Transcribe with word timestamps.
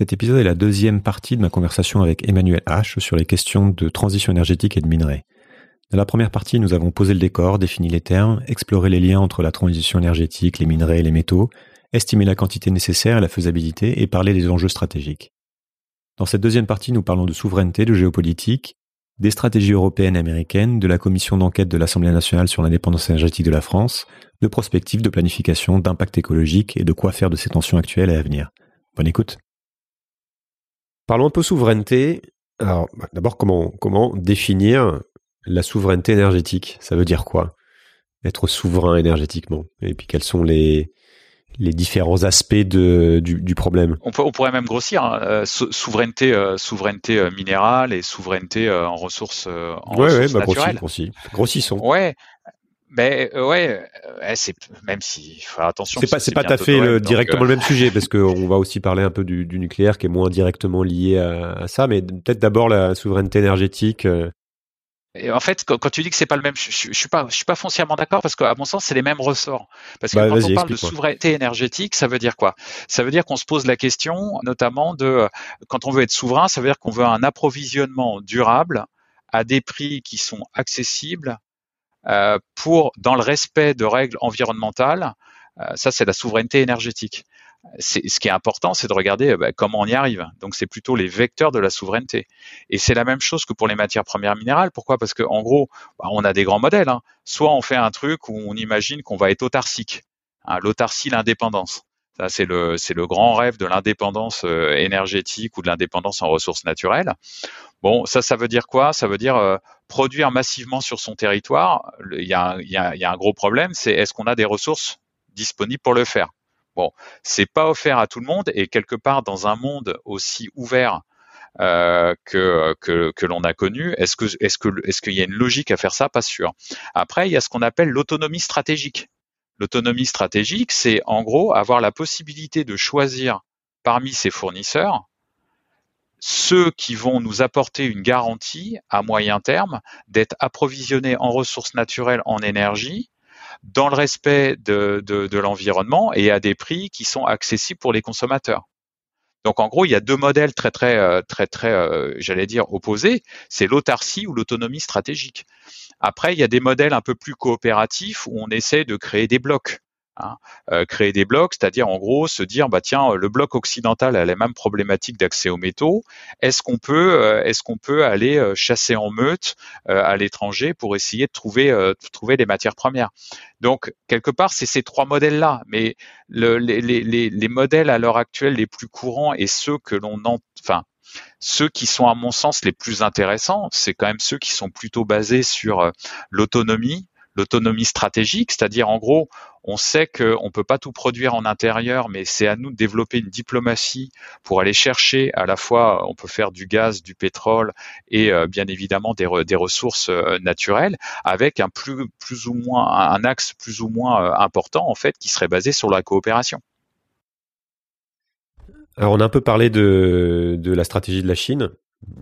Cet 0.00 0.14
épisode 0.14 0.38
est 0.38 0.44
la 0.44 0.54
deuxième 0.54 1.02
partie 1.02 1.36
de 1.36 1.42
ma 1.42 1.50
conversation 1.50 2.00
avec 2.00 2.26
Emmanuel 2.26 2.62
H 2.66 2.98
sur 3.00 3.16
les 3.16 3.26
questions 3.26 3.68
de 3.68 3.90
transition 3.90 4.32
énergétique 4.32 4.78
et 4.78 4.80
de 4.80 4.86
minerais. 4.86 5.26
Dans 5.90 5.98
la 5.98 6.06
première 6.06 6.30
partie, 6.30 6.58
nous 6.58 6.72
avons 6.72 6.90
posé 6.90 7.12
le 7.12 7.20
décor, 7.20 7.58
défini 7.58 7.90
les 7.90 8.00
termes, 8.00 8.42
exploré 8.46 8.88
les 8.88 8.98
liens 8.98 9.20
entre 9.20 9.42
la 9.42 9.52
transition 9.52 9.98
énergétique, 9.98 10.58
les 10.58 10.64
minerais 10.64 11.00
et 11.00 11.02
les 11.02 11.10
métaux, 11.10 11.50
estimé 11.92 12.24
la 12.24 12.34
quantité 12.34 12.70
nécessaire 12.70 13.18
et 13.18 13.20
la 13.20 13.28
faisabilité 13.28 14.00
et 14.00 14.06
parlé 14.06 14.32
des 14.32 14.48
enjeux 14.48 14.70
stratégiques. 14.70 15.34
Dans 16.16 16.24
cette 16.24 16.40
deuxième 16.40 16.64
partie, 16.64 16.92
nous 16.92 17.02
parlons 17.02 17.26
de 17.26 17.34
souveraineté, 17.34 17.84
de 17.84 17.92
géopolitique, 17.92 18.78
des 19.18 19.30
stratégies 19.30 19.72
européennes 19.72 20.16
et 20.16 20.20
américaines, 20.20 20.78
de 20.80 20.86
la 20.86 20.96
commission 20.96 21.36
d'enquête 21.36 21.68
de 21.68 21.76
l'Assemblée 21.76 22.10
nationale 22.10 22.48
sur 22.48 22.62
l'indépendance 22.62 23.10
énergétique 23.10 23.44
de 23.44 23.50
la 23.50 23.60
France, 23.60 24.06
de 24.40 24.48
prospectives, 24.48 25.02
de 25.02 25.10
planification, 25.10 25.78
d'impact 25.78 26.16
écologique 26.16 26.78
et 26.78 26.84
de 26.84 26.92
quoi 26.94 27.12
faire 27.12 27.28
de 27.28 27.36
ces 27.36 27.50
tensions 27.50 27.76
actuelles 27.76 28.08
et 28.08 28.16
à 28.16 28.22
venir. 28.22 28.48
Bonne 28.96 29.06
écoute. 29.06 29.36
Parlons 31.10 31.26
un 31.26 31.30
peu 31.30 31.42
souveraineté. 31.42 32.22
Alors, 32.60 32.88
bah, 32.96 33.08
d'abord, 33.12 33.36
comment, 33.36 33.72
comment 33.80 34.14
définir 34.14 35.00
la 35.44 35.64
souveraineté 35.64 36.12
énergétique? 36.12 36.78
Ça 36.78 36.94
veut 36.94 37.04
dire 37.04 37.24
quoi? 37.24 37.56
Être 38.24 38.46
souverain 38.46 38.96
énergétiquement? 38.96 39.64
Et 39.82 39.94
puis, 39.94 40.06
quels 40.06 40.22
sont 40.22 40.44
les, 40.44 40.92
les 41.58 41.72
différents 41.72 42.22
aspects 42.22 42.54
de, 42.54 43.18
du, 43.20 43.54
problème? 43.56 43.96
On, 44.02 44.12
peut, 44.12 44.22
on, 44.22 44.30
pourrait 44.30 44.52
même 44.52 44.66
grossir 44.66 45.02
hein, 45.02 45.18
euh, 45.24 45.44
souveraineté, 45.46 46.32
euh, 46.32 46.56
souveraineté 46.58 47.18
euh, 47.18 47.32
minérale 47.32 47.92
et 47.92 48.02
souveraineté 48.02 48.70
en 48.70 48.94
ressources, 48.94 49.48
en 49.48 49.96
ouais, 49.96 50.04
ressources 50.04 50.34
ouais, 50.34 50.40
bah, 50.40 50.46
naturelles. 50.46 50.76
Grossis, 50.76 51.10
grossissons. 51.32 51.78
Ouais, 51.80 52.14
mais 52.90 53.30
ouais, 53.34 53.88
c'est 54.34 54.54
même 54.82 55.00
si 55.00 55.40
faut 55.40 55.56
faire 55.56 55.66
attention. 55.66 56.00
C'est 56.00 56.10
pas 56.10 56.18
c'est 56.18 56.34
pas 56.34 56.44
tout 56.44 56.52
à 56.52 56.56
fait 56.56 57.00
directement 57.00 57.44
le 57.44 57.50
même 57.50 57.62
sujet 57.62 57.90
parce 57.90 58.08
qu'on 58.08 58.48
va 58.48 58.56
aussi 58.56 58.80
parler 58.80 59.02
un 59.02 59.10
peu 59.10 59.24
du, 59.24 59.46
du, 59.46 59.58
nucléaire 59.58 59.96
qui 59.96 60.06
est 60.06 60.10
moins 60.10 60.28
directement 60.28 60.82
lié 60.82 61.18
à, 61.18 61.66
ça, 61.68 61.86
mais 61.86 62.02
peut-être 62.02 62.40
d'abord 62.40 62.68
la 62.68 62.94
souveraineté 62.94 63.38
énergétique. 63.38 64.06
Et 65.16 65.32
en 65.32 65.40
fait, 65.40 65.64
quand, 65.64 65.90
tu 65.90 66.02
dis 66.04 66.10
que 66.10 66.16
c'est 66.16 66.26
pas 66.26 66.36
le 66.36 66.42
même, 66.42 66.54
je, 66.54 66.70
je, 66.70 66.92
suis 66.92 67.08
pas, 67.08 67.26
je 67.28 67.34
suis 67.34 67.44
pas 67.44 67.56
foncièrement 67.56 67.96
d'accord 67.96 68.22
parce 68.22 68.36
qu'à 68.36 68.54
mon 68.56 68.64
sens, 68.64 68.84
c'est 68.84 68.94
les 68.94 69.02
mêmes 69.02 69.20
ressorts. 69.20 69.66
Parce 70.00 70.12
que 70.12 70.18
bah, 70.18 70.28
quand 70.28 70.44
on 70.44 70.54
parle 70.54 70.68
de 70.68 70.76
souveraineté 70.76 71.32
énergétique, 71.32 71.96
ça 71.96 72.06
veut 72.06 72.20
dire 72.20 72.36
quoi? 72.36 72.54
Ça 72.86 73.02
veut 73.02 73.10
dire 73.10 73.24
qu'on 73.24 73.36
se 73.36 73.44
pose 73.44 73.66
la 73.66 73.76
question, 73.76 74.38
notamment 74.44 74.94
de, 74.94 75.28
quand 75.66 75.84
on 75.84 75.90
veut 75.90 76.02
être 76.02 76.12
souverain, 76.12 76.46
ça 76.46 76.60
veut 76.60 76.68
dire 76.68 76.78
qu'on 76.78 76.92
veut 76.92 77.04
un 77.04 77.24
approvisionnement 77.24 78.20
durable 78.20 78.86
à 79.32 79.42
des 79.42 79.60
prix 79.60 80.00
qui 80.02 80.16
sont 80.16 80.42
accessibles 80.54 81.30
euh, 81.30 81.36
pour, 82.54 82.92
dans 82.96 83.14
le 83.14 83.22
respect 83.22 83.74
de 83.74 83.84
règles 83.84 84.16
environnementales. 84.20 85.14
Euh, 85.60 85.64
ça, 85.74 85.90
c'est 85.90 86.04
la 86.04 86.12
souveraineté 86.12 86.60
énergétique. 86.60 87.24
ce 87.78 87.98
qui 88.20 88.28
est 88.28 88.30
important, 88.30 88.72
c'est 88.72 88.88
de 88.88 88.94
regarder 88.94 89.36
bah, 89.36 89.52
comment 89.52 89.80
on 89.80 89.86
y 89.86 89.94
arrive. 89.94 90.26
Donc, 90.40 90.54
c'est 90.54 90.66
plutôt 90.66 90.96
les 90.96 91.06
vecteurs 91.06 91.52
de 91.52 91.58
la 91.58 91.70
souveraineté. 91.70 92.26
Et 92.70 92.78
c'est 92.78 92.94
la 92.94 93.04
même 93.04 93.20
chose 93.20 93.44
que 93.44 93.52
pour 93.52 93.68
les 93.68 93.74
matières 93.74 94.04
premières 94.04 94.36
minérales. 94.36 94.70
Pourquoi? 94.70 94.96
Parce 94.96 95.14
que, 95.14 95.22
en 95.22 95.42
gros, 95.42 95.68
bah, 95.98 96.06
on 96.10 96.24
a 96.24 96.32
des 96.32 96.44
grands 96.44 96.60
modèles. 96.60 96.88
Hein. 96.88 97.02
Soit 97.24 97.52
on 97.52 97.62
fait 97.62 97.76
un 97.76 97.90
truc 97.90 98.28
où 98.28 98.38
on 98.46 98.54
imagine 98.54 99.02
qu'on 99.02 99.16
va 99.16 99.30
être 99.30 99.42
autarcique, 99.42 100.02
hein, 100.44 100.58
l'autarcie, 100.62 101.10
l'indépendance. 101.10 101.82
C'est 102.28 102.44
le, 102.44 103.06
grand 103.06 103.34
rêve 103.34 103.56
de 103.56 103.66
l'indépendance 103.66 104.42
euh, 104.44 104.74
énergétique 104.76 105.56
ou 105.56 105.62
de 105.62 105.68
l'indépendance 105.68 106.22
en 106.22 106.28
ressources 106.28 106.64
naturelles. 106.64 107.14
Bon, 107.82 108.04
ça, 108.04 108.22
ça 108.22 108.36
veut 108.36 108.48
dire 108.48 108.66
quoi? 108.66 108.92
Ça 108.92 109.06
veut 109.06 109.18
dire 109.18 109.36
euh, 109.36 109.56
produire 109.88 110.30
massivement 110.30 110.80
sur 110.80 111.00
son 111.00 111.14
territoire. 111.14 111.92
Il 112.12 112.26
y 112.26 112.34
a, 112.34 113.10
un 113.10 113.16
gros 113.16 113.32
problème, 113.32 113.70
c'est 113.74 113.92
est-ce 113.92 114.12
qu'on 114.12 114.24
a 114.24 114.34
des 114.34 114.44
ressources 114.44 114.98
disponibles 115.34 115.80
pour 115.82 115.94
le 115.94 116.04
faire? 116.04 116.28
Bon, 116.76 116.92
c'est 117.22 117.46
pas 117.46 117.68
offert 117.68 117.98
à 117.98 118.06
tout 118.06 118.20
le 118.20 118.26
monde 118.26 118.50
et 118.54 118.68
quelque 118.68 118.96
part 118.96 119.22
dans 119.22 119.46
un 119.46 119.56
monde 119.56 119.98
aussi 120.04 120.48
ouvert 120.54 121.02
euh, 121.60 122.14
que, 122.24 123.26
l'on 123.26 123.40
a 123.40 123.54
connu. 123.54 123.94
Est-ce 123.98 125.00
qu'il 125.00 125.12
y 125.12 125.20
a 125.20 125.24
une 125.24 125.32
logique 125.32 125.70
à 125.70 125.76
faire 125.76 125.92
ça? 125.92 126.08
Pas 126.08 126.22
sûr. 126.22 126.52
Après, 126.94 127.28
il 127.28 127.32
y 127.32 127.36
a 127.36 127.40
ce 127.40 127.48
qu'on 127.48 127.62
appelle 127.62 127.88
l'autonomie 127.88 128.40
stratégique. 128.40 129.08
L'autonomie 129.60 130.06
stratégique, 130.06 130.72
c'est 130.72 131.02
en 131.06 131.22
gros 131.22 131.54
avoir 131.54 131.80
la 131.80 131.92
possibilité 131.92 132.64
de 132.64 132.76
choisir 132.76 133.40
parmi 133.82 134.12
ses 134.12 134.30
fournisseurs 134.30 135.04
ceux 136.22 136.70
qui 136.70 136.94
vont 136.94 137.18
nous 137.20 137.40
apporter 137.40 137.86
une 137.86 138.02
garantie 138.02 138.78
à 138.90 139.02
moyen 139.02 139.40
terme 139.40 139.80
d'être 140.06 140.36
approvisionnés 140.38 141.16
en 141.18 141.30
ressources 141.30 141.72
naturelles, 141.74 142.20
en 142.26 142.38
énergie, 142.40 143.10
dans 143.62 143.88
le 143.88 143.94
respect 143.94 144.56
de 144.56 145.38
l'environnement 145.38 146.12
et 146.12 146.30
à 146.30 146.40
des 146.40 146.54
prix 146.54 146.90
qui 146.90 147.04
sont 147.04 147.24
accessibles 147.24 147.78
pour 147.78 147.94
les 147.94 148.02
consommateurs. 148.02 148.68
Donc 149.44 149.58
en 149.58 149.68
gros, 149.68 149.86
il 149.86 149.90
y 149.90 149.94
a 149.94 150.00
deux 150.00 150.16
modèles 150.16 150.52
très 150.52 150.70
très 150.70 150.96
euh, 150.96 151.22
très 151.26 151.46
très, 151.46 151.70
euh, 151.70 152.14
j'allais 152.18 152.46
dire 152.46 152.72
opposés. 152.72 153.22
C'est 153.48 153.66
l'autarcie 153.66 154.26
ou 154.26 154.34
l'autonomie 154.34 154.80
stratégique. 154.80 155.46
Après, 156.00 156.32
il 156.32 156.38
y 156.38 156.42
a 156.42 156.48
des 156.48 156.60
modèles 156.60 156.94
un 156.94 157.00
peu 157.00 157.14
plus 157.14 157.34
coopératifs 157.34 158.26
où 158.26 158.40
on 158.40 158.48
essaie 158.48 158.84
de 158.84 158.96
créer 158.96 159.28
des 159.28 159.38
blocs. 159.38 159.80
Hein. 160.22 160.36
Euh, 160.70 160.84
créer 160.84 161.12
des 161.12 161.24
blocs, 161.24 161.54
c'est-à-dire 161.54 161.88
en 161.88 161.98
gros 161.98 162.26
se 162.26 162.42
dire 162.42 162.68
bah 162.68 162.80
tiens 162.80 163.14
le 163.14 163.28
bloc 163.28 163.54
occidental 163.54 164.16
a 164.16 164.24
les 164.24 164.34
mêmes 164.34 164.54
problématiques 164.54 165.16
d'accès 165.16 165.48
aux 165.48 165.56
métaux. 165.56 166.02
Est-ce 166.40 166.62
qu'on 166.62 166.78
peut 166.78 167.22
euh, 167.22 167.42
est-ce 167.44 167.62
qu'on 167.62 167.78
peut 167.78 168.04
aller 168.04 168.36
euh, 168.36 168.54
chasser 168.54 168.96
en 168.96 169.10
meute 169.10 169.56
à 169.86 170.16
l'étranger 170.16 170.74
pour 170.74 170.96
essayer 170.96 171.26
de 171.26 171.32
trouver 171.32 171.92
trouver 172.12 172.36
les 172.36 172.46
matières 172.46 172.74
premières? 172.74 173.10
Donc 173.60 173.92
quelque 174.08 174.30
part 174.30 174.52
c'est 174.52 174.66
ces 174.66 174.82
trois 174.82 175.06
modèles 175.06 175.38
là, 175.38 175.62
mais 175.66 175.96
le, 176.28 176.58
les, 176.58 176.80
les, 176.80 177.30
les, 177.30 177.48
modèles 177.48 177.90
à 177.90 177.98
l'heure 177.98 178.16
actuelle 178.16 178.54
les 178.54 178.66
plus 178.66 178.88
courants 178.88 179.34
et 179.34 179.46
ceux 179.46 179.78
que 179.78 179.94
l'on 179.96 180.20
enfin 180.62 180.84
ceux 181.38 181.68
qui 181.68 181.86
sont 181.86 182.06
à 182.06 182.14
mon 182.14 182.30
sens 182.30 182.64
les 182.64 182.72
plus 182.72 183.02
intéressants, 183.02 183.68
c'est 183.72 183.94
quand 183.94 184.06
même 184.06 184.20
ceux 184.20 184.38
qui 184.38 184.52
sont 184.52 184.70
plutôt 184.70 185.04
basés 185.04 185.42
sur 185.42 185.90
l'autonomie, 186.30 187.08
l'autonomie 187.34 187.84
stratégique, 187.84 188.52
c'est-à-dire 188.52 188.88
en 188.88 188.98
gros, 188.98 189.28
on 189.62 189.76
sait 189.76 190.06
qu'on 190.06 190.46
ne 190.46 190.50
peut 190.50 190.64
pas 190.64 190.78
tout 190.78 190.92
produire 190.92 191.34
en 191.34 191.44
intérieur, 191.44 192.08
mais 192.08 192.24
c'est 192.24 192.46
à 192.46 192.56
nous 192.56 192.70
de 192.70 192.76
développer 192.76 193.18
une 193.18 193.28
diplomatie 193.28 194.10
pour 194.42 194.60
aller 194.60 194.72
chercher 194.72 195.32
à 195.34 195.46
la 195.46 195.56
fois, 195.56 196.08
on 196.08 196.14
peut 196.14 196.28
faire 196.28 196.50
du 196.50 196.66
gaz, 196.66 197.02
du 197.02 197.14
pétrole 197.14 197.72
et 198.08 198.32
euh, 198.32 198.46
bien 198.46 198.66
évidemment 198.66 199.14
des, 199.14 199.26
ressources 199.26 200.08
euh, 200.08 200.38
naturelles, 200.40 200.96
avec 201.24 201.60
un 201.60 201.68
plus, 201.68 202.08
ou 202.46 202.54
moins 202.54 202.90
un 202.90 203.24
axe 203.24 203.52
plus 203.54 203.80
ou 203.80 203.88
moins 203.88 204.24
euh, 204.24 204.32
important 204.38 204.88
en 204.88 204.94
fait 204.94 205.16
qui 205.18 205.28
serait 205.28 205.48
basé 205.48 205.72
sur 205.72 205.90
la 205.90 206.02
coopération. 206.02 206.60
Alors 208.96 209.12
on 209.12 209.20
a 209.20 209.24
un 209.24 209.28
peu 209.28 209.40
parlé 209.40 209.70
de, 209.70 210.60
la 210.64 210.84
stratégie 210.84 211.22
de 211.22 211.28
la 211.28 211.34
Chine. 211.34 211.70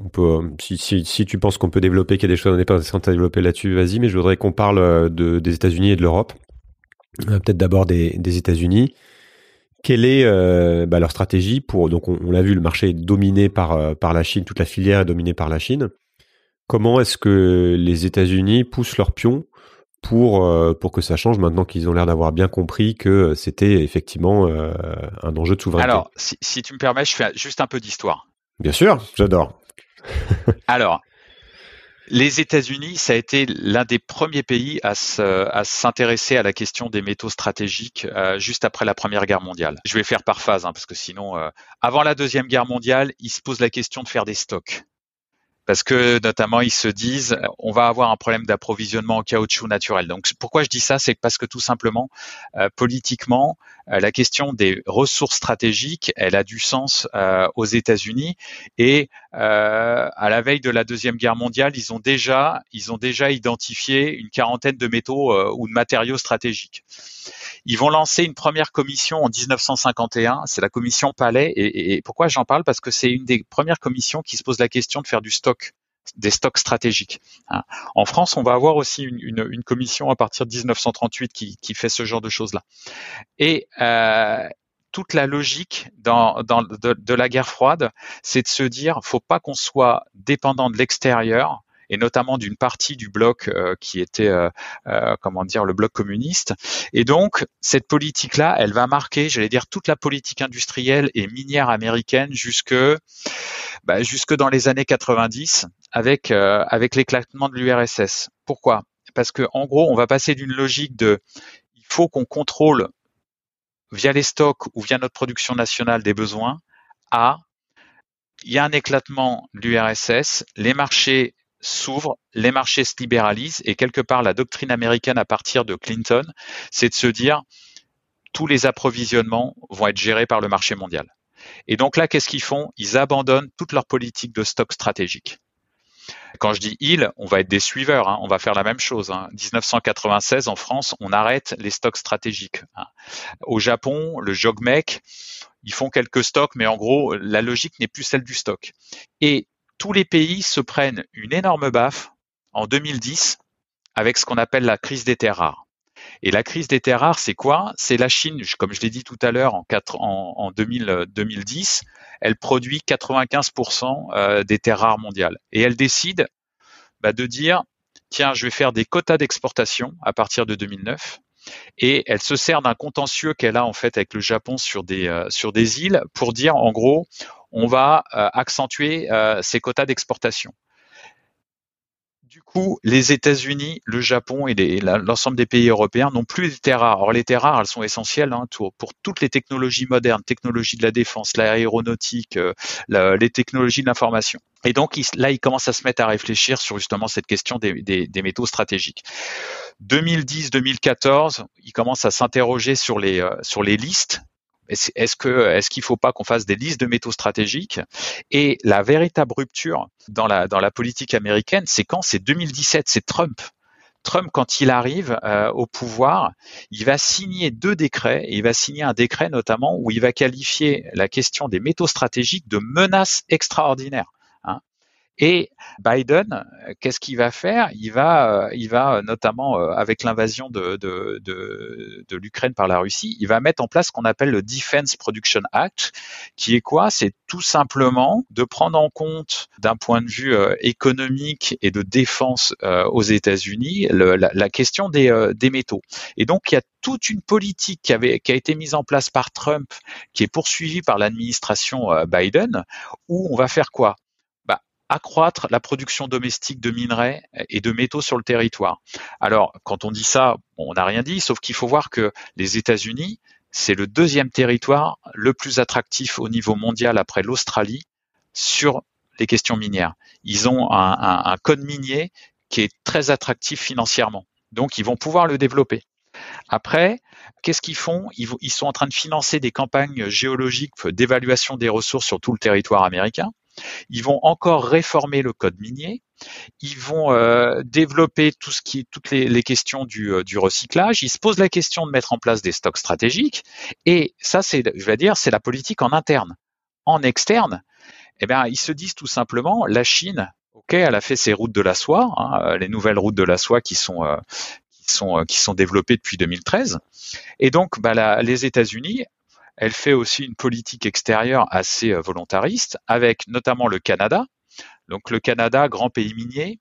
On 0.05 0.09
peut, 0.09 0.41
si, 0.61 1.05
tu 1.27 1.39
penses 1.39 1.57
qu'on 1.57 1.71
peut 1.71 1.81
développer, 1.81 2.19
qu'il 2.19 2.29
y 2.29 2.33
a 2.33 2.35
des 2.35 2.41
choses 2.41 2.59
intéressantes 2.59 3.07
à 3.07 3.13
développer 3.13 3.41
là-dessus, 3.41 3.75
vas-y, 3.75 4.01
mais 4.01 4.09
je 4.09 4.17
voudrais 4.17 4.37
qu'on 4.37 4.53
parle 4.53 5.09
de, 5.09 5.39
des 5.39 5.55
États-Unis 5.55 5.93
et 5.93 5.97
de 5.97 6.03
l'Europe. 6.03 6.33
Euh, 7.27 7.39
peut-être 7.41 7.57
d'abord 7.57 7.87
des, 7.87 8.37
États-Unis. 8.37 8.95
Quelle 9.83 10.05
est 10.05 10.25
euh, 10.25 10.87
bah, 10.87 11.01
leur 11.01 11.11
stratégie 11.11 11.61
pour 11.61 11.89
donc 11.89 12.09
on, 12.09 12.31
l'a 12.31 12.43
vu 12.43 12.55
le 12.55 12.61
marché 12.61 12.91
est 12.91 12.95
dominé 12.95 13.49
par 13.49 13.73
euh, 13.73 13.95
par 13.95 14.13
la 14.13 14.23
Chine 14.23 14.45
toute 14.45 14.59
la 14.59 14.65
filière 14.65 15.01
est 15.01 15.05
dominée 15.05 15.35
par 15.35 15.49
la 15.49 15.61
Chine 15.61 15.89
comment 16.67 17.01
est-ce 17.01 17.17
que 17.17 17.77
les 17.79 18.05
États-Unis 18.05 18.65
poussent 18.65 18.99
leur 18.99 19.13
pion 19.13 19.45
pour 20.03 20.77
pour 20.79 20.93
que 20.93 21.01
ça 21.01 21.17
change 21.17 21.39
maintenant 21.39 21.65
qu'ils 21.65 21.89
ont 21.89 21.93
l'air 21.93 22.07
d'avoir 22.07 22.33
bien 22.33 22.49
compris 22.49 22.95
que 22.95 23.35
c'était 23.35 23.83
effectivement 23.83 24.47
un 24.47 25.37
enjeu 25.37 25.57
de 25.57 25.63
souveraineté. 25.63 25.91
Alors 25.91 26.11
si, 26.17 26.37
si, 26.41 26.63
tu 26.63 26.73
me 26.73 26.79
permets 26.79 27.05
je 27.05 27.15
fais 27.15 27.33
juste 27.35 27.61
un 27.61 27.67
peu 27.67 27.81
d'histoire. 27.81 28.29
Bien 28.61 28.73
sûr 28.73 29.05
j'adore. 29.17 29.59
Alors 30.69 31.01
les 32.11 32.41
États-Unis, 32.41 32.97
ça 32.97 33.13
a 33.13 33.17
été 33.17 33.45
l'un 33.47 33.85
des 33.85 33.99
premiers 33.99 34.43
pays 34.43 34.81
à 34.83 34.95
s'intéresser 34.95 36.37
à, 36.37 36.43
la 36.43 36.53
question 36.53 36.89
des 36.89 37.03
métaux 37.03 37.29
stratégiques 37.29 38.07
euh, 38.07 38.39
juste 38.39 38.65
après 38.65 38.85
la 38.85 38.95
Première 38.95 39.27
Guerre 39.27 39.43
mondiale. 39.43 39.77
Je 39.85 39.95
vais 39.95 40.05
faire 40.05 40.23
par 40.23 40.41
phase, 40.41 40.65
hein, 40.65 40.73
parce 40.73 40.87
que 40.87 40.95
sinon, 40.95 41.37
euh, 41.37 41.51
avant 41.83 42.03
la 42.03 42.15
Deuxième 42.15 42.47
Guerre 42.47 42.67
mondiale, 42.67 43.13
ils 43.19 43.29
se 43.29 43.43
posent 43.43 43.61
la 43.61 43.71
question 43.71 44.03
de 44.03 44.09
faire 44.09 44.25
des 44.25 44.35
stocks 44.35 44.85
parce 45.69 45.83
que 45.83 46.19
notamment 46.23 46.63
ils 46.63 46.73
se 46.73 46.89
disent 46.89 47.39
on 47.59 47.73
va 47.73 47.89
avoir 47.89 48.11
un 48.11 48.17
problème 48.17 48.47
d'approvisionnement 48.47 49.19
en 49.19 49.23
caoutchouc 49.23 49.69
naturel. 49.69 50.07
Donc 50.07 50.31
pourquoi 50.39 50.63
je 50.63 50.71
dis 50.71 50.81
ça, 50.81 50.99
c'est 50.99 51.15
parce 51.15 51.37
que 51.37 51.45
tout 51.45 51.61
simplement 51.61 52.09
euh, 52.57 52.71
politiquement 52.75 53.59
euh, 53.93 54.01
la 54.01 54.11
question 54.11 54.55
des 54.55 54.83
ressources 54.87 55.37
stratégiques, 55.37 56.11
elle 56.17 56.37
a 56.37 56.43
du 56.43 56.59
sens 56.59 57.07
euh, 57.15 57.49
aux 57.55 57.67
États-Unis 57.67 58.39
et 58.79 59.11
à 59.33 60.29
la 60.31 60.41
veille 60.43 60.61
de 60.61 60.71
la 60.71 60.85
deuxième 60.85 61.17
guerre 61.17 61.37
mondiale, 61.37 61.73
ils 61.77 61.93
ont 61.93 61.99
déjà 61.99 62.63
ils 62.73 62.93
ont 62.93 62.99
déjà 62.99 63.31
identifié 63.31 64.17
une 64.17 64.31
quarantaine 64.31 64.77
de 64.77 64.89
métaux 64.89 65.35
ou 65.55 65.69
de 65.69 65.73
matériaux 65.73 66.19
stratégiques. 66.19 66.85
Ils 67.67 67.77
vont 67.77 67.91
lancer 67.91 68.25
une 68.25 68.35
première 68.35 68.73
commission 68.73 69.19
en 69.19 69.29
1951, 69.29 70.43
c'est 70.47 70.61
la 70.61 70.71
commission 70.71 71.13
Palais. 71.13 71.53
Et, 71.57 71.95
et 71.95 72.03
pourquoi 72.03 72.29
j'en 72.29 72.45
parle? 72.45 72.65
Parce 72.65 72.81
que 72.81 72.91
c'est 72.91 73.11
une 73.11 73.25
des 73.25 73.45
premières 73.45 73.79
commissions 73.79 74.23
qui 74.23 74.37
se 74.37 74.43
pose 74.43 74.59
la 74.59 74.69
question 74.69 75.03
de 75.03 75.07
faire 75.07 75.21
du 75.21 75.31
stock 75.31 75.73
des 76.17 76.31
stocks 76.31 76.59
stratégiques. 76.59 77.21
Hein. 77.49 77.63
En 77.95 78.05
France, 78.05 78.37
on 78.37 78.43
va 78.43 78.55
avoir 78.55 78.77
aussi 78.77 79.03
une, 79.03 79.19
une, 79.21 79.47
une 79.51 79.63
commission 79.63 80.11
à 80.11 80.17
partir 80.17 80.47
de 80.47 80.55
1938 80.55 81.33
qui, 81.33 81.57
qui, 81.61 81.75
fait 81.75 81.89
ce 81.89 82.05
genre 82.05 82.21
de 82.21 82.29
choses-là. 82.31 82.63
Et 83.39 83.69
euh, 83.81 84.49
toute 84.93 85.15
la 85.15 85.27
logique 85.27 85.89
dans, 85.99 86.43
dans 86.43 86.63
de, 86.63 86.95
de, 86.95 87.15
la 87.15 87.29
guerre 87.29 87.49
froide, 87.49 87.91
c'est 88.23 88.43
de 88.43 88.49
se 88.49 88.63
dire, 88.63 89.01
faut 89.03 89.21
pas 89.21 89.41
qu'on 89.41 89.55
soit 89.55 90.05
dépendant 90.15 90.71
de 90.71 90.77
l'extérieur 90.77 91.63
et 91.91 91.97
notamment 91.97 92.39
d'une 92.39 92.57
partie 92.57 92.97
du 92.97 93.09
bloc 93.09 93.49
euh, 93.49 93.75
qui 93.81 94.01
était, 94.01 94.29
euh, 94.29 94.51
euh, 94.87 95.17
comment 95.21 95.45
dire, 95.45 95.65
le 95.65 95.73
bloc 95.73 95.93
communiste. 95.93 96.55
Et 96.93 97.05
donc, 97.05 97.47
cette 97.61 97.87
politique-là, 97.87 98.57
elle 98.59 98.73
va 98.73 98.87
marquer, 98.87 99.29
j'allais 99.29 99.49
dire, 99.49 99.67
toute 99.67 99.89
la 99.89 99.97
politique 99.97 100.43
industrielle 100.43 101.11
et 101.15 101.27
minière 101.29 101.71
américaine 101.71 102.33
jusque, 102.33 102.75
bah, 103.85 104.03
jusque 104.03 104.35
dans 104.35 104.49
les 104.49 104.69
années 104.69 104.85
90 104.85 105.67
avec, 105.93 106.31
avec 106.31 106.95
l'éclatement 106.95 107.49
de 107.49 107.55
l'URSS. 107.55 108.29
Pourquoi? 108.45 108.83
Parce 109.15 109.33
que 109.33 109.47
en 109.53 109.67
gros, 109.67 109.91
on 109.91 109.95
va 109.95 110.07
passer 110.07 110.35
d'une 110.35 110.53
logique 110.53 110.97
de 110.97 111.21
il 111.75 111.85
faut 111.89 112.09
qu'on 112.09 112.27
contrôle 112.27 112.89
via 113.93 114.13
les 114.13 114.23
stocks 114.23 114.67
ou 114.75 114.83
via 114.83 114.99
notre 114.99 115.15
production 115.15 115.55
nationale 115.55 116.03
des 116.03 116.15
besoins 116.15 116.59
à 117.11 117.39
il 118.45 118.53
y 118.53 118.59
a 118.59 118.65
un 118.65 118.71
éclatement 118.71 119.49
de 119.55 119.69
l'URSS, 119.69 120.45
les 120.57 120.75
marchés 120.75 121.35
s'ouvre, 121.61 122.19
les 122.35 122.53
marchés 122.53 122.85
se 122.85 122.95
libéralisent 123.01 123.63
et 123.65 123.75
quelque 123.75 124.01
part 124.01 124.23
la 124.23 124.33
doctrine 124.35 124.71
américaine 124.71 125.19
à 125.19 125.25
partir 125.25 125.65
de 125.65 125.75
Clinton, 125.75 126.23
c'est 126.71 126.89
de 126.89 126.95
se 126.95 127.09
dire 127.09 127.43
tous 128.33 128.47
les 128.47 128.67
approvisionnements 128.67 129.57
vont 129.71 129.89
être 129.89 129.97
gérés 129.97 130.27
par 130.27 130.41
le 130.41 130.49
marché 130.49 130.77
mondial. 130.77 131.07
Et 131.67 131.77
donc 131.77 131.97
là, 131.97 132.07
qu'est-ce 132.07 132.29
qu'ils 132.29 132.43
font? 132.43 132.71
Ils 132.77 132.97
abandonnent 132.97 133.49
toute 133.57 133.73
leur 133.73 133.87
politique 133.87 134.35
de 134.35 134.45
stock 134.45 134.73
stratégique. 134.73 135.39
Quand 136.39 136.53
je 136.53 136.61
dis 136.61 136.77
ils, 136.81 137.11
on 137.17 137.27
va 137.27 137.41
être 137.41 137.49
des 137.49 137.61
suiveurs, 137.61 138.09
hein, 138.09 138.19
on 138.23 138.29
va 138.29 138.39
faire 138.39 138.55
la 138.55 138.63
même 138.63 138.81
chose. 138.81 139.11
Hein. 139.11 139.29
1996, 139.33 140.49
en 140.49 140.57
France, 140.57 140.95
on 141.01 141.13
arrête 141.13 141.55
les 141.59 141.71
stocks 141.71 141.97
stratégiques. 141.97 142.63
Hein. 142.77 142.87
Au 143.43 143.59
Japon, 143.59 144.21
le 144.21 144.33
Jogmec, 144.33 145.03
ils 145.65 145.75
font 145.75 145.91
quelques 145.91 146.25
stocks, 146.25 146.55
mais 146.55 146.67
en 146.67 146.77
gros, 146.77 147.15
la 147.17 147.43
logique 147.43 147.79
n'est 147.81 147.89
plus 147.89 148.05
celle 148.05 148.23
du 148.23 148.35
stock. 148.35 148.73
Et 149.21 149.49
tous 149.79 149.93
les 149.93 150.05
pays 150.05 150.43
se 150.43 150.61
prennent 150.61 151.05
une 151.13 151.33
énorme 151.33 151.71
baffe 151.71 152.13
en 152.53 152.67
2010 152.67 153.39
avec 153.95 154.19
ce 154.19 154.25
qu'on 154.25 154.39
appelle 154.39 154.65
la 154.65 154.79
crise 154.79 155.05
des 155.05 155.17
terres 155.17 155.37
rares. 155.37 155.67
Et 156.23 156.31
la 156.31 156.43
crise 156.43 156.69
des 156.69 156.81
terres 156.81 157.01
rares, 157.01 157.19
c'est 157.19 157.35
quoi? 157.35 157.73
C'est 157.77 157.97
la 157.97 158.09
Chine, 158.09 158.43
comme 158.59 158.73
je 158.73 158.81
l'ai 158.81 158.91
dit 158.91 159.05
tout 159.05 159.19
à 159.23 159.33
l'heure, 159.33 159.55
en, 159.55 160.53
2010, 160.53 161.83
elle 162.21 162.37
produit 162.37 162.81
95% 162.87 164.15
euh, 164.15 164.45
des 164.45 164.59
terres 164.59 164.81
rares 164.81 164.99
mondiales. 164.99 165.39
Et 165.53 165.61
elle 165.61 165.77
décide 165.77 166.27
bah, 167.01 167.13
de 167.13 167.27
dire, 167.27 167.63
tiens, 168.11 168.35
je 168.35 168.47
vais 168.47 168.51
faire 168.51 168.73
des 168.73 168.85
quotas 168.85 169.19
d'exportation 169.19 169.95
à 170.03 170.13
partir 170.13 170.47
de 170.47 170.55
2009. 170.55 171.21
Et 171.79 172.03
elle 172.07 172.21
se 172.21 172.37
sert 172.37 172.61
d'un 172.63 172.75
contentieux 172.75 173.33
qu'elle 173.33 173.57
a 173.57 173.65
en 173.65 173.73
fait 173.73 173.97
avec 173.97 174.13
le 174.13 174.21
Japon 174.21 174.59
sur 174.59 174.83
des, 174.83 175.09
euh, 175.09 175.31
sur 175.31 175.53
des 175.53 175.83
îles 175.83 176.03
pour 176.13 176.33
dire, 176.33 176.57
en 176.57 176.73
gros, 176.73 177.07
on 177.53 177.67
va 177.67 178.05
euh, 178.15 178.29
accentuer 178.33 179.09
ces 179.41 179.61
quotas 179.61 179.87
d'exportation. 179.87 180.53
Coup, 182.53 182.79
les 182.83 183.13
États-Unis, 183.13 183.83
le 183.85 184.01
Japon 184.01 184.47
et 184.47 184.55
l'ensemble 184.81 185.37
des 185.37 185.45
pays 185.45 185.69
européens 185.69 186.11
n'ont 186.13 186.25
plus 186.25 186.49
les 186.49 186.57
terres 186.57 186.81
rares. 186.81 187.03
Or, 187.03 187.13
les 187.13 187.23
terres 187.23 187.43
rares, 187.43 187.61
elles 187.61 187.67
sont 187.67 187.83
essentielles 187.83 188.33
hein, 188.33 188.47
pour, 188.51 188.73
toutes 189.03 189.21
les 189.21 189.29
technologies 189.29 189.87
modernes, 189.89 190.23
technologies 190.25 190.79
de 190.79 190.83
la 190.83 190.91
défense, 190.91 191.37
l'aéronautique, 191.37 192.39
euh, 192.39 192.55
les 192.89 193.29
technologies 193.29 193.83
de 193.83 193.87
l'information. 193.87 194.41
Et 194.65 194.73
donc 194.73 194.99
là, 195.15 195.31
ils 195.31 195.39
commencent 195.39 195.69
à 195.69 195.75
se 195.75 195.85
mettre 195.85 196.03
à 196.03 196.07
réfléchir 196.07 196.59
sur 196.59 196.79
justement 196.79 197.07
cette 197.07 197.27
question 197.27 197.59
des, 197.59 197.83
des 197.83 198.23
métaux 198.23 198.47
stratégiques. 198.47 199.05
2010-2014, 199.87 201.45
ils 201.63 201.73
commencent 201.73 202.07
à 202.07 202.11
s'interroger 202.11 202.75
sur 202.75 202.99
les 202.99 203.25
sur 203.43 203.63
les 203.63 203.77
listes 203.77 204.23
est-ce 204.69 205.17
que 205.17 205.49
est-ce 205.49 205.71
qu'il 205.71 205.83
ne 205.83 205.87
faut 205.87 205.97
pas 205.97 206.13
qu'on 206.13 206.25
fasse 206.25 206.47
des 206.47 206.57
listes 206.57 206.81
de 206.81 206.87
métaux 206.87 207.13
stratégiques? 207.13 207.81
Et 208.31 208.59
la 208.65 208.83
véritable 208.83 209.33
rupture 209.37 209.89
dans 210.09 210.27
la 210.27 210.49
dans 210.49 210.61
la 210.61 210.71
politique 210.71 211.15
américaine, 211.15 211.65
c'est 211.67 211.85
quand? 211.85 212.03
C'est 212.03 212.19
2017, 212.19 212.89
c'est 212.89 213.05
Trump. 213.05 213.41
Trump, 214.03 214.31
quand 214.33 214.61
il 214.61 214.71
arrive 214.71 215.19
euh, 215.25 215.51
au 215.51 215.67
pouvoir, 215.67 216.33
il 216.71 216.85
va 216.85 216.99
signer 216.99 217.51
deux 217.51 217.77
décrets, 217.77 218.25
et 218.25 218.37
il 218.37 218.43
va 218.43 218.53
signer 218.53 218.83
un 218.83 218.95
décret 218.95 219.29
notamment 219.29 219.77
où 219.79 219.91
il 219.91 220.01
va 220.01 220.13
qualifier 220.13 220.87
la 220.95 221.09
question 221.09 221.49
des 221.49 221.61
métaux 221.61 221.87
stratégiques 221.87 222.49
de 222.49 222.59
menace 222.59 223.25
extraordinaire. 223.29 224.13
Et 225.19 225.51
Biden, 225.81 226.45
qu'est-ce 226.81 227.01
qu'il 227.01 227.17
va 227.17 227.31
faire? 227.33 227.71
Il 227.75 227.91
va, 227.91 228.47
euh, 228.47 228.51
il 228.55 228.69
va 228.69 229.03
notamment 229.03 229.59
euh, 229.59 229.73
avec 229.73 230.05
l'invasion 230.05 230.49
de, 230.49 230.77
de, 230.77 231.21
de, 231.25 232.05
de 232.09 232.17
l'Ukraine 232.17 232.55
par 232.55 232.69
la 232.69 232.79
Russie, 232.79 233.17
il 233.21 233.27
va 233.27 233.41
mettre 233.41 233.63
en 233.63 233.67
place 233.67 233.89
ce 233.89 233.93
qu'on 233.93 234.05
appelle 234.05 234.31
le 234.31 234.43
Defense 234.43 234.95
Production 234.97 235.41
Act, 235.53 235.93
qui 236.37 236.55
est 236.55 236.61
quoi? 236.61 236.91
C'est 236.91 237.13
tout 237.27 237.41
simplement 237.41 238.25
de 238.31 238.45
prendre 238.45 238.79
en 238.79 238.91
compte 238.91 239.49
d'un 239.59 239.77
point 239.77 240.03
de 240.03 240.09
vue 240.09 240.35
euh, 240.35 240.55
économique 240.61 241.57
et 241.63 241.71
de 241.71 241.83
défense 241.83 242.55
aux 242.63 243.03
États-Unis 243.03 243.89
la, 243.91 244.17
la, 244.17 244.49
question 244.49 244.89
des, 244.89 245.33
des 245.35 245.51
métaux. 245.51 245.83
Et 246.17 246.27
donc 246.27 246.51
il 246.51 246.55
y 246.55 246.59
a 246.59 246.63
toute 246.81 247.09
une 247.09 247.23
politique 247.23 247.81
qui, 247.83 247.93
avait, 247.93 248.21
qui 248.21 248.33
a 248.33 248.35
été 248.35 248.55
mise 248.55 248.75
en 248.75 248.85
place 248.85 249.11
par 249.11 249.31
Trump, 249.31 249.73
qui 250.13 250.23
est 250.23 250.33
poursuivie 250.33 250.83
par 250.83 250.99
l'administration 250.99 251.89
Biden, 252.07 252.65
où 253.09 253.29
on 253.33 253.37
va 253.37 253.49
faire 253.49 253.71
quoi? 253.71 253.97
Accroître 254.89 255.47
la 255.51 255.61
production 255.61 256.09
domestique 256.09 256.61
de 256.61 256.71
minerais 256.71 257.23
et 257.49 257.61
de 257.61 257.73
métaux 257.73 258.01
sur 258.01 258.17
le 258.17 258.23
territoire. 258.23 258.81
Alors, 259.21 259.53
quand 259.65 259.85
on 259.85 259.91
dit 259.91 260.05
ça, 260.05 260.37
on 260.57 260.73
n'a 260.75 260.85
rien 260.85 261.03
dit, 261.03 261.21
sauf 261.21 261.41
qu'il 261.41 261.55
faut 261.55 261.67
voir 261.67 261.91
que 261.91 262.13
les 262.37 262.57
États-Unis, 262.57 263.21
c'est 263.51 263.75
le 263.75 263.87
deuxième 263.87 264.31
territoire 264.31 264.99
le 265.15 265.33
plus 265.35 265.59
attractif 265.59 266.19
au 266.19 266.29
niveau 266.29 266.55
mondial 266.55 266.99
après 266.99 267.23
l'Australie 267.23 267.85
sur 268.33 268.83
les 269.19 269.27
questions 269.27 269.57
minières. 269.57 269.95
Ils 270.25 270.49
ont 270.49 270.71
un, 270.71 271.37
code 271.43 271.61
minier 271.61 272.13
qui 272.49 272.63
est 272.63 272.73
très 272.85 273.11
attractif 273.11 273.61
financièrement. 273.61 274.27
Donc, 274.53 274.79
ils 274.79 274.85
vont 274.85 274.97
pouvoir 274.97 275.27
le 275.27 275.39
développer. 275.39 275.83
Après, 276.49 277.01
qu'est-ce 277.43 277.61
qu'ils 277.61 277.77
font? 277.77 278.09
Ils, 278.17 278.51
sont 278.51 278.67
en 278.67 278.73
train 278.73 278.87
de 278.87 278.95
financer 278.95 279.41
des 279.41 279.51
campagnes 279.51 280.09
géologiques 280.09 280.73
d'évaluation 280.87 281.57
des 281.57 281.69
ressources 281.69 282.07
sur 282.07 282.21
tout 282.21 282.33
le 282.33 282.39
territoire 282.39 282.85
américain. 282.85 283.31
Ils 283.91 284.03
vont 284.03 284.19
encore 284.23 284.65
réformer 284.65 285.23
le 285.23 285.33
code 285.33 285.59
minier. 285.61 286.03
Ils 286.61 286.79
vont 286.79 287.13
euh, 287.13 287.63
développer 287.65 288.33
tout 288.33 288.51
ce 288.51 288.61
qui, 288.63 288.87
toutes 288.91 289.11
les, 289.11 289.43
questions 289.43 289.87
euh, 289.99 290.25
du, 290.25 290.39
recyclage. 290.39 291.03
Ils 291.03 291.09
se 291.09 291.19
posent 291.19 291.39
la 291.39 291.49
question 291.49 291.87
de 291.87 291.91
mettre 291.91 292.13
en 292.13 292.19
place 292.19 292.43
des 292.43 292.53
stocks 292.53 292.79
stratégiques. 292.79 293.45
Et 293.87 294.15
ça, 294.19 294.43
c'est, 294.43 294.63
je 294.75 294.85
vais 294.85 294.97
dire, 294.97 295.17
c'est 295.17 295.31
la 295.31 295.41
politique 295.41 295.83
en 295.83 295.93
interne. 295.93 296.37
En 296.87 297.03
externe, 297.03 297.63
eh 298.21 298.27
bien, 298.27 298.47
ils 298.47 298.59
se 298.59 298.73
disent 298.73 298.95
tout 298.95 299.07
simplement, 299.07 299.67
la 299.67 299.85
Chine, 299.85 300.33
ok, 300.55 300.75
elle 300.75 300.95
a 300.95 301.01
fait 301.01 301.17
ses 301.17 301.35
routes 301.35 301.53
de 301.53 301.61
la 301.61 301.75
soie, 301.75 302.13
hein, 302.17 302.41
euh, 302.43 302.59
les 302.59 302.69
nouvelles 302.69 302.99
routes 302.99 303.15
de 303.15 303.23
la 303.23 303.37
soie 303.37 303.61
qui 303.61 303.75
sont 303.75 304.01
qui 304.73 304.95
sont 304.95 305.23
qui 305.29 305.39
sont 305.39 305.53
développées 305.53 305.97
depuis 305.97 306.17
2013. 306.17 306.79
Et 307.39 307.51
donc, 307.51 307.79
bah, 307.79 308.23
les 308.23 308.47
États-Unis, 308.47 309.05
elle 309.61 309.73
fait 309.73 309.93
aussi 309.93 310.25
une 310.25 310.37
politique 310.37 310.87
extérieure 310.87 311.47
assez 311.51 311.91
euh, 311.93 312.01
volontariste, 312.01 312.79
avec 312.87 313.27
notamment 313.27 313.67
le 313.67 313.81
Canada. 313.81 314.25
Donc 314.89 315.11
le 315.11 315.19
Canada, 315.19 315.69
grand 315.69 315.91
pays 315.91 316.15
minier. 316.15 316.61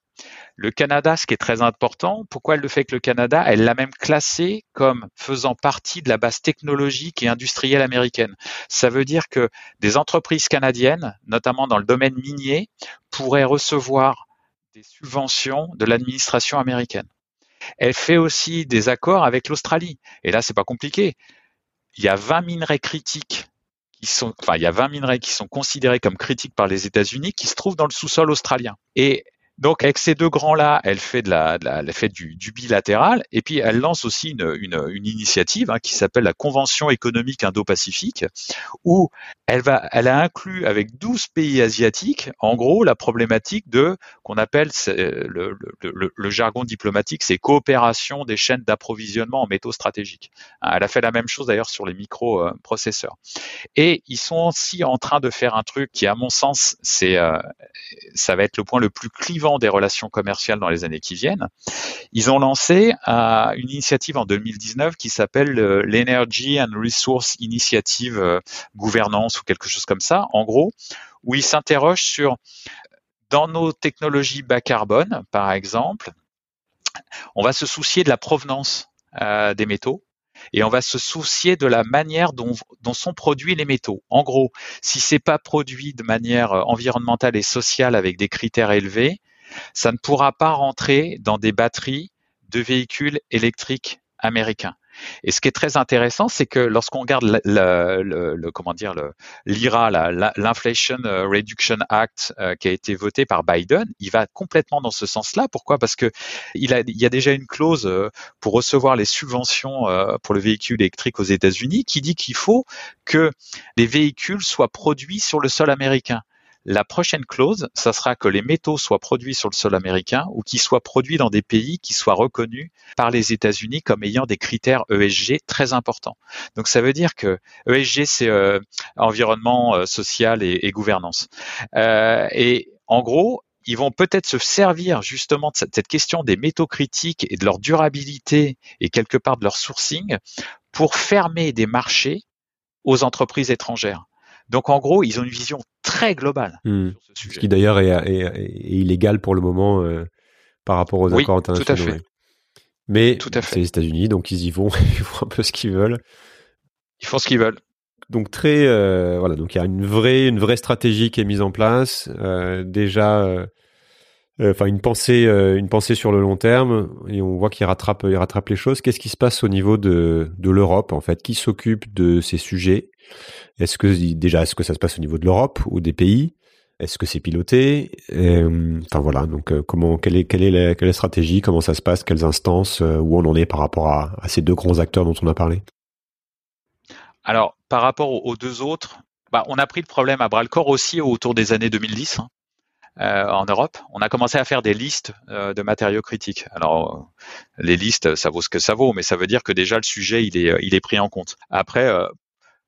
Le 0.56 0.72
Canada, 0.72 1.16
ce 1.16 1.28
qui 1.28 1.36
est 1.36 1.38
très 1.38 1.62
important, 1.62 2.26
pourquoi 2.32 2.56
elle 2.56 2.62
le 2.62 2.68
fait 2.68 2.80
avec 2.80 2.92
le 2.92 3.00
Canada? 3.00 3.44
Elle 3.46 3.64
l'a 3.64 3.76
même 3.76 3.92
classé 3.92 4.66
comme 4.74 5.08
faisant 5.16 5.54
partie 5.54 6.02
de 6.02 6.10
la 6.10 6.18
base 6.18 6.42
technologique 6.42 7.22
et 7.22 7.28
industrielle 7.28 7.84
américaine. 7.84 8.36
Ça 8.68 8.90
veut 8.90 9.06
dire 9.06 9.30
que 9.30 9.50
des 9.80 9.96
entreprises 9.96 10.48
canadiennes, 10.48 11.16
notamment 11.28 11.68
dans 11.68 11.78
le 11.78 11.86
domaine 11.86 12.16
minier, 12.16 12.68
pourraient 13.12 13.44
recevoir 13.44 14.26
des 14.74 14.82
subventions 14.82 15.70
de 15.76 15.86
l'administration 15.86 16.58
américaine. 16.58 17.08
Elle 17.78 17.94
fait 17.94 18.18
aussi 18.18 18.66
des 18.66 18.90
accords 18.90 19.24
avec 19.24 19.50
l'Australie. 19.50 20.00
Et 20.24 20.32
là, 20.32 20.42
c'est 20.42 20.56
pas 20.56 20.64
compliqué 20.64 21.16
il 21.98 22.04
y 22.04 22.08
a 22.08 22.16
20 22.16 22.42
minerais 22.42 22.80
critiques 22.80 23.46
qui 24.00 24.06
sont, 24.06 24.34
enfin, 24.40 24.56
il 24.56 24.62
y 24.62 24.66
a 24.66 24.72
20 24.72 24.90
minerais 24.90 25.20
qui 25.20 25.32
sont 25.32 25.48
considérés 25.48 26.00
comme 26.00 26.18
critiques 26.18 26.54
par 26.54 26.68
les 26.68 26.86
États-Unis 26.86 27.34
qui 27.34 27.48
se 27.48 27.56
trouvent 27.56 27.76
dans 27.76 27.88
le 27.88 27.92
sous-sol 27.92 28.30
australien. 28.30 28.76
Et 28.96 29.26
donc 29.58 29.84
avec 29.84 29.98
ces 29.98 30.16
deux 30.16 30.30
grands-là, 30.30 30.82
elle 30.84 31.00
fait 31.00 31.22
de 31.22 31.30
la, 31.30 31.58
elle 31.64 31.92
fait 31.94 32.10
du, 32.10 32.36
du, 32.36 32.52
bilatéral 32.52 33.24
et 33.32 33.42
puis 33.42 33.60
elle 33.60 33.80
lance 33.80 34.06
aussi 34.06 34.30
une, 34.30 34.56
une, 34.60 34.82
une 34.90 35.06
initiative 35.06 35.72
hein, 35.72 35.80
qui 35.80 35.94
s'appelle 35.94 36.24
la 36.24 36.34
Convention 36.34 36.90
économique 36.90 37.44
Indo-Pacifique 37.44 38.26
où 38.84 39.10
elle 39.48 39.62
va, 39.62 39.88
elle 39.94 40.10
a 40.10 40.22
inclus 40.22 40.66
avec 40.66 40.98
12 40.98 41.28
pays 41.28 41.62
asiatiques, 41.62 42.30
en 42.40 42.56
gros, 42.56 42.84
la 42.84 42.96
problématique 42.96 43.70
de 43.70 43.96
qu'on 44.24 44.36
appelle 44.36 44.70
le, 44.88 45.58
le, 45.82 46.12
le, 46.14 46.30
jargon 46.30 46.66
diplomatique, 46.66 47.24
c'est 47.24 47.38
coopération 47.38 48.26
des 48.26 48.36
chaînes 48.36 48.64
d'approvisionnement 48.68 49.44
en 49.44 49.48
métaux 49.48 49.72
stratégiques. 49.72 50.32
Hein, 50.62 50.72
elle 50.76 50.84
a 50.84 50.90
fait 50.90 51.00
la 51.00 51.12
même 51.12 51.30
chose 51.30 51.48
d'ailleurs 51.48 51.70
sur 51.70 51.86
les 51.86 51.94
microprocesseurs. 51.94 53.16
Et 53.78 54.04
ils 54.08 54.18
sont 54.18 54.48
aussi 54.50 54.84
en 54.84 54.98
train 54.98 55.22
de 55.22 55.30
faire 55.30 55.56
un 55.56 55.64
truc 55.64 55.92
qui, 55.94 56.08
à 56.08 56.16
mon 56.16 56.30
sens, 56.30 56.76
c'est, 56.82 57.16
euh, 57.18 57.40
ça 58.16 58.36
va 58.36 58.44
être 58.44 58.58
le 58.58 58.66
point 58.66 58.82
le 58.82 58.90
plus 58.90 59.10
clivant 59.10 59.47
des 59.58 59.70
relations 59.70 60.10
commerciales 60.10 60.60
dans 60.60 60.70
les 60.70 60.84
années 60.84 61.00
qui 61.00 61.16
viennent, 61.16 61.48
ils 62.12 62.30
ont 62.30 62.40
lancé 62.40 62.94
euh, 63.08 63.52
une 63.56 63.70
initiative 63.70 64.18
en 64.18 64.26
2019 64.26 64.96
qui 64.96 65.10
s'appelle 65.10 65.52
l'Energy 65.52 66.62
and 66.62 66.68
Resource 66.76 67.36
Initiative 67.40 68.20
euh, 68.20 68.40
Gouvernance 68.76 69.40
ou 69.40 69.44
quelque 69.44 69.70
chose 69.70 69.86
comme 69.86 70.02
ça, 70.02 70.28
en 70.34 70.44
gros, 70.44 70.72
où 71.24 71.36
ils 71.36 71.44
s'interrogent 71.44 72.04
sur 72.04 72.36
dans 73.30 73.48
nos 73.48 73.72
technologies 73.74 74.44
bas 74.44 74.62
carbone, 74.62 75.24
par 75.32 75.52
exemple, 75.52 76.12
on 77.36 77.44
va 77.44 77.54
se 77.54 77.66
soucier 77.66 78.04
de 78.04 78.10
la 78.10 78.18
provenance 78.18 78.90
euh, 79.22 79.54
des 79.54 79.66
métaux 79.66 80.04
et 80.54 80.64
on 80.64 80.70
va 80.70 80.82
se 80.82 80.98
soucier 80.98 81.56
de 81.56 81.68
la 81.68 81.84
manière 81.84 82.34
dont, 82.34 82.54
sont 82.94 83.14
produits 83.14 83.56
les 83.56 83.66
métaux. 83.66 84.04
En 84.10 84.24
gros, 84.24 84.52
si 84.82 85.00
c'est 85.00 85.20
pas 85.20 85.40
produit 85.40 85.94
de 85.94 86.04
manière 86.04 86.54
euh, 86.54 86.62
environnementale 86.64 87.36
et 87.36 87.42
sociale 87.42 87.96
avec 87.96 88.18
des 88.18 88.30
critères 88.30 88.72
élevés, 88.72 89.20
ça 89.74 89.92
ne 89.92 89.98
pourra 89.98 90.32
pas 90.32 90.52
rentrer 90.52 91.18
dans 91.22 91.38
des 91.38 91.52
batteries 91.52 92.12
de 92.50 92.60
véhicules 92.60 93.20
électriques 93.32 94.00
américains. 94.20 94.76
Et 95.24 95.32
ce 95.32 95.42
qui 95.42 95.48
est 95.48 95.52
très 95.52 95.78
intéressant, 95.78 96.28
c'est 96.28 96.46
que 96.46 96.60
lorsqu'on 96.60 97.02
regarde 97.02 97.40
le, 97.46 98.50
comment 98.52 98.74
dire 98.74 98.96
l'IRA, 99.46 100.12
l'Inflation 100.36 100.98
euh, 101.06 101.28
Reduction 101.28 101.78
Act 101.90 102.34
euh, 102.40 102.56
qui 102.56 102.68
a 102.68 102.72
été 102.72 102.96
voté 102.96 103.26
par 103.26 103.44
Biden, 103.44 103.86
il 104.00 104.10
va 104.10 104.28
complètement 104.28 104.82
dans 104.82 104.92
ce 104.92 105.06
sens-là. 105.06 105.48
Pourquoi? 105.52 105.78
Parce 105.78 105.96
que 105.96 106.12
il, 106.56 106.74
a, 106.74 106.80
il 106.80 106.98
y 106.98 107.06
a 107.06 107.10
déjà 107.10 107.32
une 107.32 107.46
clause 107.46 107.86
euh, 107.86 108.10
pour 108.40 108.54
recevoir 108.54 108.96
les 108.96 109.06
subventions 109.06 109.86
pour 110.24 110.34
le 110.34 110.42
véhicule 110.42 110.82
électrique 110.82 111.20
aux 111.20 111.24
États-Unis 111.24 111.86
qui 111.86 112.02
dit 112.02 112.16
qu'il 112.16 112.36
faut 112.36 112.66
que 113.06 113.32
les 113.76 113.86
véhicules 113.86 114.42
soient 114.42 114.70
produits 114.70 115.20
sur 115.20 115.40
le 115.40 115.50
sol 115.50 115.70
américain. 115.70 116.22
La 116.70 116.84
prochaine 116.84 117.24
clause, 117.24 117.70
ça 117.74 117.94
sera 117.94 118.18
que 118.18 118.28
les 118.28 118.42
métaux 118.42 118.78
soient 118.78 119.00
produits 119.00 119.34
sur 119.34 119.50
le 119.50 119.56
sol 119.56 119.74
américain 119.74 120.26
ou 120.34 120.42
qu'ils 120.42 120.60
soient 120.60 120.84
produits 120.84 121.16
dans 121.16 121.30
des 121.30 121.42
pays 121.42 121.80
qui 121.80 121.94
soient 121.94 122.14
reconnus 122.14 122.72
par 122.98 123.10
les 123.10 123.32
États-Unis 123.32 123.82
comme 123.82 124.04
ayant 124.04 124.26
des 124.26 124.36
critères 124.36 124.84
ESG 124.90 125.38
très 125.48 125.72
importants. 125.72 126.18
Donc 126.58 126.68
ça 126.68 126.82
veut 126.82 126.92
dire 126.92 127.16
que 127.16 127.40
ESG, 127.68 128.04
c'est 128.04 128.28
euh, 128.28 128.60
environnement 128.98 129.76
euh, 129.76 129.86
social 129.86 130.44
et, 130.44 130.72
gouvernance. 130.72 131.30
Euh, 131.78 132.28
et 132.32 132.70
en 132.88 133.02
gros, 133.02 133.44
ils 133.66 133.78
vont 133.78 133.92
peut-être 133.92 134.26
se 134.26 134.38
servir 134.38 135.02
justement 135.02 135.52
de 135.52 135.70
cette, 135.72 135.88
question 135.88 136.22
des 136.22 136.36
métaux 136.36 136.68
critiques 136.68 137.26
et 137.30 137.38
de 137.38 137.46
leur 137.46 137.60
durabilité 137.60 138.58
et 138.82 138.90
quelque 138.90 139.18
part 139.18 139.38
de 139.38 139.46
leur 139.46 139.56
sourcing 139.56 140.18
pour 140.74 140.96
fermer 140.96 141.54
des 141.54 141.66
marchés 141.66 142.24
aux 142.84 143.06
entreprises 143.06 143.52
étrangères. 143.52 144.07
Donc 144.50 144.70
en 144.70 144.80
gros, 144.80 145.04
ils 145.04 145.20
ont 145.20 145.24
une 145.24 145.30
vision 145.30 145.60
très 145.84 146.16
globale 146.16 146.60
hmm. 146.64 146.90
sur 146.92 147.02
ce 147.16 147.22
sujet. 147.22 147.36
Ce 147.36 147.40
qui 147.40 147.48
d'ailleurs 147.48 147.80
est, 147.80 148.52
illégal 148.54 149.20
pour 149.20 149.36
le 149.36 149.42
moment 149.42 149.84
euh, 149.84 150.06
par 150.66 150.78
rapport 150.78 151.00
aux 151.00 151.14
accords 151.14 151.38
internationaux. 151.38 151.84
Tout 151.84 151.90
à 151.90 151.94
fait. 151.94 152.04
Mais 152.90 153.18
c'est 153.22 153.56
les 153.58 153.68
États-Unis, 153.68 154.08
donc 154.08 154.32
ils 154.32 154.46
y 154.46 154.52
vont, 154.52 154.70
ils 154.98 155.04
font 155.04 155.26
un 155.26 155.30
peu 155.30 155.44
ce 155.44 155.52
qu'ils 155.52 155.72
veulent. 155.72 155.98
Ils 157.02 157.08
font 157.08 157.20
ce 157.20 157.28
qu'ils 157.28 157.40
veulent. 157.40 157.60
Donc 158.10 158.32
très 158.32 158.66
euh, 158.66 159.18
voilà, 159.20 159.36
donc 159.36 159.54
il 159.54 159.58
y 159.58 159.62
a 159.62 159.66
une 159.66 159.86
vraie 159.86 160.28
une 160.28 160.40
vraie 160.40 160.56
stratégie 160.56 161.12
qui 161.12 161.20
est 161.20 161.26
mise 161.26 161.42
en 161.42 161.52
place. 161.52 162.10
Euh, 162.20 162.64
déjà, 162.64 163.48
enfin 164.42 164.66
une 164.66 164.82
pensée 164.82 165.24
une 165.26 165.70
pensée 165.70 165.96
sur 165.96 166.12
le 166.12 166.22
long 166.22 166.38
terme 166.38 166.90
et 167.08 167.22
on 167.22 167.38
voit 167.38 167.50
qu'il 167.50 167.66
rattrape 167.66 168.06
il 168.08 168.16
rattrape 168.18 168.50
les 168.50 168.56
choses. 168.56 168.82
Qu'est-ce 168.82 169.00
qui 169.00 169.10
se 169.10 169.18
passe 169.18 169.44
au 169.44 169.48
niveau 169.48 169.78
de 169.78 170.32
de 170.38 170.50
l'Europe 170.52 170.94
en 170.94 171.02
fait? 171.02 171.22
Qui 171.24 171.34
s'occupe 171.34 171.94
de 171.94 172.22
ces 172.22 172.38
sujets? 172.38 172.92
Est-ce 173.60 173.78
que 173.78 173.88
déjà, 174.14 174.44
est-ce 174.44 174.56
que 174.56 174.64
ça 174.64 174.74
se 174.74 174.80
passe 174.80 174.98
au 174.98 175.02
niveau 175.02 175.18
de 175.18 175.26
l'Europe 175.26 175.60
ou 175.66 175.80
des 175.80 175.94
pays? 175.94 176.36
Est-ce 176.80 177.00
que 177.00 177.08
c'est 177.08 177.20
piloté? 177.20 177.92
Euh, 178.12 178.80
Enfin 178.86 179.00
voilà, 179.00 179.26
donc 179.26 179.52
euh, 179.52 179.64
comment, 179.64 179.98
quelle 179.98 180.16
est, 180.16 180.26
quelle 180.26 180.44
est 180.44 180.52
la, 180.52 180.76
quelle 180.76 180.88
est 180.88 180.90
la 180.90 180.94
stratégie? 180.94 181.42
Comment 181.42 181.62
ça 181.62 181.74
se 181.74 181.82
passe? 181.82 182.04
Quelles 182.04 182.24
instances 182.24 182.82
euh, 182.82 182.98
Où 182.98 183.18
on 183.18 183.26
en 183.26 183.36
est 183.36 183.48
par 183.48 183.60
rapport 183.60 183.88
à, 183.88 184.28
ces 184.28 184.42
deux 184.42 184.54
grands 184.54 184.78
acteurs 184.78 185.04
dont 185.04 185.16
on 185.22 185.28
a 185.28 185.34
parlé? 185.34 185.64
Alors, 187.24 187.58
par 187.68 187.82
rapport 187.82 188.26
aux, 188.26 188.36
deux 188.36 188.62
autres, 188.62 189.00
bah, 189.32 189.44
on 189.48 189.56
a 189.56 189.66
pris 189.66 189.82
le 189.82 189.88
problème 189.88 190.22
à 190.22 190.30
bras 190.30 190.44
le 190.44 190.50
corps 190.50 190.68
aussi 190.68 191.02
autour 191.02 191.34
des 191.34 191.52
années 191.52 191.72
2010. 191.72 192.20
Hein, 192.20 192.28
en 193.00 193.46
Europe, 193.46 193.78
on 193.94 194.00
a 194.00 194.10
commencé 194.10 194.38
à 194.38 194.46
faire 194.46 194.62
des 194.62 194.74
listes 194.74 195.14
de 195.30 195.62
matériaux 195.62 196.02
critiques. 196.02 196.46
Alors, 196.52 197.12
les 197.58 197.78
listes, 197.78 198.16
ça 198.16 198.30
vaut 198.30 198.42
ce 198.42 198.50
que 198.50 198.60
ça 198.60 198.74
vaut, 198.74 198.94
mais 198.94 199.04
ça 199.04 199.16
veut 199.16 199.28
dire 199.28 199.44
que 199.44 199.52
déjà 199.52 199.78
le 199.78 199.84
sujet, 199.84 200.26
il 200.26 200.38
est, 200.38 200.56
il 200.62 200.74
est 200.74 200.80
pris 200.80 201.00
en 201.00 201.10
compte. 201.10 201.36
Après, 201.50 201.90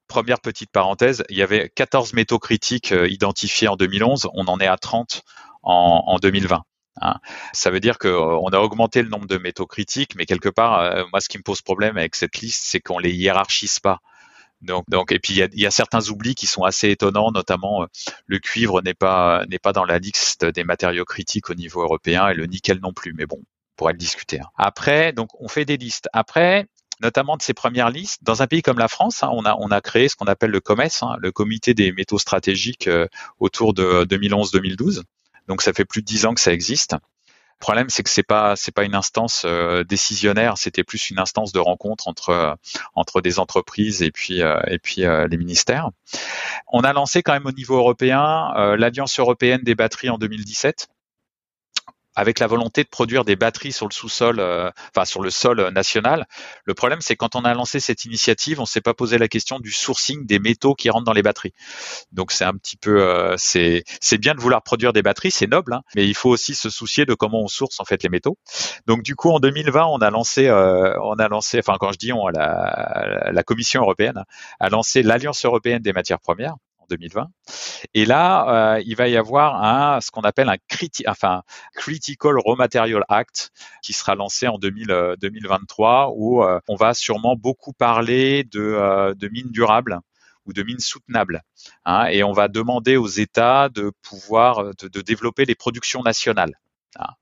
première 0.10 0.42
petite 0.42 0.72
parenthèse, 0.72 1.24
il 1.30 1.38
y 1.38 1.42
avait 1.42 1.70
14 1.70 2.12
métaux 2.14 2.40
critiques 2.40 2.92
euh, 2.92 3.08
identifiés 3.08 3.70
en 3.70 3.78
2011, 3.78 4.28
on 4.34 4.48
en 4.48 4.60
est 4.60 4.68
à 4.68 4.76
30 4.76 5.22
en, 5.62 6.18
2020. 6.20 6.64
Hein. 7.02 7.16
Ça 7.54 7.70
veut 7.70 7.80
dire 7.80 8.00
qu'on 8.00 8.10
euh, 8.10 8.58
a 8.58 8.60
augmenté 8.60 9.02
le 9.04 9.10
nombre 9.10 9.28
de 9.28 9.38
métaux 9.38 9.68
critiques, 9.68 10.16
mais 10.16 10.26
quelque 10.26 10.50
part, 10.50 10.80
euh, 10.80 11.04
moi, 11.12 11.22
ce 11.22 11.30
qui 11.30 11.38
me 11.38 11.44
pose 11.44 11.62
problème 11.62 11.98
avec 11.98 12.16
cette 12.16 12.40
liste, 12.40 12.64
c'est 12.66 12.82
qu'on 12.82 12.98
les 12.98 13.12
hiérarchise 13.12 13.80
pas. 13.80 14.00
Donc, 14.62 14.86
donc, 14.90 15.12
et 15.12 15.20
puis 15.20 15.34
il 15.34 15.60
y 15.60 15.66
a, 15.66 15.72
certains 15.72 16.10
oublis 16.10 16.36
qui 16.36 16.46
sont 16.46 16.64
assez 16.64 16.90
étonnants, 16.90 17.32
notamment 17.32 17.86
le 18.26 18.40
cuivre 18.40 18.82
n'est 18.82 18.94
pas 18.94 19.46
n'est 19.48 19.60
pas 19.60 19.72
dans 19.72 19.86
la 19.86 20.00
liste 20.00 20.44
des 20.44 20.66
matériaux 20.66 21.06
critiques 21.06 21.50
au 21.50 21.54
niveau 21.54 21.82
européen 21.82 22.28
et 22.28 22.34
le 22.34 22.46
nickel 22.46 22.80
non 22.82 22.92
plus. 22.92 23.14
Mais 23.14 23.26
bon, 23.26 23.38
on 23.40 23.46
pourrait 23.78 23.94
le 23.94 24.00
discuter. 24.00 24.42
Hein. 24.42 24.50
Après, 24.58 25.14
donc 25.14 25.30
on 25.40 25.48
fait 25.48 25.64
des 25.64 25.78
listes. 25.78 26.10
Après, 26.12 26.68
notamment 27.02 27.38
de 27.38 27.42
ces 27.42 27.54
premières 27.54 27.90
listes. 27.90 28.24
Dans 28.24 28.42
un 28.42 28.48
pays 28.48 28.62
comme 28.62 28.78
la 28.78 28.88
France, 28.88 29.24
hein, 29.24 29.30
on, 29.32 29.46
a, 29.46 29.56
on 29.60 29.72
a 29.72 29.82
créé 29.82 30.10
ce 30.10 30.16
qu'on 30.16 30.26
appelle 30.26 30.52
le 30.52 30.60
COMES, 30.60 30.90
hein, 31.02 31.16
le 31.20 31.32
Comité 31.32 31.74
des 31.74 31.92
métaux 31.92 32.20
stratégiques 32.20 32.88
euh, 32.88 33.08
autour 33.40 33.74
de 33.74 34.06
2011-2012. 34.06 35.04
Donc 35.48 35.62
ça 35.62 35.74
fait 35.74 35.86
plus 35.86 36.02
de 36.02 36.06
dix 36.06 36.26
ans 36.26 36.34
que 36.34 36.42
ça 36.42 36.54
existe. 36.54 36.96
Le 37.60 37.66
problème, 37.66 37.90
c'est 37.90 38.04
que 38.04 38.10
c'est 38.10 38.24
pas 38.24 38.56
pas 38.74 38.84
une 38.84 38.96
instance 38.96 39.44
euh, 39.46 39.84
décisionnaire, 39.84 40.58
c'était 40.58 40.84
plus 40.84 41.10
une 41.10 41.20
instance 41.20 41.52
de 41.52 41.60
rencontre 41.60 42.08
entre 42.08 42.30
euh, 42.30 43.22
des 43.22 43.40
entreprises 43.40 44.02
et 44.02 44.12
puis 44.12 44.40
et 44.40 44.80
puis 44.80 45.02
les 45.02 45.38
ministères. 45.38 45.90
On 46.72 46.82
a 46.82 46.94
lancé 46.94 47.22
quand 47.22 47.34
même 47.34 47.46
au 47.46 47.52
niveau 47.52 47.76
européen 47.76 48.54
l'Alliance 48.78 49.20
européenne 49.20 49.62
des 49.64 49.76
batteries 49.76 50.10
en 50.10 50.18
2017 50.18 50.88
avec 52.20 52.40
la 52.40 52.48
volonté 52.48 52.84
de 52.84 52.90
produire 52.90 53.24
des 53.24 53.38
batteries 53.38 53.72
sur 53.72 53.88
le 53.88 53.94
sous-sol, 53.94 54.42
euh, 54.42 54.70
enfin 54.94 55.06
sur 55.06 55.22
le 55.22 55.30
sol 55.30 55.70
national. 55.70 56.28
Le 56.66 56.74
problème, 56.74 57.00
c'est 57.00 57.16
quand 57.16 57.38
on 57.38 57.46
a 57.46 57.54
lancé 57.54 57.80
cette 57.80 58.04
initiative, 58.04 58.60
on 58.60 58.66
s'est 58.66 58.82
pas 58.82 58.94
posé 58.94 59.18
la 59.18 59.30
question 59.30 59.58
du 59.58 59.72
sourcing 59.72 60.26
des 60.26 60.38
métaux 60.38 60.76
qui 60.76 60.90
rentrent 60.90 61.06
dans 61.06 61.14
les 61.14 61.22
batteries. 61.22 61.54
Donc 62.12 62.34
c'est 62.34 62.44
un 62.44 62.52
petit 62.56 62.76
peu, 62.76 63.02
euh, 63.02 63.36
c'est 63.38 63.86
c'est 64.02 64.18
bien 64.18 64.36
de 64.36 64.42
vouloir 64.42 64.64
produire 64.64 64.92
des 64.92 65.02
batteries, 65.02 65.32
c'est 65.32 65.48
noble, 65.48 65.74
hein, 65.74 65.82
mais 65.96 66.06
il 66.06 66.14
faut 66.14 66.30
aussi 66.30 66.56
se 66.56 66.70
soucier 66.70 67.06
de 67.06 67.14
comment 67.14 67.42
on 67.42 67.48
source 67.48 67.80
en 67.80 67.86
fait 67.86 68.04
les 68.04 68.10
métaux. 68.10 68.38
Donc 68.86 69.02
du 69.02 69.16
coup, 69.16 69.30
en 69.30 69.40
2020, 69.40 69.86
on 69.86 70.00
a 70.00 70.10
lancé, 70.10 70.48
euh, 70.48 71.00
on 71.02 71.16
a 71.20 71.30
lancé, 71.30 71.60
enfin 71.60 71.78
quand 71.80 71.94
je 71.94 72.00
dis 72.00 72.12
on, 72.12 72.28
la 72.28 73.44
Commission 73.46 73.82
européenne 73.82 74.26
a 74.60 74.70
lancé 74.70 75.04
l'Alliance 75.04 75.46
européenne 75.46 75.82
des 75.82 75.94
matières 75.94 76.20
premières 76.20 76.56
2020. 76.90 77.28
Et 77.94 78.06
là, 78.06 78.76
euh, 78.76 78.84
il 78.86 78.96
va 78.96 79.08
y 79.08 79.18
avoir 79.18 80.02
ce 80.02 80.12
qu'on 80.12 80.22
appelle 80.22 80.50
un 80.50 80.58
enfin, 81.08 81.44
Critical 81.74 82.36
Raw 82.38 82.56
Material 82.56 83.04
Act 83.10 83.52
qui 83.82 83.94
sera 83.94 84.16
lancé 84.16 84.48
en 84.48 84.58
2023 84.58 86.08
euh, 86.10 86.14
où 86.16 86.44
euh, 86.44 86.60
on 86.68 86.76
va 86.76 86.94
sûrement 86.94 87.36
beaucoup 87.36 87.74
parler 87.74 88.44
de, 88.44 89.14
de 89.18 89.28
mines 89.30 89.52
durables 89.52 90.00
ou 90.46 90.54
de 90.54 90.64
mines 90.64 90.80
soutenables. 90.80 91.44
Hein, 91.86 92.06
et 92.08 92.24
on 92.24 92.34
va 92.34 92.48
demander 92.48 92.98
aux 92.98 93.08
États 93.08 93.70
de 93.70 93.92
pouvoir 94.02 94.64
de, 94.64 95.02
développer 95.02 95.46
les 95.46 95.56
productions 95.56 96.02
nationales. 96.02 96.60
Hein. 96.98 97.14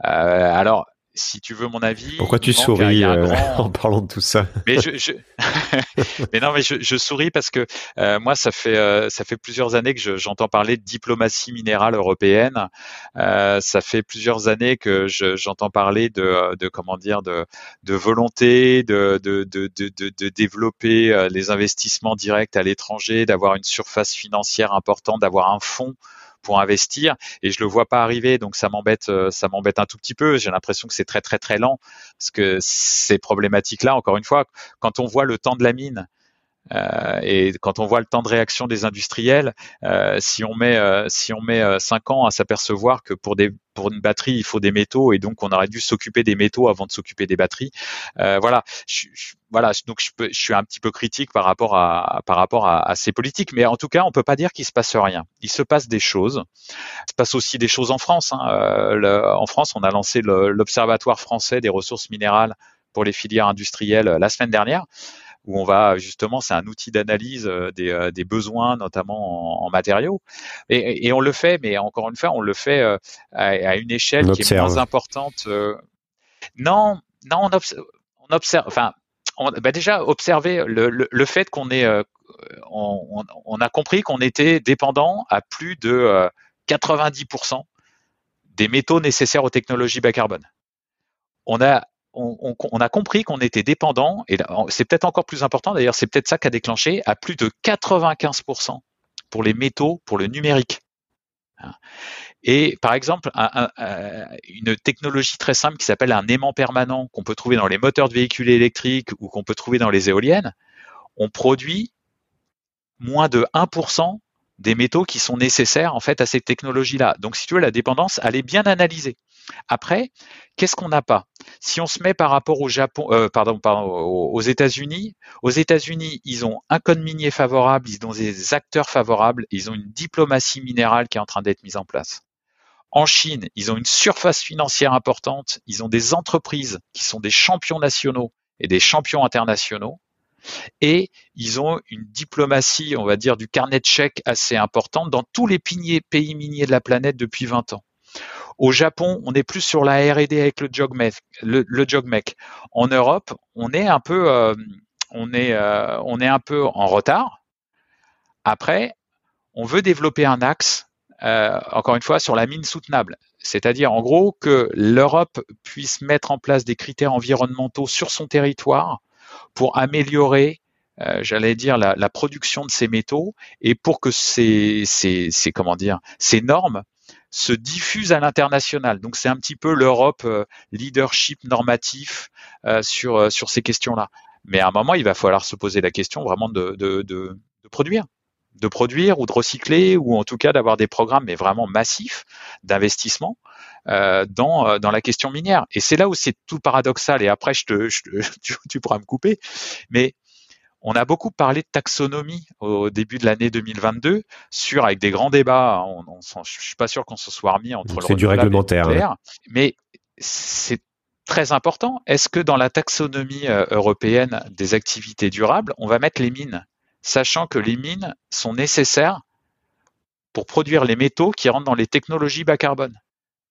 alors, 0.00 0.86
si 1.18 1.40
tu 1.40 1.54
veux 1.54 1.68
mon 1.68 1.80
avis. 1.80 2.16
Pourquoi 2.16 2.38
tu 2.38 2.52
souris 2.52 3.04
euh, 3.04 3.26
en 3.58 3.70
parlant 3.70 4.00
de 4.00 4.06
tout 4.06 4.20
ça? 4.20 4.46
Mais 4.66 4.80
je, 4.80 5.12
mais 6.32 6.40
non, 6.40 6.52
mais 6.52 6.62
je, 6.62 6.96
souris 6.96 7.30
parce 7.30 7.50
que 7.50 7.66
euh, 7.98 8.18
moi, 8.20 8.34
ça 8.34 8.50
fait 8.50 8.76
euh, 8.76 9.10
ça 9.10 9.24
fait 9.24 9.36
plusieurs 9.36 9.74
années 9.74 9.94
que 9.94 10.16
j'entends 10.16 10.48
parler 10.48 10.76
de 10.76 10.82
diplomatie 10.82 11.52
minérale 11.52 11.94
européenne. 11.94 12.68
ça 13.14 13.80
fait 13.80 14.02
plusieurs 14.02 14.48
années 14.48 14.76
que 14.76 15.06
j'entends 15.08 15.70
parler 15.70 16.08
de, 16.08 16.56
de 16.56 16.68
comment 16.68 16.96
dire 16.96 17.22
de, 17.22 17.44
de 17.82 17.94
volonté 17.94 18.82
de, 18.82 19.20
de, 19.22 19.44
de, 19.44 19.70
de, 19.76 19.90
de 20.16 20.28
développer 20.28 21.28
les 21.30 21.50
investissements 21.50 22.16
directs 22.16 22.56
à 22.56 22.62
l'étranger, 22.62 23.26
d'avoir 23.26 23.56
une 23.56 23.64
surface 23.64 24.14
financière 24.14 24.72
importante, 24.72 25.20
d'avoir 25.20 25.52
un 25.52 25.58
fonds 25.60 25.94
pour 26.42 26.60
investir 26.60 27.16
et 27.42 27.50
je 27.50 27.60
le 27.60 27.66
vois 27.66 27.86
pas 27.86 28.02
arriver 28.02 28.38
donc 28.38 28.56
ça 28.56 28.68
m'embête 28.68 29.08
euh, 29.08 29.30
ça 29.30 29.48
m'embête 29.48 29.78
un 29.78 29.86
tout 29.86 29.98
petit 29.98 30.14
peu. 30.14 30.38
J'ai 30.38 30.50
l'impression 30.50 30.88
que 30.88 30.94
c'est 30.94 31.04
très 31.04 31.20
très 31.20 31.38
très 31.38 31.58
lent 31.58 31.78
parce 32.18 32.30
que 32.30 32.58
ces 32.60 33.18
problématiques 33.18 33.82
là 33.82 33.96
encore 33.96 34.16
une 34.16 34.24
fois 34.24 34.46
quand 34.80 34.98
on 34.98 35.06
voit 35.06 35.24
le 35.24 35.38
temps 35.38 35.56
de 35.56 35.64
la 35.64 35.72
mine 35.72 36.08
euh, 36.72 37.20
et 37.22 37.52
quand 37.60 37.78
on 37.78 37.86
voit 37.86 38.00
le 38.00 38.06
temps 38.06 38.20
de 38.20 38.28
réaction 38.28 38.66
des 38.66 38.84
industriels, 38.84 39.54
euh, 39.84 40.18
si 40.20 40.44
on 40.44 40.54
met 40.54 40.78
si 41.08 41.32
on 41.32 41.40
met 41.40 41.62
cinq 41.80 42.10
ans 42.10 42.26
à 42.26 42.30
s'apercevoir 42.30 43.02
que 43.02 43.14
pour 43.14 43.36
des 43.36 43.50
pour 43.78 43.92
une 43.92 44.00
batterie, 44.00 44.32
il 44.32 44.42
faut 44.42 44.58
des 44.58 44.72
métaux 44.72 45.12
et 45.12 45.20
donc 45.20 45.40
on 45.44 45.50
aurait 45.50 45.68
dû 45.68 45.78
s'occuper 45.78 46.24
des 46.24 46.34
métaux 46.34 46.68
avant 46.68 46.84
de 46.84 46.90
s'occuper 46.90 47.28
des 47.28 47.36
batteries. 47.36 47.70
Euh, 48.18 48.40
voilà, 48.40 48.64
je, 48.88 49.06
voilà, 49.52 49.70
donc 49.86 50.00
je, 50.00 50.10
suis 50.32 50.52
un 50.52 50.64
petit 50.64 50.80
peu 50.80 50.90
critique 50.90 51.32
par 51.32 51.44
rapport 51.44 51.76
à 51.76 52.92
ces 52.96 53.12
politiques, 53.12 53.52
mais 53.52 53.66
en 53.66 53.76
tout 53.76 53.86
cas, 53.86 54.02
on 54.04 54.10
peut 54.10 54.24
pas 54.24 54.34
dire 54.34 54.50
qu'il 54.50 54.64
se 54.64 54.72
passe 54.72 54.96
rien. 54.96 55.26
Il 55.42 55.48
se 55.48 55.62
passe 55.62 55.86
des 55.86 56.00
choses. 56.00 56.42
Il 56.70 57.10
se 57.10 57.14
passe 57.14 57.36
aussi 57.36 57.56
des 57.58 57.68
choses 57.68 57.92
en 57.92 57.98
France. 57.98 58.32
Hein. 58.32 58.40
Euh, 58.50 59.32
en 59.32 59.46
France, 59.46 59.74
on 59.76 59.84
a 59.84 59.90
lancé 59.90 60.22
l'Observatoire 60.22 61.20
français 61.20 61.60
des 61.60 61.68
ressources 61.68 62.10
minérales 62.10 62.56
pour 62.92 63.04
les 63.04 63.12
filières 63.12 63.46
industrielles 63.46 64.16
la 64.18 64.28
semaine 64.28 64.50
dernière 64.50 64.86
où 65.48 65.58
on 65.58 65.64
va 65.64 65.96
justement, 65.96 66.40
c'est 66.40 66.54
un 66.54 66.66
outil 66.66 66.90
d'analyse 66.92 67.46
euh, 67.46 67.72
euh, 67.80 68.10
des, 68.10 68.24
besoins, 68.24 68.76
notamment 68.76 69.64
en, 69.64 69.70
matériaux. 69.70 70.20
Et, 70.68 71.10
on 71.10 71.20
le 71.20 71.32
fait, 71.32 71.58
mais 71.60 71.78
encore 71.78 72.10
une 72.10 72.16
fois, 72.16 72.30
on 72.32 72.40
le 72.40 72.52
fait 72.52 72.80
euh, 72.80 72.98
à, 73.32 73.76
une 73.76 73.90
échelle 73.90 74.30
qui 74.32 74.42
est 74.42 74.56
moins 74.58 74.76
importante. 74.76 75.48
Non, 76.56 77.00
non, 77.30 77.48
on, 77.50 78.34
observe, 78.34 78.64
enfin, 78.66 78.92
bah 79.60 79.72
déjà 79.72 80.04
observer 80.04 80.64
le, 80.66 81.24
fait 81.24 81.48
qu'on 81.48 81.70
est, 81.70 81.86
on, 82.70 83.56
a 83.60 83.68
compris 83.70 84.02
qu'on 84.02 84.18
était 84.18 84.60
dépendant 84.60 85.24
à 85.30 85.40
plus 85.40 85.76
de 85.76 86.28
90% 86.68 87.62
des 88.44 88.68
métaux 88.68 89.00
nécessaires 89.00 89.44
aux 89.44 89.50
technologies 89.50 90.00
bas 90.00 90.12
carbone. 90.12 90.44
On 91.46 91.62
a 91.62 91.86
on, 92.18 92.78
a 92.80 92.88
compris 92.88 93.22
qu'on 93.22 93.38
était 93.38 93.62
dépendant, 93.62 94.24
et 94.28 94.38
c'est 94.68 94.84
peut-être 94.84 95.04
encore 95.04 95.24
plus 95.24 95.42
important 95.42 95.72
d'ailleurs, 95.72 95.94
c'est 95.94 96.06
peut-être 96.06 96.28
ça 96.28 96.38
qui 96.38 96.46
a 96.46 96.50
déclenché, 96.50 97.02
à 97.06 97.14
plus 97.16 97.36
de 97.36 97.50
95% 97.64 98.80
pour 99.30 99.42
les 99.42 99.54
métaux, 99.54 100.02
pour 100.04 100.18
le 100.18 100.26
numérique. 100.26 100.80
Et 102.44 102.76
par 102.80 102.94
exemple, 102.94 103.30
une 104.48 104.76
technologie 104.76 105.38
très 105.38 105.54
simple 105.54 105.76
qui 105.76 105.84
s'appelle 105.84 106.12
un 106.12 106.26
aimant 106.28 106.52
permanent 106.52 107.08
qu'on 107.08 107.24
peut 107.24 107.34
trouver 107.34 107.56
dans 107.56 107.66
les 107.66 107.78
moteurs 107.78 108.08
de 108.08 108.14
véhicules 108.14 108.48
électriques 108.48 109.10
ou 109.18 109.28
qu'on 109.28 109.42
peut 109.42 109.54
trouver 109.54 109.78
dans 109.78 109.90
les 109.90 110.08
éoliennes, 110.08 110.54
on 111.16 111.28
produit 111.28 111.92
moins 113.00 113.28
de 113.28 113.46
1% 113.54 114.18
des 114.58 114.74
métaux 114.74 115.04
qui 115.04 115.18
sont 115.18 115.36
nécessaires 115.36 115.94
en 115.94 116.00
fait 116.00 116.20
à 116.20 116.26
cette 116.26 116.44
technologie-là. 116.44 117.16
Donc 117.18 117.36
si 117.36 117.46
tu 117.46 117.54
veux, 117.54 117.60
la 117.60 117.70
dépendance, 117.70 118.20
elle 118.22 118.36
est 118.36 118.42
bien 118.42 118.62
analysée. 118.62 119.16
Après, 119.68 120.10
qu'est-ce 120.56 120.76
qu'on 120.76 120.88
n'a 120.88 121.02
pas? 121.02 121.26
Si 121.60 121.80
on 121.80 121.86
se 121.86 122.02
met 122.02 122.14
par 122.14 122.30
rapport 122.30 122.60
au 122.60 122.68
Japon, 122.68 123.08
euh, 123.10 123.28
aux 123.34 124.40
États-Unis, 124.40 125.14
aux 125.42 125.50
États-Unis, 125.50 126.20
ils 126.24 126.44
ont 126.44 126.60
un 126.68 126.78
code 126.78 127.00
minier 127.00 127.30
favorable, 127.30 127.88
ils 127.88 128.04
ont 128.06 128.12
des 128.12 128.54
acteurs 128.54 128.88
favorables, 128.88 129.46
ils 129.50 129.70
ont 129.70 129.74
une 129.74 129.90
diplomatie 129.90 130.60
minérale 130.60 131.08
qui 131.08 131.18
est 131.18 131.20
en 131.20 131.26
train 131.26 131.42
d'être 131.42 131.62
mise 131.62 131.76
en 131.76 131.84
place. 131.84 132.22
En 132.90 133.04
Chine, 133.04 133.48
ils 133.54 133.70
ont 133.70 133.76
une 133.76 133.84
surface 133.84 134.40
financière 134.40 134.94
importante, 134.94 135.60
ils 135.66 135.84
ont 135.84 135.88
des 135.88 136.14
entreprises 136.14 136.78
qui 136.94 137.04
sont 137.04 137.20
des 137.20 137.30
champions 137.30 137.78
nationaux 137.78 138.32
et 138.60 138.66
des 138.66 138.80
champions 138.80 139.24
internationaux, 139.24 140.00
et 140.80 141.10
ils 141.34 141.60
ont 141.60 141.80
une 141.90 142.04
diplomatie, 142.04 142.94
on 142.96 143.04
va 143.04 143.16
dire, 143.16 143.36
du 143.36 143.48
carnet 143.48 143.80
de 143.80 143.84
chèques 143.86 144.22
assez 144.24 144.56
importante 144.56 145.10
dans 145.10 145.24
tous 145.32 145.46
les 145.46 145.58
pays 145.58 146.34
miniers 146.34 146.66
de 146.66 146.70
la 146.70 146.80
planète 146.80 147.16
depuis 147.16 147.44
20 147.44 147.72
ans. 147.74 147.84
Au 148.58 148.72
Japon, 148.72 149.22
on 149.24 149.32
est 149.34 149.44
plus 149.44 149.60
sur 149.60 149.84
la 149.84 150.12
R&D 150.12 150.40
avec 150.40 150.60
le 150.60 150.68
jogmec. 150.70 151.14
Le, 151.42 151.64
En 152.72 152.88
Europe, 152.88 153.32
on 153.54 153.70
est 153.70 153.86
un 153.86 154.00
peu, 154.00 154.28
euh, 154.28 154.54
on 155.12 155.32
est, 155.32 155.52
euh, 155.52 156.00
on 156.02 156.20
est 156.20 156.26
un 156.26 156.40
peu 156.40 156.64
en 156.64 156.86
retard. 156.86 157.44
Après, 158.44 158.94
on 159.54 159.64
veut 159.64 159.80
développer 159.80 160.24
un 160.24 160.42
axe, 160.42 160.88
euh, 161.22 161.60
encore 161.70 161.94
une 161.94 162.02
fois, 162.02 162.18
sur 162.18 162.34
la 162.34 162.48
mine 162.48 162.64
soutenable. 162.64 163.16
C'est-à-dire, 163.38 163.92
en 163.92 164.02
gros, 164.02 164.32
que 164.32 164.68
l'Europe 164.74 165.40
puisse 165.62 166.00
mettre 166.00 166.32
en 166.32 166.38
place 166.38 166.64
des 166.64 166.74
critères 166.74 167.12
environnementaux 167.12 167.86
sur 167.86 168.10
son 168.10 168.26
territoire 168.26 169.00
pour 169.54 169.78
améliorer 169.78 170.60
j'allais 171.20 171.54
dire 171.54 171.78
la, 171.78 171.94
la, 171.96 172.08
production 172.08 172.66
de 172.66 172.72
ces 172.72 172.88
métaux 172.88 173.36
et 173.60 173.76
pour 173.76 174.00
que 174.00 174.10
ces, 174.10 174.82
ces, 174.84 175.28
ces 175.30 175.52
comment 175.52 175.76
dire 175.76 176.00
ces 176.18 176.40
normes 176.40 176.82
se 177.30 177.52
diffuse 177.52 178.12
à 178.12 178.20
l'international. 178.20 179.00
Donc 179.00 179.16
c'est 179.16 179.28
un 179.28 179.36
petit 179.36 179.56
peu 179.56 179.74
l'Europe 179.74 180.22
euh, 180.24 180.44
leadership 180.72 181.42
normatif 181.44 182.30
euh, 182.64 182.82
sur, 182.82 183.16
euh, 183.16 183.30
sur 183.30 183.50
ces 183.50 183.62
questions-là. 183.62 184.08
Mais 184.44 184.60
à 184.60 184.68
un 184.68 184.70
moment, 184.70 184.94
il 184.94 185.04
va 185.04 185.14
falloir 185.14 185.44
se 185.44 185.56
poser 185.56 185.80
la 185.80 185.90
question 185.90 186.24
vraiment 186.24 186.48
de, 186.48 186.74
de, 186.78 187.38
produire 187.70 188.04
de 188.54 188.66
produire 188.66 189.20
ou 189.20 189.26
de 189.26 189.30
recycler 189.30 189.96
ou 189.96 190.16
en 190.16 190.24
tout 190.24 190.36
cas 190.36 190.52
d'avoir 190.52 190.76
des 190.76 190.88
programmes 190.88 191.24
mais 191.26 191.36
vraiment 191.36 191.68
massifs 191.68 192.24
d'investissement 192.64 193.36
dans, 193.86 194.78
dans 194.80 194.90
la 194.90 195.00
question 195.00 195.30
minière. 195.30 195.66
Et 195.70 195.80
c'est 195.80 195.96
là 195.96 196.08
où 196.08 196.14
c'est 196.14 196.34
tout 196.46 196.58
paradoxal. 196.58 197.22
Et 197.22 197.28
après, 197.28 197.54
je 197.54 197.64
te, 197.64 197.88
je, 197.88 198.02
tu, 198.42 198.56
tu, 198.68 198.80
pourras 198.80 198.98
me 198.98 199.04
couper. 199.04 199.38
Mais 199.90 200.14
on 200.80 200.92
a 200.92 201.04
beaucoup 201.04 201.30
parlé 201.30 201.62
de 201.62 201.68
taxonomie 201.70 202.46
au 202.60 202.90
début 202.90 203.18
de 203.18 203.26
l'année 203.26 203.50
2022 203.50 204.22
sur 204.50 204.84
avec 204.84 204.98
des 204.98 205.10
grands 205.10 205.30
débats. 205.30 205.84
On, 205.86 206.04
on, 206.06 206.42
je 206.44 206.60
suis 206.60 206.76
pas 206.76 206.88
sûr 206.88 207.04
qu'on 207.04 207.16
se 207.16 207.30
soit 207.30 207.52
remis 207.52 207.74
entre 207.74 208.00
C'est 208.02 208.14
du 208.14 208.26
réglementaire. 208.26 209.16
Mais 209.50 209.74
c'est 210.18 210.80
très 211.26 211.52
important. 211.52 212.00
Est-ce 212.06 212.28
que 212.28 212.40
dans 212.40 212.56
la 212.56 212.70
taxonomie 212.70 213.46
euh, 213.48 213.66
européenne 213.70 214.44
des 214.50 214.74
activités 214.74 215.30
durables, 215.30 215.74
on 215.78 215.86
va 215.86 215.98
mettre 215.98 216.22
les 216.22 216.30
mines, 216.30 216.64
sachant 217.02 217.46
que 217.46 217.58
les 217.58 217.76
mines 217.76 218.14
sont 218.30 218.54
nécessaires 218.54 219.20
pour 220.32 220.46
produire 220.46 220.84
les 220.84 220.96
métaux 220.96 221.32
qui 221.32 221.48
rentrent 221.48 221.64
dans 221.64 221.74
les 221.74 221.86
technologies 221.86 222.44
bas 222.44 222.56
carbone? 222.56 222.98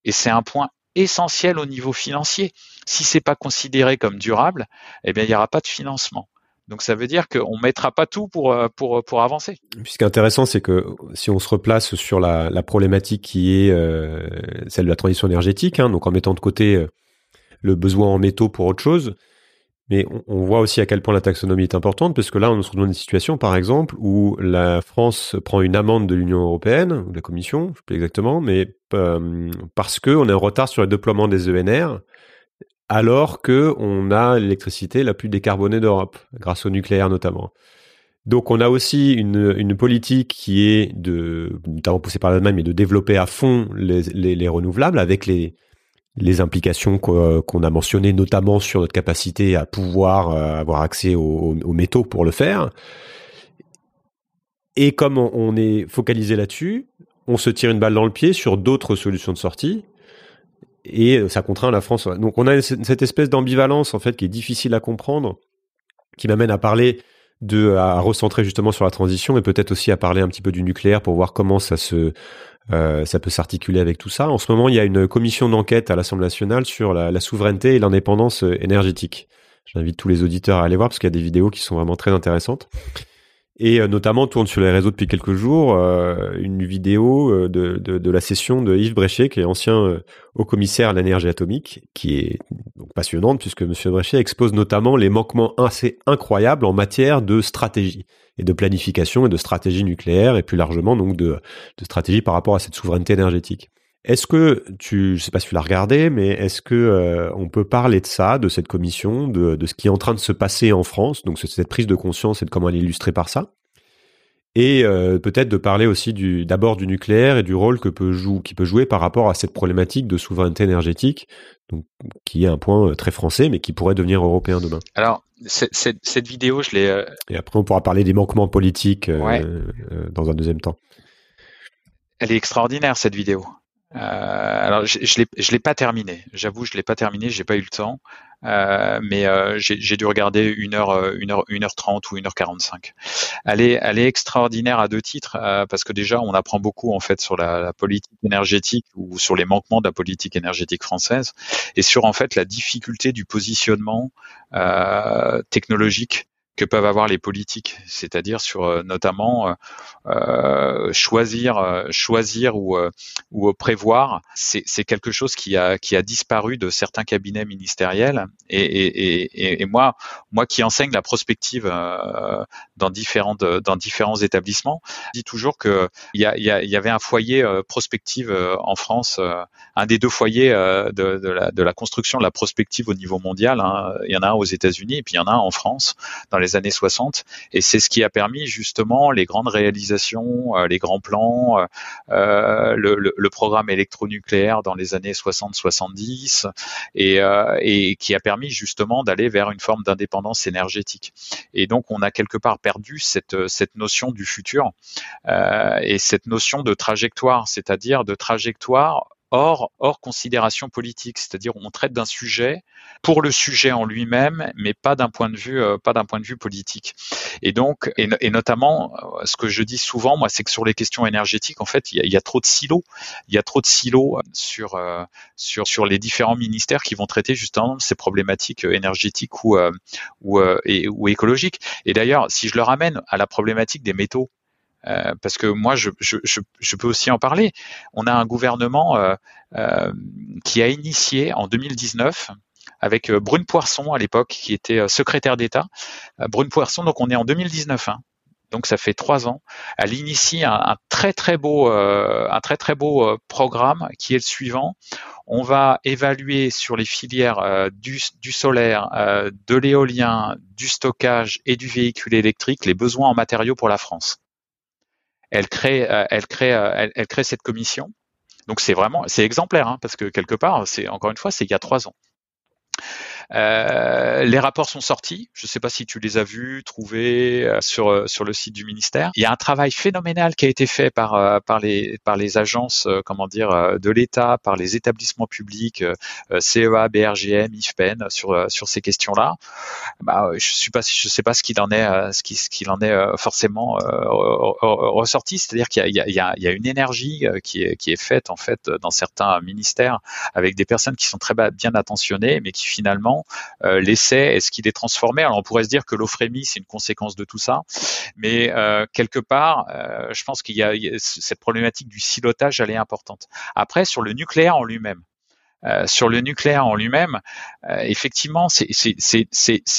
Et 0.06 0.12
c'est 0.13 0.30
un 0.30 0.44
point 0.44 0.70
essentiel 0.96 1.60
au 1.60 1.66
niveau 1.66 1.94
financier. 1.94 2.54
Si 2.86 3.04
c'est 3.04 3.22
pas 3.22 3.36
considéré 3.36 3.98
comme 3.98 4.18
durable, 4.18 4.66
eh 5.04 5.13
bien 5.13 5.24
il 5.24 5.28
n'y 5.28 5.36
aura 5.36 5.48
pas 5.48 5.60
de 5.60 5.68
financement. 5.68 6.30
Donc 6.67 6.82
ça 6.82 6.95
veut 6.95 7.08
dire 7.08 7.27
qu'on 7.30 7.58
mettra 7.60 7.91
pas 7.91 8.06
tout 8.06 8.27
pour 8.27 8.51
euh, 8.51 8.67
pour 8.75 9.03
pour 9.03 9.21
avancer. 9.21 9.58
ce 9.86 9.97
qui 9.97 10.03
est 10.03 10.08
intéressant, 10.08 10.45
c'est 10.45 10.62
que 10.62 10.86
si 11.13 11.30
on 11.30 11.39
se 11.39 11.47
replace 11.47 11.95
sur 11.95 12.19
la, 12.19 12.49
la 12.49 12.63
problématique 12.63 13.21
qui 13.21 13.56
est 13.56 13.71
euh, 13.71 14.27
celle 14.67 14.86
de 14.86 14.89
la 14.89 14.97
transition 14.97 15.27
énergétique, 15.27 15.80
hein, 15.80 15.89
donc 15.89 16.08
en 16.08 16.12
mettant 16.12 16.34
de 16.34 16.39
côté 16.39 16.75
euh, 16.75 16.88
le 17.62 17.75
besoin 17.75 18.08
en 18.08 18.19
métaux 18.19 18.49
pour 18.49 18.65
autre 18.65 18.84
chose, 18.84 19.15
mais 19.89 20.06
on, 20.27 20.43
voit 20.43 20.60
aussi 20.60 20.82
à 20.82 20.86
quel 20.86 21.01
point 21.01 21.13
la 21.13 21.21
taxonomie 21.21 21.63
est 21.63 21.75
importante, 21.75 22.13
parce 22.13 22.30
que 22.30 22.38
là, 22.38 22.51
on 22.51 22.62
se 22.62 22.67
retrouve 22.67 22.82
dans 22.82 22.88
une 22.88 22.93
situation, 22.93 23.38
par 23.38 23.56
exemple, 23.56 23.95
où 23.97 24.36
la 24.38 24.82
France 24.82 25.38
prend 25.45 25.62
une 25.62 25.77
amende 25.77 26.08
de 26.08 26.15
l'Union 26.15 26.41
européenne 26.41 26.91
ou 26.91 27.12
de 27.12 27.15
la 27.15 27.21
Commission, 27.21 27.69
je 27.69 27.77
sais 27.77 27.84
plus 27.86 27.95
exactement, 27.95 28.41
mais 28.41 28.75
parce 29.75 30.01
que 30.01 30.10
on 30.10 30.27
est 30.27 30.34
en 30.34 30.39
retard 30.39 30.67
sur 30.67 30.82
le 30.82 30.88
déploiement 30.88 31.30
des 31.30 31.49
ENR 31.49 31.99
alors 32.89 33.41
que 33.41 33.73
on 33.78 34.12
a 34.12 34.39
l'électricité 34.39 35.04
la 35.04 35.13
plus 35.13 35.30
décarbonée 35.30 35.80
d'Europe, 35.80 36.17
grâce 36.34 36.65
au 36.65 36.69
nucléaire 36.69 37.10
notamment. 37.10 37.52
Donc 38.26 38.52
on 38.52 38.60
a 38.60 38.67
aussi 38.69 39.13
une, 39.13 39.76
politique 39.78 40.28
qui 40.28 40.67
est 40.67 40.93
de, 40.93 41.62
notamment 41.65 42.00
poussée 42.00 42.19
par 42.19 42.30
l'Allemagne, 42.32 42.56
mais 42.56 42.63
de 42.63 42.73
développer 42.73 43.15
à 43.15 43.26
fond 43.26 43.69
les, 43.73 44.02
les, 44.02 44.47
renouvelables 44.50 45.00
avec 45.00 45.26
les, 45.26 45.56
les 46.17 46.41
implications 46.41 46.97
qu'on 46.97 47.63
a 47.63 47.69
mentionnées, 47.69 48.12
notamment 48.12 48.60
sur 48.60 48.82
notre 48.82 48.91
capacité 48.91 49.56
à 49.56 49.65
pouvoir 49.65 50.32
euh, 50.32 50.60
avoir 50.60 50.82
accès 50.82 51.15
aux, 51.15 51.56
aux, 51.63 51.73
métaux 51.73 52.04
pour 52.04 52.26
le 52.26 52.32
faire. 52.32 52.69
Et 54.76 54.91
comme 54.91 55.17
on 55.17 55.56
est 55.56 55.89
focalisé 55.89 56.36
là-dessus, 56.36 56.88
on 57.28 57.38
se 57.38 57.50
tire 57.50 57.71
une 57.71 57.80
balle 57.80 57.93
dans 57.93 58.06
le 58.06 58.12
pied 58.12 58.34
sur 58.34 58.58
d'autres 58.58 58.97
solutions 58.97 59.32
de 59.32 59.38
sortie 59.38 59.86
et 60.89 61.17
euh, 61.17 61.30
ça 61.30 61.41
contraint 61.41 61.71
la 61.71 61.82
France. 61.82 62.08
Donc 62.08 62.38
on 62.38 62.47
a 62.47 62.62
cette 62.62 63.02
espèce 63.02 63.30
d'ambivalence 63.30 63.93
en 63.93 64.00
fait 64.00 64.15
qui 64.15 64.26
est 64.26 64.30
difficile 64.30 64.73
à 64.73 64.80
comprendre, 64.80 65.39
qui 66.17 66.28
m'amène 66.28 66.52
à 66.52 66.58
parler 66.58 67.02
de 67.41 67.76
à 67.76 68.00
recentrer 68.00 68.43
justement 68.43 68.71
sur 68.71 68.86
la 68.86 68.91
transition 68.91 69.38
et 69.38 69.41
peut-être 69.41 69.71
aussi 69.71 69.91
à 69.91 69.97
parler 69.97 70.21
un 70.21 70.28
petit 70.28 70.41
peu 70.41 70.52
du 70.52 70.63
nucléaire 70.63 71.02
pour 71.02 71.13
voir 71.13 71.34
comment 71.34 71.60
ça 71.60 71.78
se 71.78 72.13
euh, 72.73 73.06
ça 73.06 73.19
peut 73.19 73.30
s'articuler 73.30 73.80
avec 73.80 73.97
tout 73.97 74.10
ça. 74.10 74.30
En 74.30 74.38
ce 74.38 74.52
moment, 74.52 74.67
il 74.67 74.76
y 74.76 74.80
a 74.80 74.84
une 74.84 75.08
commission 75.08 75.47
d'enquête 75.47 75.89
à 75.89 75.95
l'Assemblée 75.95 76.26
nationale 76.26 76.65
sur 76.65 76.93
la, 76.93 77.12
la 77.12 77.19
souveraineté 77.21 77.76
et 77.76 77.80
l'indépendance 77.80 78.43
euh, 78.43 78.62
énergétique. 78.62 79.30
J'invite 79.65 79.97
tous 79.97 80.08
les 80.10 80.23
auditeurs 80.23 80.60
à 80.60 80.63
aller 80.63 80.76
voir 80.76 80.89
parce 80.89 81.00
qu'il 81.00 81.08
y 81.08 81.12
a 81.12 81.17
des 81.17 81.21
vidéos 81.21 81.50
qui 81.50 81.62
sont 81.62 81.76
vraiment 81.76 81.95
très 81.95 82.12
intéressantes. 82.12 82.69
Et 83.60 83.80
euh, 83.82 83.88
notamment 83.88 84.28
tourne 84.28 84.46
sur 84.46 84.62
les 84.62 84.72
réseaux 84.72 84.91
depuis 84.91 85.08
quelques 85.08 85.34
jours 85.34 85.74
euh, 85.74 86.34
une 86.39 86.63
vidéo 86.63 87.32
euh, 87.32 87.50
de, 87.50 87.78
de, 87.78 88.12
la 88.12 88.22
session 88.22 88.62
de 88.62 88.76
Yves 88.76 88.93
Bréchet, 88.93 89.30
qui 89.30 89.39
est 89.39 89.46
ancien 89.46 90.00
haut 90.36 90.46
commissaire 90.46 90.89
à 90.89 90.93
l'énergie 90.93 91.28
atomique, 91.28 91.82
qui 91.96 92.20
est 92.20 92.39
donc 92.76 92.93
passionnante 92.93 93.39
puisque 93.39 93.63
M. 93.63 93.74
Bréchet 93.86 94.20
expose 94.20 94.54
notamment 94.54 94.96
les 94.96 95.10
manquements 95.10 95.56
assez 95.56 95.98
incroyables 96.06 96.65
en 96.65 96.74
matière 96.74 97.24
de 97.24 97.41
stratégie 97.41 98.06
et 98.38 98.43
de 98.43 98.54
planification 98.54 99.26
et 99.26 99.30
de 99.30 99.38
stratégie 99.38 99.84
nucléaire 99.84 100.38
et 100.38 100.43
plus 100.43 100.58
largement 100.58 100.96
donc 100.96 101.17
de, 101.17 101.39
de 101.78 101.86
stratégie 101.86 102.22
par 102.22 102.36
rapport 102.36 102.54
à 102.54 102.60
cette 102.60 102.76
souveraineté 102.76 103.13
énergétique. 103.13 103.72
Est-ce 104.08 104.26
que 104.26 104.63
tu, 104.80 105.17
je 105.17 105.24
sais 105.24 105.32
pas 105.32 105.41
si 105.41 105.50
tu 105.50 105.56
l'as 105.56 105.62
regardé, 105.62 106.10
mais 106.10 106.30
est-ce 106.30 106.62
que 106.62 106.74
euh, 106.74 107.30
on 107.36 107.50
peut 107.50 107.65
parler 107.65 108.00
de 108.00 108.06
ça, 108.06 108.39
de 108.39 108.48
cette 108.48 108.70
commission, 108.70 109.28
de, 109.28 109.58
de, 109.58 109.65
ce 109.65 109.74
qui 109.74 109.88
est 109.88 109.89
en 109.89 109.98
train 109.98 110.13
de 110.13 110.20
se 110.20 110.32
passer 110.32 110.72
en 110.72 110.84
France, 110.84 111.24
donc 111.24 111.38
cette 111.38 111.67
prise 111.67 111.88
de 111.88 111.96
conscience 111.96 112.41
et 112.41 112.46
de 112.46 112.50
comment 112.50 112.70
elle 112.70 112.76
est 112.76 112.80
illustrée 112.80 113.12
par 113.12 113.28
ça? 113.28 113.52
Et 114.56 114.86
euh, 114.86 115.20
peut-être 115.20 115.50
de 115.50 115.58
parler 115.58 115.86
aussi 115.86 116.13
du 116.13 116.46
d'abord 116.46 116.78
du 116.78 116.88
nucléaire 116.88 117.38
et 117.38 117.43
du 117.43 117.54
rôle 117.54 117.82
que 117.82 117.89
peut 117.89 118.13
jouer 118.13 118.41
qui 118.43 118.56
peut 118.56 118.65
jouer 118.65 118.86
par 118.86 119.02
rapport 119.02 119.30
à 119.30 119.34
cette 119.34 119.54
problématique 119.54 120.08
de 120.08 120.17
souveraineté 120.17 120.63
énergétique, 120.63 121.28
donc, 121.70 121.86
qui 122.24 122.46
est 122.46 122.48
un 122.48 122.58
point 122.58 122.88
euh, 122.89 122.96
très 122.96 123.12
français 123.12 123.50
mais 123.50 123.60
qui 123.60 123.74
pourrait 123.74 123.93
devenir 123.93 124.24
européen 124.24 124.62
demain. 124.62 124.80
Alors 124.96 125.22
cette, 125.46 126.28
vidéo, 126.28 126.63
je 126.63 126.72
l'ai. 126.72 126.88
Euh, 126.88 127.06
et 127.30 127.36
après, 127.36 127.60
on 127.60 127.63
pourra 127.65 127.84
parler 127.84 128.06
des 128.06 128.13
manquements 128.13 128.48
politiques 128.48 129.12
dans 129.12 130.30
un 130.30 130.34
deuxième 130.34 130.62
temps. 130.62 130.78
Elle 132.20 132.32
est 132.32 132.38
extraordinaire 132.38 132.98
cette 132.98 133.13
vidéo. 133.13 133.46
Euh, 133.95 134.00
alors 134.00 134.86
je, 134.86 135.00
l'ai 135.00 135.28
je 135.38 135.52
l'ai 135.52 135.60
pas 135.60 135.76
terminé. 135.76 136.26
J'avoue, 136.34 136.65
je 136.65 136.73
l'ai 136.73 136.84
pas 136.84 136.95
terminé. 136.95 137.30
J'ai 137.30 137.43
pas 137.43 137.56
eu 137.56 137.62
le 137.62 137.67
temps. 137.67 138.00
Euh, 138.43 139.00
mais 139.02 139.26
euh, 139.26 139.58
j'ai 139.58 139.97
dû 139.97 140.06
regarder 140.06 140.43
une 140.45 140.76
heure, 140.76 140.91
euh, 140.91 141.15
une 141.19 141.32
heure, 141.32 141.43
une 141.47 141.63
heure 141.63 141.73
trente 141.73 142.12
ou 142.12 142.17
une 142.17 142.28
heure 142.28 142.36
quarante-cinq. 142.36 142.93
Elle 143.45 143.62
est, 143.62 143.80
elle 143.82 143.97
est 143.97 144.06
extraordinaire 144.06 144.80
à 144.80 144.88
deux 144.88 145.02
titres 145.02 145.38
euh, 145.41 145.65
parce 145.65 145.84
que 145.84 145.91
déjà 145.91 146.21
on 146.21 146.34
apprend 146.34 146.60
beaucoup 146.60 146.93
en 146.93 147.00
fait 147.00 147.19
sur 147.19 147.36
la, 147.36 147.60
la, 147.60 147.73
politique 147.73 148.12
énergétique 148.23 148.86
ou 148.95 149.17
sur 149.17 149.36
les 149.36 149.45
manquements 149.45 149.82
de 149.82 149.88
la 149.88 149.91
politique 149.91 150.36
énergétique 150.36 150.84
française 150.84 151.34
et 151.76 151.82
sur 151.82 152.06
en 152.06 152.13
fait 152.13 152.36
la 152.36 152.45
difficulté 152.45 153.12
du 153.12 153.26
positionnement 153.26 154.12
technologique 155.50 156.28
que 156.58 156.65
peuvent 156.65 156.86
avoir 156.86 157.08
les 157.08 157.20
politiques, 157.20 157.78
c'est-à-dire 157.86 158.41
sur 158.41 158.63
euh, 158.63 158.84
notamment 158.84 159.48
euh, 159.48 159.54
euh, 160.08 160.91
choisir, 160.91 161.86
choisir 161.91 162.56
ou, 162.56 162.78
ou 163.32 163.54
prévoir, 163.54 164.22
c'est 164.36 164.84
quelque 164.84 165.12
chose 165.12 165.36
qui 165.36 165.56
a, 165.56 165.78
qui 165.78 165.96
a 165.96 166.02
disparu 166.02 166.58
de 166.58 166.70
certains 166.70 167.04
cabinets 167.04 167.46
ministériels. 167.46 168.26
Et, 168.50 168.63
et, 168.63 169.22
et, 169.22 169.62
et 169.62 169.65
moi, 169.65 169.96
moi 170.32 170.46
qui 170.46 170.63
enseigne 170.63 170.91
la 170.91 171.02
prospective 171.02 171.65
dans 172.78 172.89
différentes 172.89 173.43
dans 173.43 173.76
différents 173.76 174.15
établissements, 174.15 174.82
je 175.13 175.20
dis 175.20 175.24
toujours 175.24 175.58
que 175.58 175.89
il 176.13 176.22
y, 176.22 176.26
a, 176.26 176.38
il 176.38 176.70
y, 176.70 176.76
avait 176.76 176.89
un 176.89 177.00
foyer 177.00 177.46
prospective 177.67 178.36
en 178.60 178.76
France, 178.76 179.20
un 179.76 179.86
des 179.86 180.00
deux 180.00 180.10
foyers 180.10 180.50
de, 180.50 180.91
de, 181.17 181.30
la, 181.30 181.52
de 181.52 181.63
la 181.63 181.74
construction 181.74 182.17
de 182.17 182.24
la 182.24 182.32
prospective 182.32 182.89
au 182.89 182.93
niveau 182.93 183.20
mondial. 183.20 183.60
Hein. 183.60 183.93
Il 184.08 184.13
y 184.13 184.17
en 184.17 184.22
a 184.22 184.30
un 184.30 184.34
aux 184.34 184.46
États-Unis 184.46 184.98
et 184.98 185.04
puis 185.04 185.15
il 185.15 185.17
y 185.17 185.20
en 185.20 185.28
a 185.28 185.34
un 185.34 185.38
en 185.38 185.52
France 185.52 185.96
dans 186.32 186.39
les 186.39 186.46
années 186.55 186.71
60. 186.71 187.23
Et 187.51 187.62
c'est 187.62 187.79
ce 187.79 187.89
qui 187.89 188.03
a 188.03 188.10
permis 188.10 188.47
justement 188.47 189.12
les 189.12 189.25
grandes 189.25 189.47
réalisations, 189.47 190.55
euh, 190.55 190.67
les 190.67 190.77
grands 190.77 190.99
plans, 190.99 191.60
euh, 191.60 191.65
euh, 192.10 192.75
le, 192.75 193.29
programme 193.29 193.69
électronucléaire 193.69 194.63
dans 194.63 194.73
les 194.73 194.95
années 194.95 195.12
60-70, 195.12 196.47
et, 196.95 197.95
qui 197.99 198.15
a 198.15 198.19
permis 198.19 198.49
justement 198.49 199.03
d'aller 199.03 199.29
vers 199.29 199.51
une 199.51 199.60
forme 199.60 199.83
d'indépendance 199.83 200.47
énergétique. 200.47 201.13
Et 201.53 201.67
donc 201.67 201.91
on 201.91 202.01
a 202.01 202.10
quelque 202.10 202.38
part 202.38 202.57
perdu 202.57 202.99
cette 202.99 203.75
notion 203.75 204.12
du 204.12 204.25
futur 204.25 204.71
et 205.27 205.99
cette 205.99 206.25
notion 206.25 206.63
de 206.63 206.73
trajectoire, 206.73 207.47
c'est-à-dire 207.47 208.05
de 208.05 208.15
trajectoire 208.15 209.07
hors, 209.32 209.72
hors 209.80 210.00
considération 210.00 210.70
politique, 210.70 211.18
c'est-à-dire 211.18 211.54
on 211.56 211.70
traite 211.70 211.94
d'un 211.94 212.06
sujet 212.06 212.63
pour 213.02 213.22
le 213.22 213.32
sujet 213.32 213.72
en 213.72 213.86
lui-même, 213.86 214.52
mais 214.56 214.74
pas 214.74 214.96
d'un 214.96 215.10
point 215.10 215.30
de 215.30 215.38
vue, 215.38 215.62
euh, 215.62 215.78
pas 215.78 215.94
d'un 215.94 216.06
point 216.06 216.20
de 216.20 216.26
vue 216.26 216.38
politique. 216.38 216.96
Et 217.42 217.52
donc, 217.52 217.92
et, 217.98 218.30
notamment, 218.30 218.94
euh, 218.96 219.26
ce 219.26 219.38
que 219.38 219.48
je 219.48 219.63
dis 219.63 219.78
souvent, 219.78 220.18
moi, 220.18 220.30
c'est 220.30 220.44
que 220.44 220.52
sur 220.52 220.66
les 220.66 220.74
questions 220.74 221.06
énergétiques, 221.06 221.62
en 221.62 221.66
fait, 221.66 221.92
il 221.92 222.12
y, 222.12 222.18
a, 222.18 222.22
trop 222.22 222.40
de 222.40 222.46
silos, 222.46 222.84
il 223.28 223.36
y 223.36 223.38
a 223.38 223.44
trop 223.44 223.62
de 223.62 223.66
silos 223.66 224.18
euh, 224.18 224.22
sur 224.34 224.80
sur 225.36 225.68
sur 225.68 225.86
les 225.86 226.00
différents 226.00 226.36
ministères 226.36 226.84
qui 226.84 226.96
vont 226.96 227.06
traiter 227.06 227.36
justement 227.36 227.78
ces 227.80 227.96
problématiques 227.96 228.63
énergétiques 228.63 229.44
ou 229.44 229.58
ou, 230.22 230.42
ou 230.42 231.08
écologiques. 231.08 231.60
Et 231.86 231.94
d'ailleurs, 231.94 232.28
si 232.30 232.48
je 232.48 232.56
le 232.56 232.63
ramène 232.63 233.02
à 233.08 233.18
la 233.18 233.28
problématique 233.28 233.84
des 233.84 233.94
métaux, 233.94 234.30
euh, 234.86 235.13
parce 235.22 235.38
que 235.38 235.48
moi, 235.48 235.76
je, 235.76 235.90
je, 236.00 236.18
je, 236.24 236.76
peux 236.76 236.88
aussi 236.88 237.12
en 237.12 237.18
parler. 237.18 237.52
On 237.94 238.06
a 238.06 238.13
un 238.13 238.26
gouvernement 238.26 238.96
euh, 238.96 239.16
euh, 239.56 239.92
qui 240.46 240.62
a 240.62 240.68
initié 240.68 241.34
en 241.34 241.48
2019 241.48 242.32
avec 242.80 243.12
Brune 243.12 243.46
Poisson 243.46 243.94
à 243.94 243.98
l'époque, 243.98 244.30
qui 244.30 244.54
était 244.54 244.88
secrétaire 244.88 245.36
d'État. 245.36 245.66
Brune 246.30 246.50
Poisson, 246.50 246.84
donc 246.84 247.00
on 247.00 247.10
est 247.10 247.16
en 247.16 247.26
2019. 247.26 247.90
Hein, 247.90 248.00
donc 248.52 248.68
ça 248.68 248.78
fait 248.78 248.94
trois 248.94 249.28
ans. 249.28 249.42
Elle 249.80 249.94
initie 249.94 250.44
un, 250.44 250.54
un 250.54 250.76
très 250.90 251.12
très 251.12 251.38
beau, 251.38 251.72
un 251.72 252.40
très 252.42 252.56
très 252.56 252.76
beau 252.76 253.18
programme 253.28 253.90
qui 253.98 254.13
est 254.13 254.18
le 254.18 254.22
suivant. 254.22 254.76
On 255.26 255.42
va 255.42 255.80
évaluer 255.86 256.52
sur 256.52 256.76
les 256.76 256.86
filières 256.86 257.70
du, 257.72 258.00
du, 258.22 258.32
solaire, 258.32 258.90
de 259.48 259.56
l'éolien, 259.56 260.36
du 260.56 260.68
stockage 260.68 261.40
et 261.48 261.56
du 261.56 261.68
véhicule 261.68 262.13
électrique 262.13 262.66
les 262.66 262.76
besoins 262.76 263.10
en 263.10 263.16
matériaux 263.16 263.56
pour 263.56 263.70
la 263.70 263.80
France 263.80 264.20
elle 265.32 265.48
crée, 265.50 265.90
euh, 265.90 266.06
elle 266.10 266.28
crée, 266.28 266.54
euh, 266.54 266.88
elle, 266.96 267.08
crée 267.08 267.24
cette 267.24 267.42
commission. 267.42 267.92
Donc 268.48 268.62
c'est 268.62 268.74
vraiment, 268.74 269.04
c'est 269.08 269.24
exemplaire, 269.24 269.68
hein, 269.68 269.78
parce 269.82 269.96
que 269.96 270.06
quelque 270.06 270.36
part, 270.36 270.68
c'est 270.68 270.88
encore 270.88 271.12
une 271.12 271.18
fois, 271.18 271.32
c'est 271.32 271.46
il 271.46 271.52
y 271.52 271.54
a 271.54 271.60
trois 271.60 271.88
ans. 271.88 271.96
Euh, 273.34 274.24
les 274.24 274.40
rapports 274.40 274.70
sont 274.70 274.80
sortis. 274.80 275.30
Je 275.34 275.46
ne 275.46 275.50
sais 275.50 275.60
pas 275.60 275.70
si 275.70 275.86
tu 275.86 276.00
les 276.00 276.18
as 276.18 276.24
vus, 276.24 276.63
trouvés 276.63 277.44
euh, 277.44 277.60
sur 277.62 277.90
euh, 277.90 278.08
sur 278.08 278.24
le 278.24 278.32
site 278.32 278.54
du 278.54 278.63
ministère. 278.63 279.12
Il 279.16 279.22
y 279.22 279.26
a 279.26 279.32
un 279.32 279.36
travail 279.36 279.72
phénoménal 279.72 280.36
qui 280.36 280.46
a 280.46 280.50
été 280.50 280.66
fait 280.66 280.92
par 280.92 281.42
par 281.44 281.60
les 281.60 281.98
par 282.04 282.16
les 282.16 282.38
agences, 282.38 282.88
comment 283.06 283.28
dire, 283.28 283.80
de 283.80 283.90
l'État, 283.90 284.38
par 284.42 284.56
les 284.56 284.76
établissements 284.76 285.28
publics, 285.28 285.84
CEA, 286.40 286.88
BRGM, 286.90 287.54
IFPEN 287.54 288.06
sur 288.10 288.46
sur 288.50 288.68
ces 288.68 288.82
questions-là. 288.82 289.36
Bah, 290.02 290.32
je 290.34 290.50
suis 290.54 290.72
pas, 290.72 290.82
je 290.82 291.10
sais 291.10 291.24
pas 291.24 291.34
ce 291.34 291.44
qu'il 291.44 291.60
en 291.60 291.70
est, 291.70 292.13
ce 292.13 292.24
qui 292.24 292.36
ce 292.36 292.50
qu'il 292.50 292.70
en 292.70 292.80
est 292.80 293.18
forcément 293.18 293.78
ressorti. 294.62 295.38
C'est-à-dire 295.38 295.68
qu'il 295.68 295.82
y 295.82 296.00
a, 296.00 296.08
il 296.08 296.13
y, 296.13 296.20
a, 296.20 296.34
il 296.38 296.44
y 296.44 296.48
a 296.48 296.52
une 296.52 296.66
énergie 296.66 297.26
qui 297.44 297.63
est 297.63 297.76
qui 297.76 297.92
est 297.92 298.02
faite 298.02 298.30
en 298.30 298.38
fait 298.38 298.70
dans 298.82 298.92
certains 298.92 299.40
ministères 299.42 300.00
avec 300.34 300.56
des 300.56 300.66
personnes 300.66 300.96
qui 300.96 301.08
sont 301.08 301.18
très 301.18 301.34
bien 301.34 301.76
attentionnées, 301.76 302.40
mais 302.42 302.52
qui 302.52 302.66
finalement 302.66 303.16
euh, 303.63 303.80
l'essai, 303.80 304.36
est-ce 304.36 304.51
qu'il 304.51 304.67
est 304.67 304.71
transformé 304.71 305.23
Alors 305.23 305.38
on 305.38 305.43
pourrait 305.43 305.63
se 305.63 305.69
dire 305.69 305.86
que 305.86 305.95
l'ophérémie, 305.95 306.45
c'est 306.45 306.60
une 306.60 306.65
conséquence 306.65 307.15
de 307.15 307.23
tout 307.23 307.38
ça, 307.38 307.62
mais 308.15 308.51
euh, 308.51 308.86
quelque 308.93 309.19
part, 309.19 309.65
euh, 309.69 310.13
je 310.13 310.23
pense 310.23 310.41
qu'il 310.41 310.56
y, 310.56 310.63
a 310.63 310.73
cette 310.97 311.39
problématique 311.39 311.88
du 311.88 311.99
silotage, 311.99 312.60
elle 312.60 312.71
est 312.71 312.77
importante. 312.77 313.27
Après, 313.56 313.86
sur 313.86 314.01
le 314.01 314.13
nucléaire 314.13 314.58
en 314.58 314.63
lui-même, 314.63 315.01
sur 315.86 316.08
le 316.08 316.21
nucléaire 316.21 316.65
en 316.65 316.75
lui-même, 316.75 317.19
effectivement, 317.80 318.47
c'est 318.47 318.65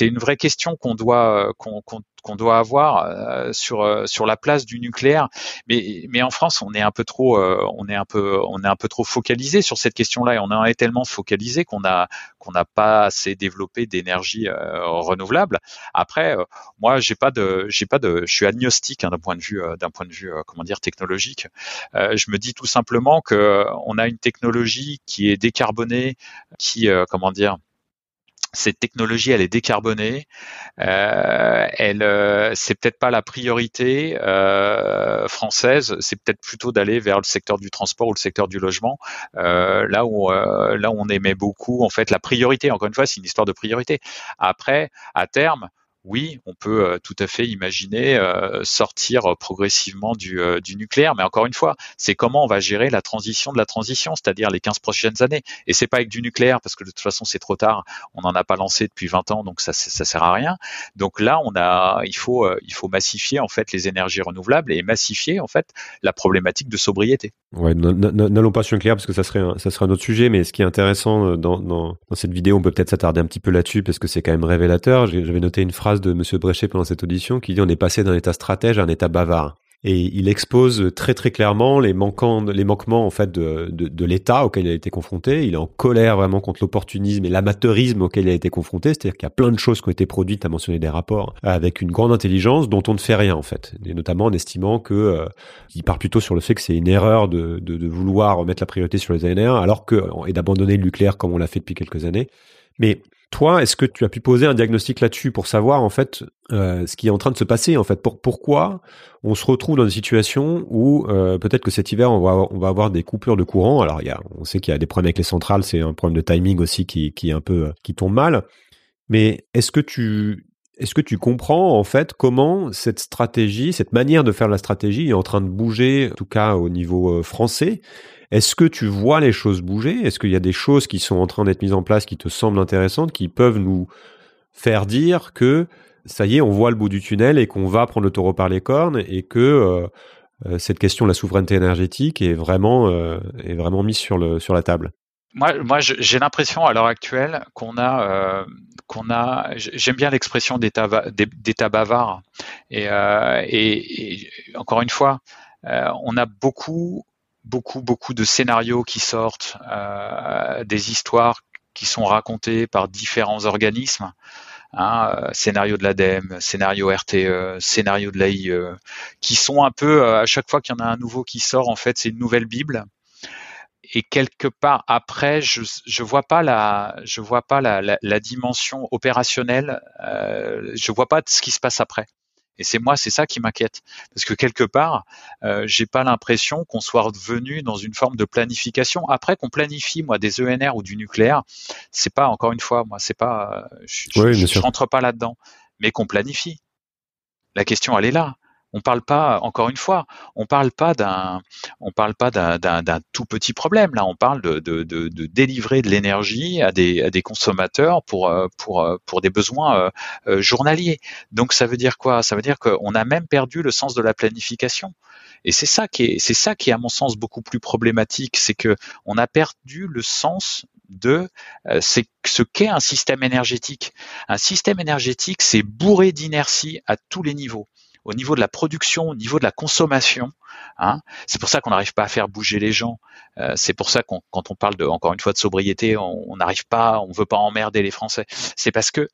une 0.01 0.19
vraie 0.19 0.37
question 0.37 0.77
qu'on 0.77 0.95
doit 0.95 1.55
qu'on 1.57 1.83
qu'on 2.23 2.37
doit 2.37 2.59
avoir 2.59 3.05
euh, 3.05 3.53
sur 3.53 3.83
euh, 3.83 4.07
sur 4.07 4.27
la 4.27 4.37
place 4.37 4.67
du 4.67 4.81
nucléaire. 4.81 5.29
Mais 5.69 6.07
mais 6.09 6.23
en 6.23 6.31
France, 6.31 6.63
on 6.63 6.73
est 6.73 6.81
un 6.81 6.91
peu 6.91 7.05
trop 7.05 7.39
euh, 7.39 7.65
on 7.77 7.89
est 7.89 7.95
un 7.95 8.05
peu 8.05 8.41
on 8.49 8.63
est 8.63 8.67
un 8.67 8.77
peu 8.77 8.89
trop 8.89 9.05
focalisé 9.05 9.63
sur 9.63 9.79
cette 9.79 9.95
question-là 9.95 10.35
et 10.35 10.39
on 10.39 10.45
en 10.45 10.65
est 10.65 10.75
tellement 10.75 11.05
focalisé 11.05 11.65
qu'on 11.65 11.85
a 11.85 12.09
qu'on 12.39 12.53
n'a 12.53 12.65
pas 12.65 13.05
assez 13.05 13.35
développé 13.35 13.87
d'énergie 13.87 14.49
renouvelable. 14.49 15.59
Après, 15.95 16.37
moi, 16.81 17.01
j'ai 17.01 17.15
pas 17.15 17.31
de 17.31 17.67
j'ai 17.69 17.87
pas 17.87 17.99
de 17.99 18.23
je 18.27 18.35
suis 18.35 18.47
agnostique 18.47 19.05
hein, 19.05 19.11
d'un 19.11 19.19
point 19.19 19.37
de 19.37 19.43
vue 19.43 19.63
d'un 19.79 19.91
point 19.91 20.07
de 20.07 20.13
vue 20.13 20.33
comment 20.47 20.65
dire 20.65 20.81
technologique. 20.81 21.47
je 21.95 22.31
me 22.31 22.39
dis 22.39 22.55
tout 22.55 22.67
simplement 22.67 23.21
que 23.21 23.65
on 23.87 23.99
a 23.99 24.07
une 24.09 24.19
technologie 24.19 25.01
qui 25.07 25.31
est 25.31 25.37
décarbonée, 25.37 26.17
qui 26.59 26.89
comment 27.09 27.33
dire 27.33 27.59
cette 28.53 28.79
technologie, 28.79 29.31
elle 29.33 29.41
est 29.41 29.49
décarbonée. 29.49 30.27
Euh, 30.81 31.67
elle, 31.73 32.03
euh, 32.03 32.53
c'est 32.55 32.75
peut-être 32.75 32.99
pas 32.99 33.11
la 33.11 33.23
priorité 33.23 34.19
euh, 34.23 35.29
française. 35.29 35.97
C'est 36.01 36.17
peut-être 36.23 36.41
plutôt 36.41 36.73
d'aller 36.73 37.01
vers 37.01 37.19
le 37.19 37.25
secteur 37.25 37.59
du 37.59 37.71
transport 37.71 38.09
ou 38.09 38.15
le 38.15 38.19
secteur 38.19 38.49
du 38.49 38.59
logement, 38.59 38.99
euh, 39.37 39.87
là 39.89 40.05
où 40.07 40.31
là 40.31 40.91
où 40.91 40.97
on 40.99 41.09
aimait 41.09 41.35
beaucoup. 41.35 41.85
En 41.85 41.91
fait, 41.91 42.11
la 42.11 42.19
priorité. 42.19 42.71
Encore 42.71 42.89
une 42.89 42.95
fois, 42.95 43.07
c'est 43.07 43.17
une 43.17 43.25
histoire 43.25 43.45
de 43.45 43.53
priorité. 43.53 44.01
Après, 44.39 44.91
à 45.15 45.27
terme, 45.27 45.69
oui, 46.05 46.41
on 46.47 46.55
peut 46.55 46.85
euh, 46.85 46.99
tout 47.03 47.17
à 47.19 47.27
fait 47.27 47.47
imaginer 47.47 48.17
euh, 48.17 48.61
sortir 48.63 49.27
euh, 49.27 49.35
progressivement 49.35 50.15
du, 50.15 50.41
nucléaire, 50.77 51.15
mais 51.15 51.23
encore 51.23 51.47
une 51.47 51.55
fois, 51.55 51.77
c'est 51.97 52.15
comment 52.15 52.45
on 52.45 52.47
va 52.47 52.61
gérer 52.61 52.89
la 52.89 53.03
transition 53.03 53.53
de 53.53 53.59
la 53.59 53.67
transition, 53.67 54.15
c'est-à-dire 54.15 54.51
les 54.51 54.61
15 54.61 54.79
prochaines 54.79 55.23
années. 55.23 55.43
Et 55.67 55.73
c'est 55.73 55.87
pas 55.87 55.99
avec 55.99 56.09
du 56.09 56.23
nucléaire, 56.23 56.61
parce 56.61 56.77
que 56.77 56.85
de 56.85 56.91
toute 56.91 57.01
façon 57.01 57.25
c'est 57.25 57.39
trop 57.39 57.57
tard, 57.57 57.85
on 58.15 58.23
n'en 58.23 58.31
a 58.31 58.45
pas 58.45 58.57
lancé 58.57 58.87
depuis 58.87 59.09
20 59.09 59.31
ans, 59.33 59.45
donc 59.45 59.61
ça, 59.61 59.73
ça 59.73 60.05
sert 60.05 60.23
à 60.23 60.33
rien. 60.33 60.57
Donc 60.95 61.21
là, 61.21 61.41
il 62.05 62.17
faut, 62.17 62.49
massifier 62.91 63.41
en 63.41 63.49
fait 63.49 63.73
les 63.73 63.87
énergies 63.87 64.23
renouvelables 64.23 64.73
et 64.73 64.83
massifier 64.83 65.41
en 65.41 65.47
fait 65.47 65.71
la 66.03 66.13
problématique 66.13 66.69
de 66.69 66.77
sobriété. 66.77 67.33
Ouais, 67.53 67.75
n'allons 67.75 68.53
pas 68.53 68.63
sur 68.63 68.75
le 68.75 68.79
nucléaire 68.79 68.97
parce 68.97 69.07
que 69.07 69.13
ça 69.13 69.25
serait, 69.25 69.41
un, 69.41 69.91
autre 69.91 70.03
sujet, 70.03 70.29
mais 70.29 70.45
ce 70.45 70.53
qui 70.53 70.63
est 70.63 70.65
intéressant 70.65 71.37
dans, 71.37 71.59
dans, 71.59 71.97
dans 72.09 72.15
cette 72.15 72.33
vidéo, 72.33 72.57
on 72.57 72.63
peut 72.63 72.71
peut-être 72.71 72.91
s'attarder 72.91 73.21
un 73.21 73.27
petit 73.27 73.41
peu 73.41 73.51
là-dessus 73.51 73.83
parce 73.83 73.99
que 73.99 74.07
c'est 74.07 74.23
quand 74.23 74.33
même 74.33 74.45
révélateur. 74.45 75.07
J'avais 75.07 75.41
noté 75.41 75.61
une 75.61 75.73
phrase 75.73 75.88
de 75.97 76.13
Monsieur 76.13 76.39
Bréchet 76.39 76.69
pendant 76.69 76.85
cette 76.85 77.03
audition 77.03 77.41
qui 77.41 77.55
dit 77.55 77.61
on 77.61 77.69
est 77.69 77.77
passé 77.77 78.05
d'un 78.05 78.15
état 78.15 78.33
stratège 78.33 78.79
à 78.79 78.83
un 78.83 78.89
état 78.89 79.09
bavard. 79.09 79.57
et 79.85 79.97
il 79.97 80.29
expose 80.29 80.93
très 80.95 81.15
très 81.15 81.31
clairement 81.31 81.81
les 81.81 81.95
manquants, 81.95 82.43
les 82.43 82.65
manquements 82.65 83.07
en 83.07 83.11
fait 83.11 83.31
de, 83.33 83.69
de, 83.71 84.05
l'État 84.05 84.45
auquel 84.45 84.67
il 84.67 84.71
a 84.71 84.75
été 84.75 84.91
confronté. 84.91 85.47
Il 85.47 85.55
est 85.55 85.57
en 85.57 85.67
colère 85.67 86.17
vraiment 86.17 86.41
contre 86.41 86.63
l'opportunisme 86.63 87.25
et 87.25 87.29
l'amateurisme 87.29 88.03
auquel 88.03 88.25
il 88.27 88.31
a 88.31 88.35
été 88.35 88.51
confronté, 88.51 88.91
c'est-à-dire 88.91 89.15
qu'il 89.15 89.25
y 89.25 89.27
a 89.27 89.31
plein 89.31 89.51
de 89.53 89.59
choses 89.59 89.81
qui 89.81 89.89
ont 89.89 89.93
été 89.93 90.05
produites, 90.05 90.45
à 90.45 90.49
mentionner 90.49 90.79
des 90.79 90.89
rapports, 90.89 91.35
avec 91.43 91.81
une 91.81 91.91
grande 91.91 92.13
intelligence 92.13 92.69
dont 92.69 92.83
on 92.89 92.93
ne 92.93 92.99
fait 92.99 93.15
rien 93.15 93.35
en 93.35 93.43
fait, 93.43 93.75
et 93.87 93.95
notamment 93.95 94.27
en 94.27 94.33
estimant 94.33 94.79
que 94.81 94.95
euh, 94.95 95.27
il 95.75 95.85
part 95.85 95.99
plutôt 95.99 96.21
sur 96.21 96.35
le 96.35 96.41
fait 96.41 96.55
que 96.55 96.61
c'est 96.61 96.77
une 96.77 96.89
erreur 96.89 97.29
de, 97.29 97.59
de, 97.61 97.77
de, 97.77 97.87
vouloir 97.89 98.45
mettre 98.45 98.63
la 98.63 98.67
priorité 98.67 98.99
sur 98.99 99.15
les 99.15 99.25
ANR, 99.25 99.55
alors 99.57 99.85
que 99.87 100.03
et 100.27 100.33
d'abandonner 100.33 100.77
le 100.77 100.85
nucléaire 100.85 101.17
comme 101.17 101.33
on 101.33 101.39
l'a 101.39 101.47
fait 101.47 101.61
depuis 101.61 101.75
quelques 101.75 102.05
années. 102.05 102.29
Mais 102.79 103.03
toi, 103.31 103.63
est-ce 103.63 103.77
que 103.77 103.85
tu 103.85 104.05
as 104.05 104.09
pu 104.09 104.21
poser 104.21 104.47
un 104.47 104.55
diagnostic 104.55 105.01
là-dessus 105.01 105.33
pour 105.33 105.47
savoir 105.47 105.83
en 105.83 105.91
fait 105.91 106.25
euh, 106.51 106.87
ce 106.87 106.97
qui 106.97 107.09
est 107.09 107.11
en 107.11 107.19
train 107.19 107.31
de 107.31 107.37
se 107.37 107.45
passer 107.45 107.77
en 107.77 107.85
fait? 107.85 108.01
Pour, 108.03 108.21
Pourquoi 108.21 108.81
on 109.23 109.35
se 109.35 109.45
retrouve 109.45 109.77
dans 109.77 109.85
une 109.85 109.91
situation 109.91 110.67
où 110.71 111.07
euh, 111.09 111.39
peut-être 111.39 111.63
que 111.63 111.71
cet 111.71 111.93
hiver 111.93 112.11
on 112.11 112.21
va, 112.21 112.47
on 112.51 112.59
va 112.59 112.69
avoir 112.69 112.91
des 112.91 113.03
coupures 113.03 113.37
de 113.37 113.45
courant? 113.45 113.83
Alors 113.83 114.03
y 114.03 114.09
a, 114.09 114.21
on 114.39 114.45
sait 114.45 114.61
qu'il 114.61 114.73
y 114.73 114.75
a 114.75 114.79
des 114.79 114.87
problèmes 114.87 115.09
avec 115.09 115.19
les 115.19 115.25
centrales, 115.25 115.63
c'est 115.63 115.81
un 115.81 115.93
problème 115.93 116.17
de 116.17 116.23
timing 116.23 116.59
aussi 116.61 116.87
qui, 116.87 117.13
qui 117.13 117.31
est 117.31 117.35
un 117.35 117.43
peu 117.43 117.73
qui 117.83 117.95
tombe 117.95 118.15
mal. 118.15 118.45
Mais 119.11 119.47
est-ce 119.55 119.73
que 119.73 119.81
tu 119.81 120.47
est-ce 120.79 120.95
que 120.95 121.01
tu 121.01 121.19
comprends 121.19 121.77
en 121.79 121.85
fait 121.85 122.15
comment 122.15 122.73
cette 122.73 123.01
stratégie, 123.01 123.73
cette 123.73 123.93
manière 123.93 124.25
de 124.25 124.33
faire 124.33 124.49
la 124.49 124.59
stratégie 124.59 125.09
est 125.09 125.13
en 125.13 125.25
train 125.25 125.41
de 125.41 125.49
bouger, 125.49 126.09
en 126.13 126.15
tout 126.15 126.25
cas 126.25 126.55
au 126.55 126.69
niveau 126.69 127.19
euh, 127.19 127.23
français? 127.23 127.83
Est-ce 128.31 128.55
que 128.55 128.65
tu 128.65 128.87
vois 128.87 129.21
les 129.21 129.33
choses 129.33 129.63
bouger? 129.63 130.03
Est-ce 130.05 130.19
qu'il 130.19 130.31
y 130.31 130.37
a 130.37 130.41
des 130.41 130.53
choses 130.53 130.87
qui 130.87 130.99
sont 130.99 131.17
en 131.17 131.27
train 131.27 131.45
d'être 131.45 131.63
mises 131.63 131.73
en 131.73 131.83
place 131.83 132.05
qui 132.05 132.17
te 132.17 132.29
semblent 132.29 132.59
intéressantes, 132.59 133.13
qui 133.13 133.29
peuvent 133.29 133.59
nous 133.59 133.89
faire 134.53 134.87
dire 134.87 135.33
que 135.33 135.67
ça 136.05 136.27
y 136.27 136.37
est, 136.37 136.41
on 136.41 136.51
voit 136.51 136.71
le 136.71 136.77
bout 136.77 136.89
du 136.89 137.01
tunnel 137.01 137.39
et 137.39 137.47
qu'on 137.47 137.67
va 137.67 137.87
prendre 137.87 138.05
le 138.05 138.11
taureau 138.11 138.33
par 138.33 138.49
les 138.49 138.61
cornes 138.61 139.03
et 139.07 139.23
que 139.23 139.39
euh, 139.39 139.87
euh, 140.47 140.59
cette 140.59 140.79
question 140.79 141.05
de 141.05 141.11
la 141.11 141.15
souveraineté 141.15 141.55
énergétique 141.55 142.23
est 142.23 142.35
vraiment 142.35 142.89
euh, 142.89 143.19
est 143.45 143.55
vraiment 143.55 143.83
mise 143.83 143.99
sur 143.99 144.19
le 144.19 144.39
sur 144.39 144.55
la 144.55 144.63
table? 144.63 144.93
Moi, 145.35 145.63
moi 145.63 145.79
j'ai 145.81 146.19
l'impression 146.19 146.65
à 146.65 146.73
l'heure 146.73 146.87
actuelle 146.87 147.45
qu'on 147.53 147.77
a, 147.77 148.45
qu'on 148.87 149.11
a, 149.11 149.51
j'aime 149.57 149.95
bien 149.95 150.09
l'expression 150.11 150.59
d'état, 150.59 150.89
bavard. 151.69 152.23
Et, 152.71 152.89
encore 154.55 154.81
une 154.81 154.89
fois, 154.89 155.21
on 155.63 156.17
a 156.17 156.25
beaucoup 156.25 157.05
beaucoup, 157.49 157.83
beaucoup 157.83 158.15
de 158.15 158.25
scénarios 158.25 158.85
qui 158.85 159.01
sortent, 159.01 159.57
euh, 159.71 160.65
des 160.65 160.91
histoires 160.91 161.41
qui 161.75 161.87
sont 161.87 162.05
racontées 162.05 162.67
par 162.67 162.89
différents 162.89 163.45
organismes. 163.45 164.13
Hein, 164.75 165.15
euh, 165.17 165.31
scénario 165.33 165.79
de 165.79 165.83
l'ADEME, 165.85 166.39
scénario 166.41 166.91
RTE, 166.91 167.59
scénario 167.59 168.11
de 168.11 168.19
l'AIE, 168.19 168.53
qui 169.21 169.35
sont 169.35 169.65
un 169.65 169.71
peu, 169.71 170.03
euh, 170.03 170.21
à 170.21 170.27
chaque 170.27 170.51
fois 170.51 170.61
qu'il 170.61 170.75
y 170.79 170.83
en 170.83 170.85
a 170.85 170.89
un 170.89 170.99
nouveau 170.99 171.25
qui 171.25 171.41
sort, 171.41 171.71
en 171.71 171.77
fait, 171.77 171.97
c'est 171.97 172.11
une 172.11 172.19
nouvelle 172.19 172.45
Bible. 172.45 172.85
Et 173.95 174.03
quelque 174.03 174.49
part 174.49 174.85
après, 174.87 175.41
je 175.41 175.63
je 175.87 176.03
vois 176.03 176.23
pas 176.23 176.43
la 176.43 176.97
je 177.05 177.23
vois 177.23 177.43
pas 177.43 177.61
la, 177.63 177.81
la, 177.81 178.21
dimension 178.21 178.87
opérationnelle, 178.91 179.81
euh, 180.01 180.73
je 180.75 180.93
vois 180.93 181.07
pas 181.07 181.23
ce 181.27 181.41
qui 181.41 181.51
se 181.51 181.61
passe 181.61 181.81
après. 181.81 182.07
Et 182.59 182.65
c'est 182.65 182.79
moi, 182.79 182.97
c'est 182.97 183.11
ça 183.11 183.27
qui 183.27 183.41
m'inquiète, 183.41 183.83
parce 184.15 184.25
que 184.25 184.35
quelque 184.35 184.65
part, 184.65 185.05
euh, 185.45 185.65
j'ai 185.67 185.87
pas 185.87 186.05
l'impression 186.05 186.65
qu'on 186.65 186.81
soit 186.81 187.03
revenu 187.03 187.63
dans 187.63 187.77
une 187.77 187.95
forme 187.95 188.17
de 188.17 188.25
planification. 188.25 189.09
Après 189.09 189.37
qu'on 189.37 189.49
planifie, 189.49 190.03
moi, 190.03 190.19
des 190.19 190.41
ENR 190.41 190.75
ou 190.75 190.83
du 190.83 190.97
nucléaire, 190.97 191.43
c'est 191.93 192.13
pas 192.13 192.29
encore 192.29 192.53
une 192.53 192.61
fois, 192.61 192.85
moi, 192.85 192.99
c'est 192.99 193.17
pas, 193.17 193.69
euh, 193.73 193.79
je, 193.87 194.33
je 194.33 194.59
rentre 194.59 194.87
pas 194.87 195.01
là-dedans, 195.01 195.37
mais 195.79 195.93
qu'on 195.93 196.07
planifie. 196.07 196.61
La 197.55 197.65
question, 197.65 197.99
elle 197.99 198.05
est 198.05 198.11
là. 198.11 198.37
On 198.79 198.81
parle 198.81 199.03
pas, 199.03 199.41
encore 199.41 199.71
une 199.71 199.77
fois, 199.77 200.07
on 200.37 200.47
parle 200.47 200.71
pas 200.71 200.95
d'un, 200.95 201.43
on 201.81 201.91
parle 201.91 202.15
pas 202.15 202.31
d'un 202.31 203.01
tout 203.11 203.25
petit 203.25 203.53
problème. 203.53 203.93
Là, 203.93 204.07
on 204.07 204.15
parle 204.15 204.41
de, 204.41 204.61
délivrer 205.27 205.83
de 205.83 205.89
l'énergie 205.89 206.63
à 206.63 206.71
des, 206.71 207.23
consommateurs 207.25 208.05
pour, 208.05 208.29
euh, 208.29 208.47
euh, 208.69 208.99
pour 209.05 209.21
des 209.21 209.31
besoins 209.31 209.91
euh, 210.29 210.41
journaliers. 210.41 211.01
Donc, 211.33 211.55
ça 211.55 211.67
veut 211.67 211.77
dire 211.77 211.99
quoi? 211.99 212.23
Ça 212.23 212.37
veut 212.37 212.43
dire 212.43 212.61
qu'on 212.61 212.95
a 212.95 213.05
même 213.05 213.27
perdu 213.27 213.63
le 213.63 213.73
sens 213.73 213.97
de 213.97 214.03
la 214.03 214.15
planification. 214.15 214.95
Et 215.45 215.51
c'est 215.51 215.67
ça 215.67 215.89
qui 215.89 216.05
est, 216.05 216.19
c'est 216.21 216.35
ça 216.35 216.55
qui 216.55 216.71
est 216.71 216.73
à 216.73 216.79
mon 216.79 216.89
sens 216.89 217.17
beaucoup 217.17 217.43
plus 217.43 217.59
problématique, 217.59 218.37
c'est 218.37 218.55
que 218.55 218.77
on 219.07 219.19
a 219.19 219.27
perdu 219.27 219.89
le 219.89 220.03
sens 220.03 220.67
de 220.89 221.29
ce 221.81 222.43
qu'est 222.45 222.69
un 222.69 222.81
système 222.81 223.25
énergétique. 223.25 223.93
Un 224.29 224.39
système 224.39 224.79
énergétique, 224.79 225.43
c'est 225.43 225.65
bourré 225.65 226.13
d'inertie 226.13 226.81
à 226.87 226.97
tous 226.97 227.25
les 227.25 227.35
niveaux 227.35 227.69
au 228.09 228.15
niveau 228.15 228.35
de 228.35 228.41
la 228.41 228.49
production, 228.49 229.11
au 229.11 229.15
niveau 229.15 229.39
de 229.39 229.45
la 229.45 229.53
consommation. 229.53 230.33
Hein. 230.79 231.03
C'est 231.27 231.39
pour 231.39 231.51
ça 231.51 231.61
qu'on 231.61 231.69
n'arrive 231.69 231.93
pas 231.93 232.05
à 232.05 232.09
faire 232.09 232.27
bouger 232.27 232.59
les 232.59 232.73
gens. 232.73 232.99
Euh, 233.37 233.53
c'est 233.55 233.75
pour 233.75 233.91
ça 233.91 234.03
qu'on, 234.03 234.23
quand 234.31 234.51
on 234.51 234.55
parle 234.55 234.77
de, 234.77 234.87
encore 234.87 235.13
une 235.13 235.21
fois 235.21 235.35
de 235.35 235.39
sobriété, 235.39 235.99
on 235.99 236.35
n'arrive 236.37 236.67
pas, 236.67 237.01
on 237.01 237.13
veut 237.13 237.27
pas 237.27 237.37
emmerder 237.37 237.83
les 237.83 237.91
Français. 237.91 238.25
C'est 238.57 238.73
parce 238.73 238.91
que 238.91 239.09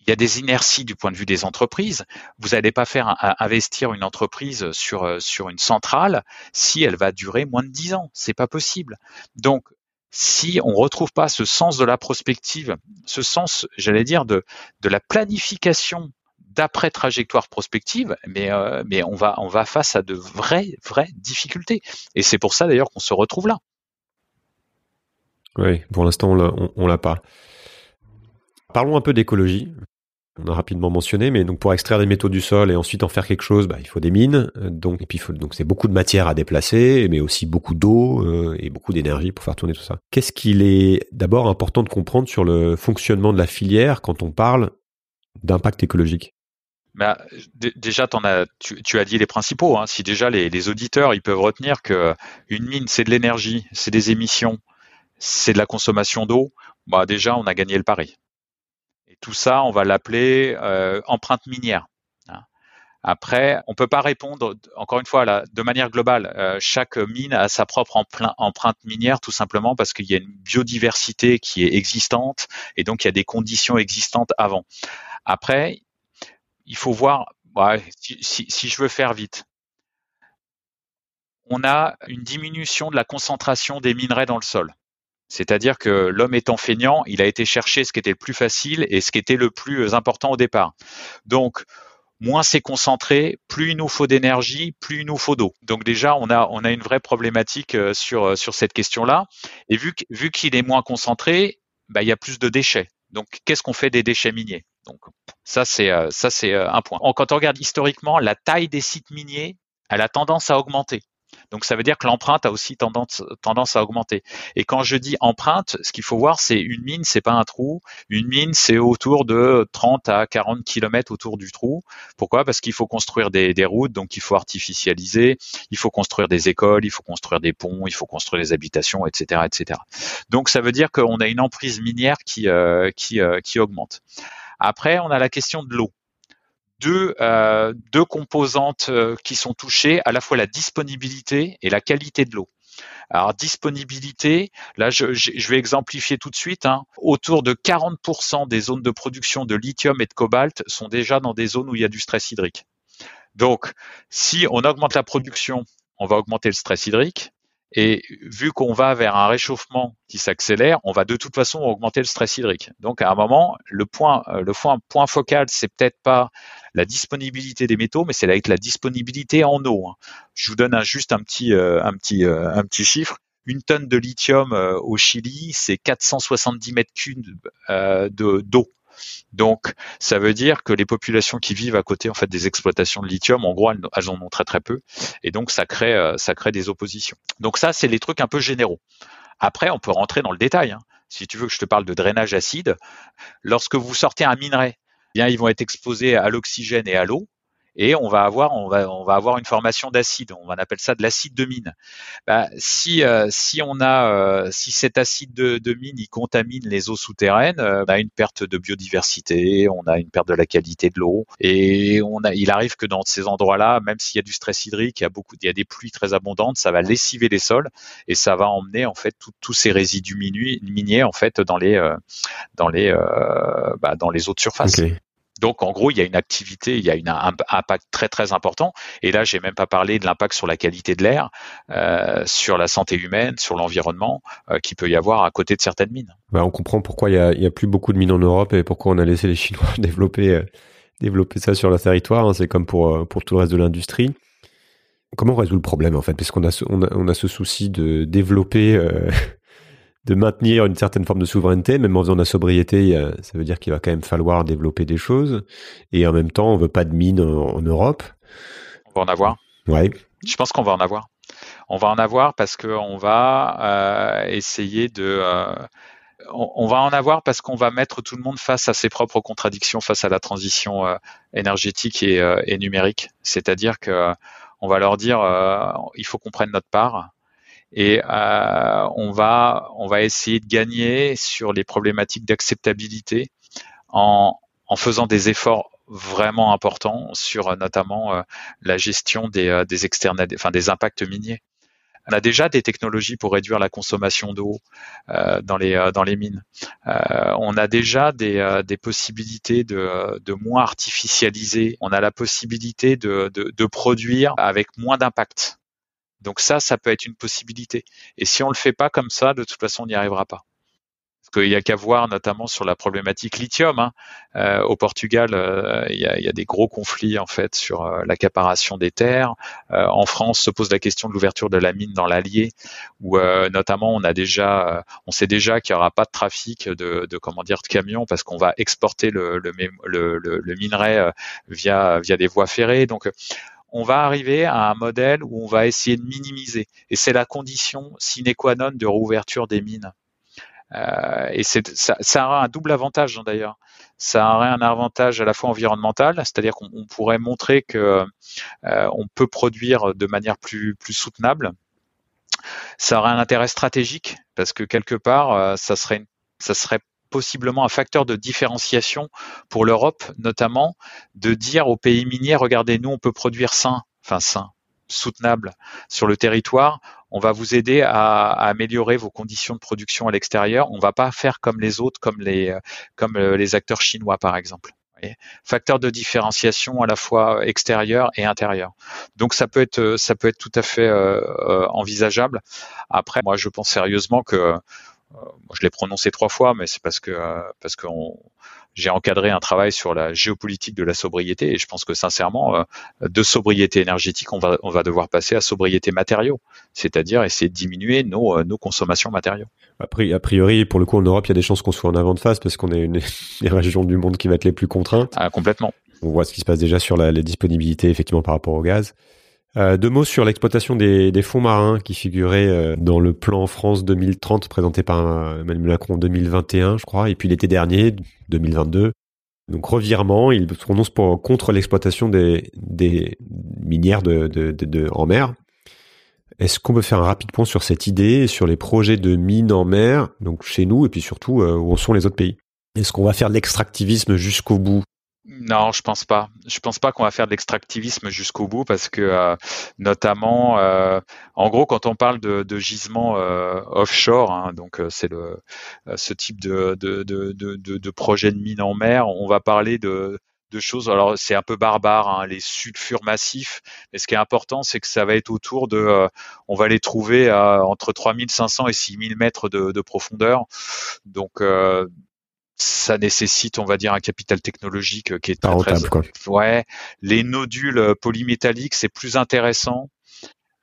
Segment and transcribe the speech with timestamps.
[0.00, 2.04] il y a des inerties du point de vue des entreprises.
[2.38, 7.12] Vous n'allez pas faire investir une entreprise sur euh, sur une centrale si elle va
[7.12, 8.10] durer moins de 10 ans.
[8.12, 8.98] C'est pas possible.
[9.36, 9.64] Donc
[10.10, 14.44] si on retrouve pas ce sens de la prospective, ce sens, j'allais dire, de,
[14.80, 16.10] de la planification
[16.56, 21.80] d'après trajectoire prospective, mais euh, on va face à de vraies vraies difficultés.
[22.14, 23.58] Et c'est pour ça d'ailleurs qu'on se retrouve là.
[25.58, 27.22] Oui, pour l'instant on, on l'a pas.
[28.74, 29.72] Parlons un peu d'écologie.
[30.38, 33.08] On a rapidement mentionné, mais donc pour extraire des métaux du sol et ensuite en
[33.08, 34.50] faire quelque chose, bah, il faut des mines.
[34.56, 38.54] Donc et puis donc c'est beaucoup de matière à déplacer, mais aussi beaucoup d'eau euh,
[38.58, 39.96] et beaucoup d'énergie pour faire tourner tout ça.
[40.10, 44.30] Qu'est-ce qu'il est d'abord important de comprendre sur le fonctionnement de la filière quand on
[44.30, 44.72] parle
[45.42, 46.35] d'impact écologique?
[46.96, 47.18] Bah,
[47.54, 49.76] déjà, as, tu, as dit les principaux.
[49.76, 49.86] Hein.
[49.86, 52.14] Si déjà les, auditeurs ils peuvent retenir que
[52.48, 54.58] une mine c'est de l'énergie, c'est des émissions,
[55.18, 56.52] c'est de la consommation d'eau,
[56.86, 58.16] bah déjà on a gagné le pari.
[59.08, 61.86] Et tout ça, on va l'appeler euh, empreinte minière.
[62.28, 62.40] Hein.
[63.02, 66.32] Après, on peut pas répondre, encore une fois, là, de manière globale.
[66.36, 68.02] Euh, chaque mine a sa propre
[68.38, 73.04] empreinte minière, tout simplement parce qu'il y a une biodiversité qui est existante et donc
[73.04, 74.64] il y a des conditions existantes avant.
[75.26, 75.82] Après,
[76.66, 77.32] il faut voir,
[78.00, 79.44] si, je veux faire vite,
[81.48, 84.74] on a une diminution de la concentration des minerais dans le sol.
[85.28, 88.86] C'est-à-dire que l'homme étant feignant, il a été chercher ce qui était le plus facile
[88.90, 90.74] et ce qui était le plus important au départ.
[91.24, 91.64] Donc,
[92.20, 95.54] moins c'est concentré, plus il nous faut d'énergie, plus il nous faut d'eau.
[95.62, 99.26] Donc déjà, on a, on a une vraie problématique euh, sur, euh, sur cette question-là.
[99.68, 102.88] Et vu, vu qu'il est moins concentré, bah, il y a plus de déchets.
[103.10, 104.64] Donc, qu'est-ce qu'on fait des déchets miniers?
[104.86, 105.00] Donc,
[105.44, 106.98] ça, c'est euh, ça, c'est euh, un point.
[107.14, 109.56] Quand on regarde historiquement, la taille des sites miniers,
[109.88, 111.02] elle a tendance à augmenter.
[111.50, 114.22] Donc ça veut dire que l'empreinte a aussi tendance, tendance à augmenter.
[114.54, 117.44] Et quand je dis empreinte, ce qu'il faut voir, c'est une mine, c'est pas un
[117.44, 117.80] trou.
[118.08, 121.82] Une mine, c'est autour de 30 à 40 kilomètres autour du trou.
[122.16, 122.44] Pourquoi?
[122.44, 125.38] Parce qu'il faut construire des, des, routes, donc il faut artificialiser,
[125.70, 129.06] il faut construire des écoles, il faut construire des ponts, il faut construire des habitations,
[129.06, 129.80] etc., etc.
[130.30, 134.02] Donc ça veut dire qu'on a une emprise minière qui, euh, qui, qui augmente.
[134.58, 135.92] Après, on a la question de l'eau.
[136.80, 137.14] deux,
[137.92, 138.90] deux composantes
[139.24, 142.48] qui sont touchées, à la fois la disponibilité et la qualité de l'eau.
[143.10, 146.66] Alors disponibilité, là je, vais exemplifier tout de suite.
[146.66, 146.84] Hein.
[146.98, 151.34] Autour de 40% des zones de production de lithium et de cobalt sont déjà dans
[151.34, 152.64] des zones où il y a du stress hydrique.
[153.34, 153.72] Donc
[154.10, 155.64] si on augmente la production,
[155.98, 157.30] on va augmenter le stress hydrique.
[157.72, 162.00] Et vu qu'on va vers un réchauffement qui s'accélère, on va de toute façon augmenter
[162.00, 162.70] le stress hydrique.
[162.80, 166.30] Donc à un moment, le point, euh, le point, point focal, c'est peut-être pas
[166.74, 169.88] la disponibilité des métaux, mais c'est avec la disponibilité en eau.
[169.88, 169.94] Hein.
[170.34, 173.18] Je vous donne juste un petit, euh, un petit, euh, un petit chiffre.
[173.46, 177.24] Une tonne de lithium au Chili, c'est 470 mètres cubes
[177.68, 178.72] de d'eau.
[179.32, 183.02] Donc, ça veut dire que les populations qui vivent à côté en fait des exploitations
[183.02, 184.80] de lithium, en gros, elles, en ont très très peu,
[185.22, 187.16] et donc ça crée euh, ça crée des oppositions.
[187.40, 188.80] Donc ça, c'est les trucs un peu généraux.
[189.38, 190.72] Après, on peut rentrer dans le détail.
[190.72, 190.78] Hein.
[191.08, 192.76] Si tu veux que je te parle de drainage acide,
[193.42, 197.04] lorsque vous sortez un minerai, eh bien ils vont être exposés à l'oxygène et à
[197.04, 197.28] l'eau
[197.76, 200.32] et on va avoir on va on va avoir une formation d'acide.
[200.32, 201.74] On appelle ça de l'acide de mine.
[202.26, 206.88] Bah, si euh, si on a euh, si cet acide de, mine il contamine les
[206.88, 210.46] eaux souterraines, euh, on a une perte de biodiversité, on a une perte de la
[210.46, 214.20] qualité de l'eau et on a il arrive que dans ces endroits-là, même s'il y
[214.20, 216.56] a du stress hydrique, il y a beaucoup il y a des pluies très abondantes,
[216.56, 217.68] ça va lessiver les sols
[218.08, 221.76] et ça va emmener en fait tous ces résidus miniers en fait dans les
[222.54, 222.92] dans les
[223.80, 224.80] bah, dans les eaux de surface.
[225.40, 228.32] Donc en gros, il y a une activité, il y a un impact très très
[228.32, 228.72] important.
[229.02, 231.30] Et là, j'ai même pas parlé de l'impact sur la qualité de l'air,
[231.70, 235.60] euh, sur la santé humaine, sur l'environnement euh, qui peut y avoir à côté de
[235.60, 236.14] certaines mines.
[236.32, 238.62] Bah, on comprend pourquoi il y, a, a, plus beaucoup de mines en Europe et
[238.62, 240.42] pourquoi on a laissé les Chinois développer euh,
[241.00, 242.26] développer ça sur leur territoire.
[242.26, 242.34] Hein.
[242.34, 244.14] C'est comme pour euh, pour tout le reste de l'industrie.
[245.16, 246.14] Comment on résout le problème en fait?
[246.14, 248.78] Parce qu'on a, on a, on a ce souci de développer
[250.06, 253.44] de maintenir une certaine forme de souveraineté, même en faisant de la sobriété, ça veut
[253.44, 255.44] dire qu'il va quand même falloir développer des choses.
[255.92, 258.04] Et en même temps, on veut pas de mines en, Europe.
[258.86, 259.36] On va en avoir.
[259.66, 259.90] Ouais.
[260.24, 261.08] Je pense qu'on va en avoir.
[261.68, 265.18] On va en avoir parce qu'on va euh, essayer de.
[265.20, 265.54] Euh,
[266.32, 269.20] on, va en avoir parce qu'on va mettre tout le monde face à ses propres
[269.20, 270.96] contradictions, face à la transition euh,
[271.34, 272.16] énergétique et,
[272.46, 273.10] et numérique.
[273.22, 274.12] C'est-à-dire que
[274.60, 275.20] on va leur dire,
[275.96, 277.10] il faut qu'on prenne notre part
[277.72, 283.30] et euh, on va on va essayer de gagner sur les problématiques d'acceptabilité
[283.88, 288.22] en, en faisant des efforts vraiment importants sur notamment euh,
[288.62, 291.42] la gestion des, euh, des externes, enfin des impacts miniers.
[292.08, 294.58] On a déjà des technologies pour réduire la consommation d'eau
[295.08, 296.44] dans les dans les mines.
[296.84, 301.76] On a déjà des, des possibilités de, de moins artificialiser.
[301.80, 305.58] On a la possibilité de, de produire avec moins d'impact.
[306.26, 307.84] Donc ça, ça peut être une possibilité.
[308.18, 310.44] Et si on le fait pas comme ça, de toute façon, on n'y arrivera pas.
[311.20, 313.78] Parce qu'il y a qu'à voir notamment sur la problématique lithium.
[313.78, 313.92] Hein.
[314.34, 318.76] Euh, au Portugal, euh, il, y a, des gros conflits en fait sur euh, l'accaparation
[318.76, 319.34] des terres.
[319.70, 322.52] en France, se pose la question de l'ouverture de la mine dans l'Allier,
[323.00, 327.06] où notamment on a déjà, on sait déjà qu'il n'y aura pas de trafic de,
[327.08, 329.52] de, comment dire de camions parce qu'on va exporter le, le,
[329.84, 331.10] le, le minerai
[331.48, 332.86] via via des voies ferrées.
[332.86, 333.08] Donc
[333.72, 336.68] on va arriver à un modèle où on va essayer de minimiser.
[336.90, 339.92] Et c'est la condition sine qua non de réouverture des mines.
[340.74, 341.60] Euh, et ça,
[342.00, 343.58] ça aura un double avantage hein, d'ailleurs.
[343.98, 348.04] Ça aurait un avantage à la fois environnemental, c'est-à-dire qu'on pourrait montrer que
[348.64, 351.52] euh, on peut produire de manière plus, plus soutenable.
[352.78, 356.04] Ça aurait un intérêt stratégique parce que quelque part, euh, ça serait
[356.38, 359.08] ça serait possiblement un facteur de différenciation
[359.48, 360.76] pour l'Europe, notamment
[361.14, 364.50] de dire aux pays miniers, regardez, nous, on peut produire sain, enfin sain,
[364.88, 365.52] soutenable
[365.88, 366.80] sur le territoire.
[367.10, 370.70] On va vous aider à, améliorer vos conditions de production à l'extérieur.
[370.72, 374.72] On va pas faire comme les autres, comme les, euh, acteurs chinois, par exemple.
[375.44, 378.72] Facteur de différenciation à la fois extérieur et intérieur.
[379.16, 382.40] Donc ça peut être ça peut être tout à fait euh, euh, envisageable.
[382.90, 384.54] Après, moi je pense sérieusement que
[385.14, 385.18] euh,
[385.54, 387.86] je l'ai prononcé trois fois, mais c'est parce que euh, parce que
[388.74, 392.56] j'ai encadré un travail sur la géopolitique de la sobriété et je pense que sincèrement,
[392.56, 392.62] euh,
[393.00, 396.40] de sobriété énergétique, on va on va devoir passer à sobriété matériaux,
[396.74, 399.46] c'est-à-dire essayer de diminuer nos nos consommations matériaux.
[399.78, 401.94] A priori, pour le coup, en Europe, il y a des chances qu'on soit en
[401.94, 403.00] avant de face parce qu'on est une
[403.40, 405.12] des régions du monde qui va être les plus contraintes.
[405.16, 405.72] Ah, complètement.
[406.02, 408.62] On voit ce qui se passe déjà sur la, les disponibilités effectivement par rapport au
[408.62, 408.94] gaz.
[409.56, 413.84] Euh, deux mots sur l'exploitation des, fonds marins qui figuraient euh, dans le plan France
[413.86, 417.94] 2030 présenté par euh, Emmanuel Macron en 2021, je crois, et puis l'été dernier,
[418.28, 418.92] 2022.
[419.50, 423.16] Donc revirement, il se prononce contre l'exploitation des, des
[423.64, 425.34] minières de, en mer.
[426.38, 429.52] Est-ce qu'on peut faire un rapide point sur cette idée, sur les projets de mines
[429.52, 432.36] en mer, donc chez nous, et puis surtout où sont les autres pays?
[432.76, 434.82] Est-ce qu'on va faire de l'extractivisme jusqu'au bout?
[435.28, 436.28] Non, je pense pas.
[436.46, 439.34] Je pense pas qu'on va faire de l'extractivisme jusqu'au bout parce que euh,
[439.76, 441.00] notamment, euh,
[441.34, 445.42] en gros, quand on parle de, de gisement euh, offshore, hein, donc c'est le
[445.96, 450.20] ce type de, de, de, de, projet de mine en mer, on va parler de,
[450.52, 450.88] de choses.
[450.88, 453.62] Alors c'est un peu barbare, hein, les sulfures massifs,
[453.92, 456.08] mais ce qui est important, c'est que ça va être autour de,
[456.46, 460.44] on va les trouver à entre 3500 et 6000 mètres de, de profondeur.
[461.04, 461.40] Donc
[462.56, 466.02] ça nécessite, on va dire, un capital technologique euh, qui est très, quoi.
[466.26, 466.64] Ouais,
[467.02, 469.90] les nodules euh, polymétalliques, c'est plus intéressant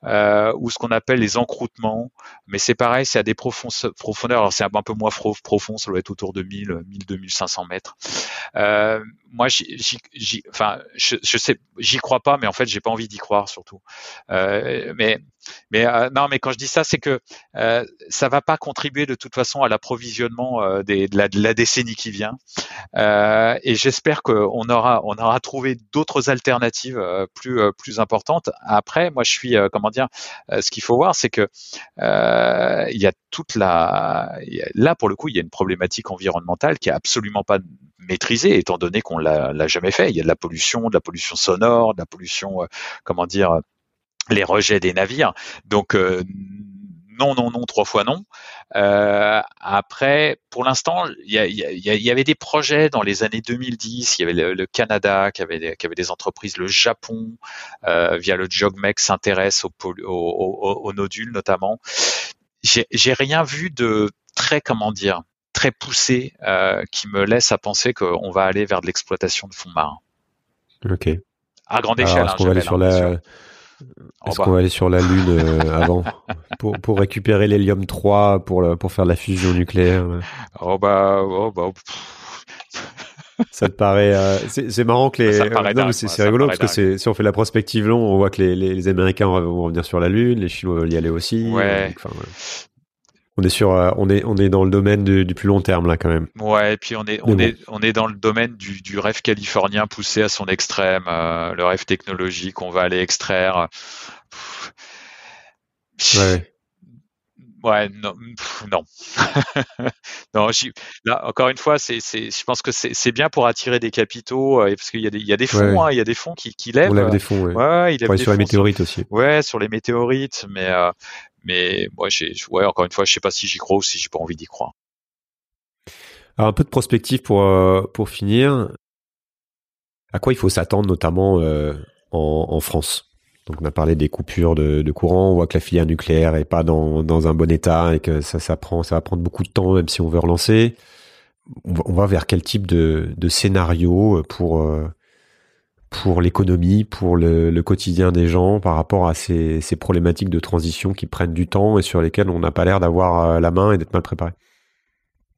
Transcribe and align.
euh, 0.06 0.54
ou 0.58 0.70
ce 0.70 0.78
qu'on 0.78 0.92
appelle 0.92 1.20
les 1.20 1.38
encroûtements. 1.38 2.12
Mais 2.48 2.58
c'est 2.58 2.76
pareil, 2.76 3.06
c'est 3.06 3.20
à 3.20 3.24
des 3.24 3.36
profondeurs. 3.36 4.40
Alors 4.40 4.54
c'est 4.54 4.64
un 4.64 4.70
peu 4.70 4.94
moins 4.94 5.12
profond, 5.44 5.78
ça 5.78 5.92
doit 5.92 6.00
être 6.00 6.12
autour 6.12 6.34
de 6.34 6.44
1000, 6.44 6.82
1000, 6.88 7.06
2500 7.06 7.66
mètres. 7.66 7.96
Euh, 8.56 9.04
moi, 9.32 9.48
j'y, 9.48 10.44
enfin, 10.50 10.80
je, 10.96 11.16
je 11.24 11.38
sais, 11.38 11.58
j'y 11.78 11.98
crois 11.98 12.20
pas, 12.20 12.38
mais 12.38 12.48
en 12.48 12.54
fait, 12.54 12.66
j'ai 12.66 12.82
pas 12.82 12.92
envie 12.92 13.08
d'y 13.08 13.18
croire 13.18 13.50
surtout. 13.50 13.82
Euh, 14.30 14.94
mais, 14.98 15.20
mais 15.72 15.86
euh, 15.86 16.10
non, 16.16 16.28
mais 16.30 16.40
quand 16.40 16.52
je 16.52 16.58
dis 16.58 16.68
ça, 16.68 16.84
c'est 16.84 16.98
que 16.98 17.20
euh, 17.56 17.86
ça 18.10 18.30
va 18.30 18.42
pas 18.42 18.58
contribuer 18.58 19.06
de 19.06 19.16
toute 19.16 19.36
façon 19.36 19.62
à 19.64 19.70
l'approvisionnement 19.70 20.64
euh, 20.64 20.84
de, 20.84 21.08
la, 21.16 21.28
de, 21.28 21.42
la, 21.42 21.54
décennie 21.54 21.96
qui 21.96 22.12
vient. 22.12 22.38
Euh, 22.96 23.58
et 23.64 23.76
j'espère 23.76 24.24
qu'on 24.24 24.70
aura, 24.70 25.02
on 25.04 25.16
aura 25.16 25.40
trouvé 25.40 25.78
d'autres 25.92 26.30
alternatives 26.30 27.02
plus, 27.34 27.60
plus 27.78 28.00
importantes. 28.00 28.50
Après, 28.62 29.12
moi, 29.12 29.24
je 29.24 29.32
suis, 29.32 29.56
comment 29.72 29.90
dire, 29.90 30.08
ce 30.50 30.70
qu'il 30.72 30.84
faut 30.84 30.96
voir, 30.96 31.16
c'est 31.16 31.30
que 31.30 31.48
il 31.98 33.02
y 33.02 33.08
a 33.08 33.12
toute 33.32 33.56
la, 33.56 34.38
là 34.76 34.96
pour 34.96 35.10
le 35.10 35.16
coup, 35.16 35.30
il 35.30 35.36
y 35.36 35.40
a 35.40 35.42
une 35.42 35.50
problématique 35.50 36.12
environnementale 36.12 36.80
qui 36.80 36.90
est 36.90 36.94
absolument 36.94 37.44
pas 37.44 37.60
maîtrisée, 37.98 38.58
étant 38.58 38.78
donné 38.78 39.02
qu'on 39.02 39.18
l'a 39.18 39.68
jamais 39.68 39.92
fait. 39.92 40.10
Il 40.10 40.16
y 40.16 40.20
a 40.20 40.24
de 40.24 40.28
la 40.28 40.36
pollution, 40.36 40.90
de 40.90 40.94
la 40.94 41.02
pollution 41.02 41.36
sonore, 41.36 41.94
de 41.94 42.02
la 42.02 42.06
pollution, 42.06 42.60
comment 43.04 43.28
dire 43.28 43.60
les 44.30 44.44
rejets 44.44 44.80
des 44.80 44.94
navires. 44.94 45.34
Donc 45.66 45.96
euh, 45.96 46.24
non, 47.20 47.36
non, 47.36 47.52
non, 47.52 47.64
trois 47.66 47.86
fois 47.86 48.04
non. 48.04 48.26
Euh, 48.76 49.42
après, 49.60 50.40
pour 50.50 50.64
l'instant, 50.64 51.06
il 51.26 51.32
y, 51.32 52.12
avait 52.12 52.24
des 52.24 52.36
projets 52.36 52.90
dans 52.90 53.04
les 53.04 53.24
années 53.24 53.42
2010. 53.42 54.18
Il 54.18 54.22
y 54.22 54.26
avait 54.26 54.56
le, 54.56 54.66
Canada 54.66 55.32
qui 55.32 55.44
avait, 55.44 55.60
des, 55.60 55.76
qui 55.76 55.86
avait 55.86 55.96
des 55.96 56.10
entreprises, 56.10 56.58
le 56.58 56.66
Japon 56.66 57.38
euh, 57.86 58.18
via 58.18 58.36
le 58.36 58.48
JOGMEC 58.50 59.00
s'intéresse 59.00 59.64
aux 59.64 59.72
au, 60.04 60.92
nodules 60.94 61.32
notamment. 61.32 61.80
J'ai 62.64 63.14
rien 63.14 63.44
vu 63.44 63.70
de 63.70 64.10
très, 64.36 64.62
comment 64.62 64.92
dire, 64.92 65.22
très 65.52 65.72
poussé 65.72 66.34
qui 66.92 67.08
me 67.10 67.26
laisse 67.26 67.52
à 67.52 67.60
penser 67.60 67.94
qu'on 67.94 68.32
va 68.32 68.46
aller 68.46 68.66
vers 68.66 68.82
de 68.82 68.88
l'exploitation 68.88 69.48
de 69.48 69.54
fonds 69.54 69.72
marins. 69.72 70.00
Ok. 70.90 71.10
À 71.68 71.82
grande 71.82 72.00
échelle. 72.00 72.28
Hein, 72.28 72.50
aller 72.50 72.62
sur 72.62 72.78
la 72.78 73.20
est-ce 74.26 74.38
qu'on 74.38 74.52
va 74.52 74.60
aller 74.60 74.70
sur 74.70 74.90
la 74.90 75.00
Lune 75.02 75.26
euh, 75.30 75.82
avant 75.82 76.04
pour, 76.60 76.78
pour 76.80 77.00
récupérer 77.00 77.48
l'hélium 77.48 77.86
3 77.86 78.46
pour, 78.46 78.78
pour 78.78 78.92
faire 78.92 79.06
la 79.06 79.16
fusion 79.16 79.54
nucléaire 79.54 80.06
Oh 80.62 80.78
bah, 80.78 81.22
oh 81.24 81.52
bah 81.52 81.70
ça 83.52 83.68
te 83.68 83.74
paraît 83.74 84.14
euh, 84.14 84.38
c'est 84.48 84.84
marrant 84.84 85.10
que 85.10 85.24
les 85.24 85.74
non, 85.74 85.92
c'est 85.92 86.24
rigolo 86.24 86.48
parce 86.48 86.60
que 86.60 86.98
si 86.98 87.08
on 87.08 87.14
fait 87.14 87.24
la 87.24 87.32
prospective 87.32 87.88
long 87.88 88.00
on 88.00 88.18
voit 88.18 88.30
que 88.30 88.42
les, 88.42 88.56
les, 88.56 88.88
Américains 88.88 89.28
vont 89.28 89.64
revenir 89.64 89.84
sur 89.84 90.00
la 90.00 90.10
lune 90.10 90.40
les 90.40 90.50
Chinois 90.50 90.76
veulent 90.76 90.94
y 90.94 90.98
aller 90.98 91.10
aussi 91.10 91.50
ouais. 91.50 91.94
On 93.38 93.44
est 93.44 93.50
sur, 93.50 93.72
euh, 93.72 93.92
on 93.98 94.10
est, 94.10 94.24
on 94.26 94.38
est 94.38 94.50
dans 94.50 94.64
le 94.64 94.70
domaine 94.70 95.04
du, 95.04 95.26
plus 95.34 95.48
long 95.48 95.62
terme 95.62 95.88
là 95.88 95.98
quand 95.98 96.10
même. 96.10 96.28
Ouais, 96.40 96.74
et 96.74 96.78
puis 96.78 96.96
on 96.96 97.04
est, 97.06 97.20
on 97.24 97.40
est, 97.40 97.58
on 97.68 97.80
est 97.80 97.94
dans 97.94 98.06
le 98.06 98.14
domaine 98.14 98.56
du, 98.56 98.82
du 98.82 99.00
rêve 99.00 99.22
californien 99.22 99.88
poussé 99.88 100.22
à 100.22 100.30
son 100.30 100.46
extrême, 100.46 101.06
euh, 101.08 101.54
le 101.54 101.66
rêve 101.66 101.86
technologique, 101.86 102.62
on 102.62 102.70
va 102.70 102.82
aller 102.82 103.00
extraire. 103.00 103.70
Ouais. 106.16 106.54
Ouais, 107.64 107.88
non, 107.88 108.14
non. 108.70 108.84
non 110.34 110.50
là, 111.06 111.26
encore 111.26 111.48
une 111.48 111.58
fois, 111.58 111.80
c'est, 111.80 112.00
c'est, 112.02 112.30
je 112.30 112.44
pense 112.44 112.62
que 112.62 112.72
c'est, 112.74 113.12
bien 113.14 113.30
pour 113.30 113.48
attirer 113.48 113.80
des 113.80 113.90
capitaux, 113.90 114.62
euh, 114.62 114.76
parce 114.76 114.92
qu'il 114.92 115.00
y 115.00 115.08
a 115.08 115.10
des, 115.10 115.20
il 115.20 115.26
y 115.26 115.32
a 115.32 115.38
des 115.38 115.48
fonds, 115.48 115.82
hein, 115.82 115.90
il 115.90 115.98
y 115.98 116.02
a 116.02 116.04
des 116.04 116.14
fonds 116.14 116.34
qui, 116.34 116.54
qui 116.54 116.74
lèvent. 116.74 116.92
On 116.92 116.94
lève 116.94 117.10
des 117.10 117.20
fonds, 117.20 117.42
ouais. 117.42 117.54
ouais 117.54 117.96
il 117.96 118.02
lève 118.02 118.18
sur 118.18 118.34
les 118.34 118.38
météorites 118.38 118.82
aussi. 118.82 119.06
Ouais, 119.10 119.42
sur 119.42 119.60
les 119.60 119.70
météorites, 119.70 120.46
mais, 120.50 120.68
euh, 120.68 120.92
mais 121.44 121.88
moi, 121.98 122.08
ouais, 122.52 122.66
encore 122.66 122.86
une 122.86 122.92
fois, 122.92 123.06
je 123.06 123.14
sais 123.14 123.20
pas 123.20 123.32
si 123.32 123.48
j'y 123.48 123.58
crois 123.58 123.78
ou 123.78 123.82
si 123.82 123.98
j'ai 123.98 124.10
pas 124.10 124.20
envie 124.20 124.36
d'y 124.36 124.46
croire. 124.46 124.74
Alors, 126.38 126.50
un 126.50 126.54
peu 126.54 126.64
de 126.64 126.70
prospective 126.70 127.22
pour, 127.22 127.44
euh, 127.44 127.84
pour 127.94 128.10
finir. 128.10 128.70
À 130.12 130.20
quoi 130.20 130.34
il 130.34 130.36
faut 130.36 130.50
s'attendre, 130.50 130.88
notamment 130.88 131.40
euh, 131.40 131.74
en, 132.12 132.60
France? 132.60 133.10
Donc, 133.46 133.62
on 133.62 133.66
a 133.66 133.72
parlé 133.72 133.96
des 133.96 134.10
coupures 134.10 134.56
de, 134.56 134.82
de, 134.82 134.92
courant. 134.92 135.32
On 135.32 135.36
voit 135.36 135.48
que 135.48 135.58
la 135.58 135.62
filière 135.62 135.86
nucléaire 135.86 136.36
est 136.36 136.46
pas 136.46 136.64
dans, 136.64 137.04
dans 137.04 137.28
un 137.28 137.34
bon 137.34 137.52
état 137.52 137.96
et 137.96 138.00
que 138.00 138.22
ça, 138.22 138.40
ça, 138.40 138.56
prend, 138.56 138.84
ça 138.84 138.96
va 138.96 139.02
prendre 139.02 139.22
beaucoup 139.22 139.44
de 139.44 139.50
temps, 139.50 139.74
même 139.74 139.90
si 139.90 140.02
on 140.02 140.10
veut 140.10 140.20
relancer. 140.20 140.76
On 141.66 141.74
va, 141.74 141.84
on 141.86 141.94
va 141.94 142.06
vers 142.06 142.26
quel 142.26 142.42
type 142.42 142.66
de, 142.68 143.14
de 143.18 143.30
scénario 143.30 144.24
pour 144.30 144.62
euh, 144.62 144.88
pour 145.94 146.22
l'économie, 146.22 146.84
pour 146.84 147.16
le, 147.16 147.62
quotidien 147.62 148.12
des 148.12 148.28
gens 148.28 148.60
par 148.60 148.76
rapport 148.76 149.08
à 149.08 149.14
ces, 149.14 149.62
problématiques 149.80 150.30
de 150.30 150.40
transition 150.40 150.94
qui 150.94 151.06
prennent 151.06 151.34
du 151.34 151.48
temps 151.48 151.78
et 151.78 151.82
sur 151.82 152.02
lesquelles 152.02 152.30
on 152.30 152.40
n'a 152.40 152.52
pas 152.52 152.66
l'air 152.66 152.80
d'avoir 152.80 153.30
euh, 153.30 153.40
la 153.40 153.52
main 153.52 153.72
et 153.72 153.78
d'être 153.78 153.94
mal 153.94 154.02
préparé, 154.02 154.32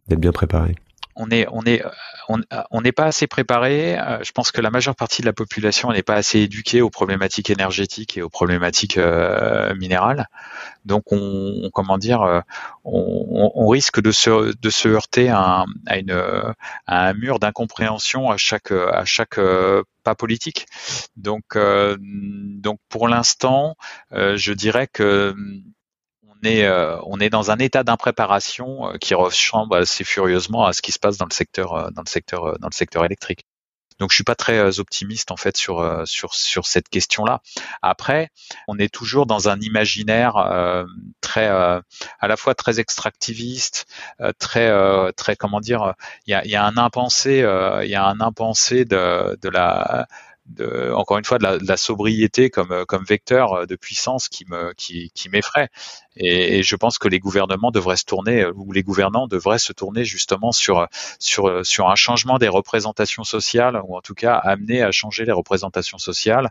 d'être 0.07 0.19
bien 0.19 0.31
préparé. 0.31 0.75
On 1.15 1.29
est, 1.31 1.47
on 1.51 1.63
est, 1.63 1.81
on 2.27 2.81
n'est 2.81 2.91
pas 2.91 3.05
assez 3.05 3.27
préparé. 3.27 3.97
Euh, 3.97 4.23
je 4.23 4.31
pense 4.31 4.51
que 4.51 4.61
la 4.61 4.71
majeure 4.71 4.95
partie 4.95 5.21
de 5.21 5.27
la 5.27 5.33
population 5.33 5.91
n'est 5.91 6.03
pas 6.03 6.15
assez 6.15 6.39
éduquée 6.39 6.81
aux 6.81 6.89
problématiques 6.89 7.49
énergétiques 7.49 8.17
et 8.17 8.21
aux 8.21 8.29
problématiques 8.29 8.97
euh, 8.97 9.73
minérales. 9.75 10.27
Donc, 10.85 11.11
on, 11.11 11.69
comment 11.73 11.97
dire, 11.97 12.21
euh, 12.21 12.41
on, 12.83 13.67
risque 13.67 14.01
de 14.01 14.11
se, 14.11 14.55
de 14.55 14.69
se 14.69 14.87
heurter 14.87 15.29
à 15.29 15.61
un, 15.61 15.65
une, 15.97 16.11
à 16.87 17.07
un 17.07 17.13
mur 17.13 17.39
d'incompréhension 17.39 18.29
à 18.29 18.37
chaque, 18.37 18.71
à 18.71 19.05
chaque 19.05 19.39
pas 20.03 20.15
politique. 20.15 20.67
Donc, 21.17 21.57
donc 21.57 22.79
pour 22.89 23.07
l'instant, 23.07 23.75
je 24.11 24.53
dirais 24.53 24.87
que 24.87 25.35
euh, 26.45 26.97
on 27.03 27.19
est 27.19 27.29
dans 27.29 27.51
un 27.51 27.57
état 27.57 27.83
d'impréparation 27.83 28.89
euh, 28.89 28.97
qui 28.97 29.13
ressemble 29.13 29.75
assez 29.75 30.03
furieusement 30.03 30.65
à 30.65 30.73
ce 30.73 30.81
qui 30.81 30.91
se 30.91 30.99
passe 30.99 31.17
dans 31.17 31.25
le 31.25 31.33
secteur, 31.33 31.73
euh, 31.73 31.89
dans 31.91 32.01
le 32.01 32.09
secteur, 32.09 32.59
dans 32.59 32.67
le 32.67 32.75
secteur 32.75 33.05
électrique. 33.05 33.45
Donc 33.99 34.11
je 34.11 34.15
suis 34.15 34.25
pas 34.25 34.35
très 34.35 34.79
optimiste 34.79 35.31
en 35.31 35.37
fait 35.37 35.55
sur 35.55 36.03
sur 36.05 36.33
sur 36.33 36.65
cette 36.65 36.89
question-là. 36.89 37.39
Après, 37.81 38.27
on 38.67 38.77
est 38.77 38.93
toujours 38.93 39.25
dans 39.25 39.47
un 39.47 39.57
imaginaire 39.61 40.33
très 41.21 41.47
à 41.47 41.81
la 42.27 42.35
fois 42.35 42.55
très 42.55 42.81
extractiviste, 42.81 43.85
très 44.37 44.69
très 45.13 45.37
comment 45.37 45.61
dire, 45.61 45.93
il 46.27 46.31
y 46.31 46.33
a, 46.33 46.45
y 46.45 46.55
a 46.55 46.65
un 46.65 46.75
impensé, 46.75 47.37
il 47.83 47.89
y 47.89 47.95
a 47.95 48.05
un 48.05 48.19
impensé 48.19 48.83
de 48.83 49.39
de 49.41 49.47
la 49.47 50.07
de, 50.47 50.91
encore 50.93 51.17
une 51.17 51.25
fois, 51.25 51.37
de 51.37 51.43
la, 51.43 51.57
de 51.57 51.67
la, 51.67 51.77
sobriété 51.77 52.49
comme, 52.49 52.85
comme 52.87 53.03
vecteur 53.03 53.53
euh, 53.53 53.65
de 53.65 53.75
puissance 53.75 54.29
qui 54.29 54.45
me, 54.47 54.73
qui, 54.73 55.11
qui 55.15 55.29
m'effraie. 55.29 55.69
Et, 56.17 56.59
et, 56.59 56.63
je 56.63 56.75
pense 56.75 56.97
que 56.99 57.07
les 57.07 57.19
gouvernements 57.19 57.71
devraient 57.71 57.97
se 57.97 58.05
tourner, 58.05 58.41
euh, 58.41 58.53
ou 58.55 58.71
les 58.71 58.83
gouvernants 58.83 59.27
devraient 59.27 59.59
se 59.59 59.73
tourner 59.73 60.05
justement 60.05 60.51
sur, 60.51 60.87
sur, 61.19 61.65
sur 61.65 61.89
un 61.89 61.95
changement 61.95 62.37
des 62.37 62.47
représentations 62.47 63.23
sociales, 63.23 63.81
ou 63.85 63.97
en 63.97 64.01
tout 64.01 64.13
cas 64.13 64.35
amener 64.35 64.83
à 64.83 64.91
changer 64.91 65.25
les 65.25 65.31
représentations 65.31 65.97
sociales, 65.97 66.49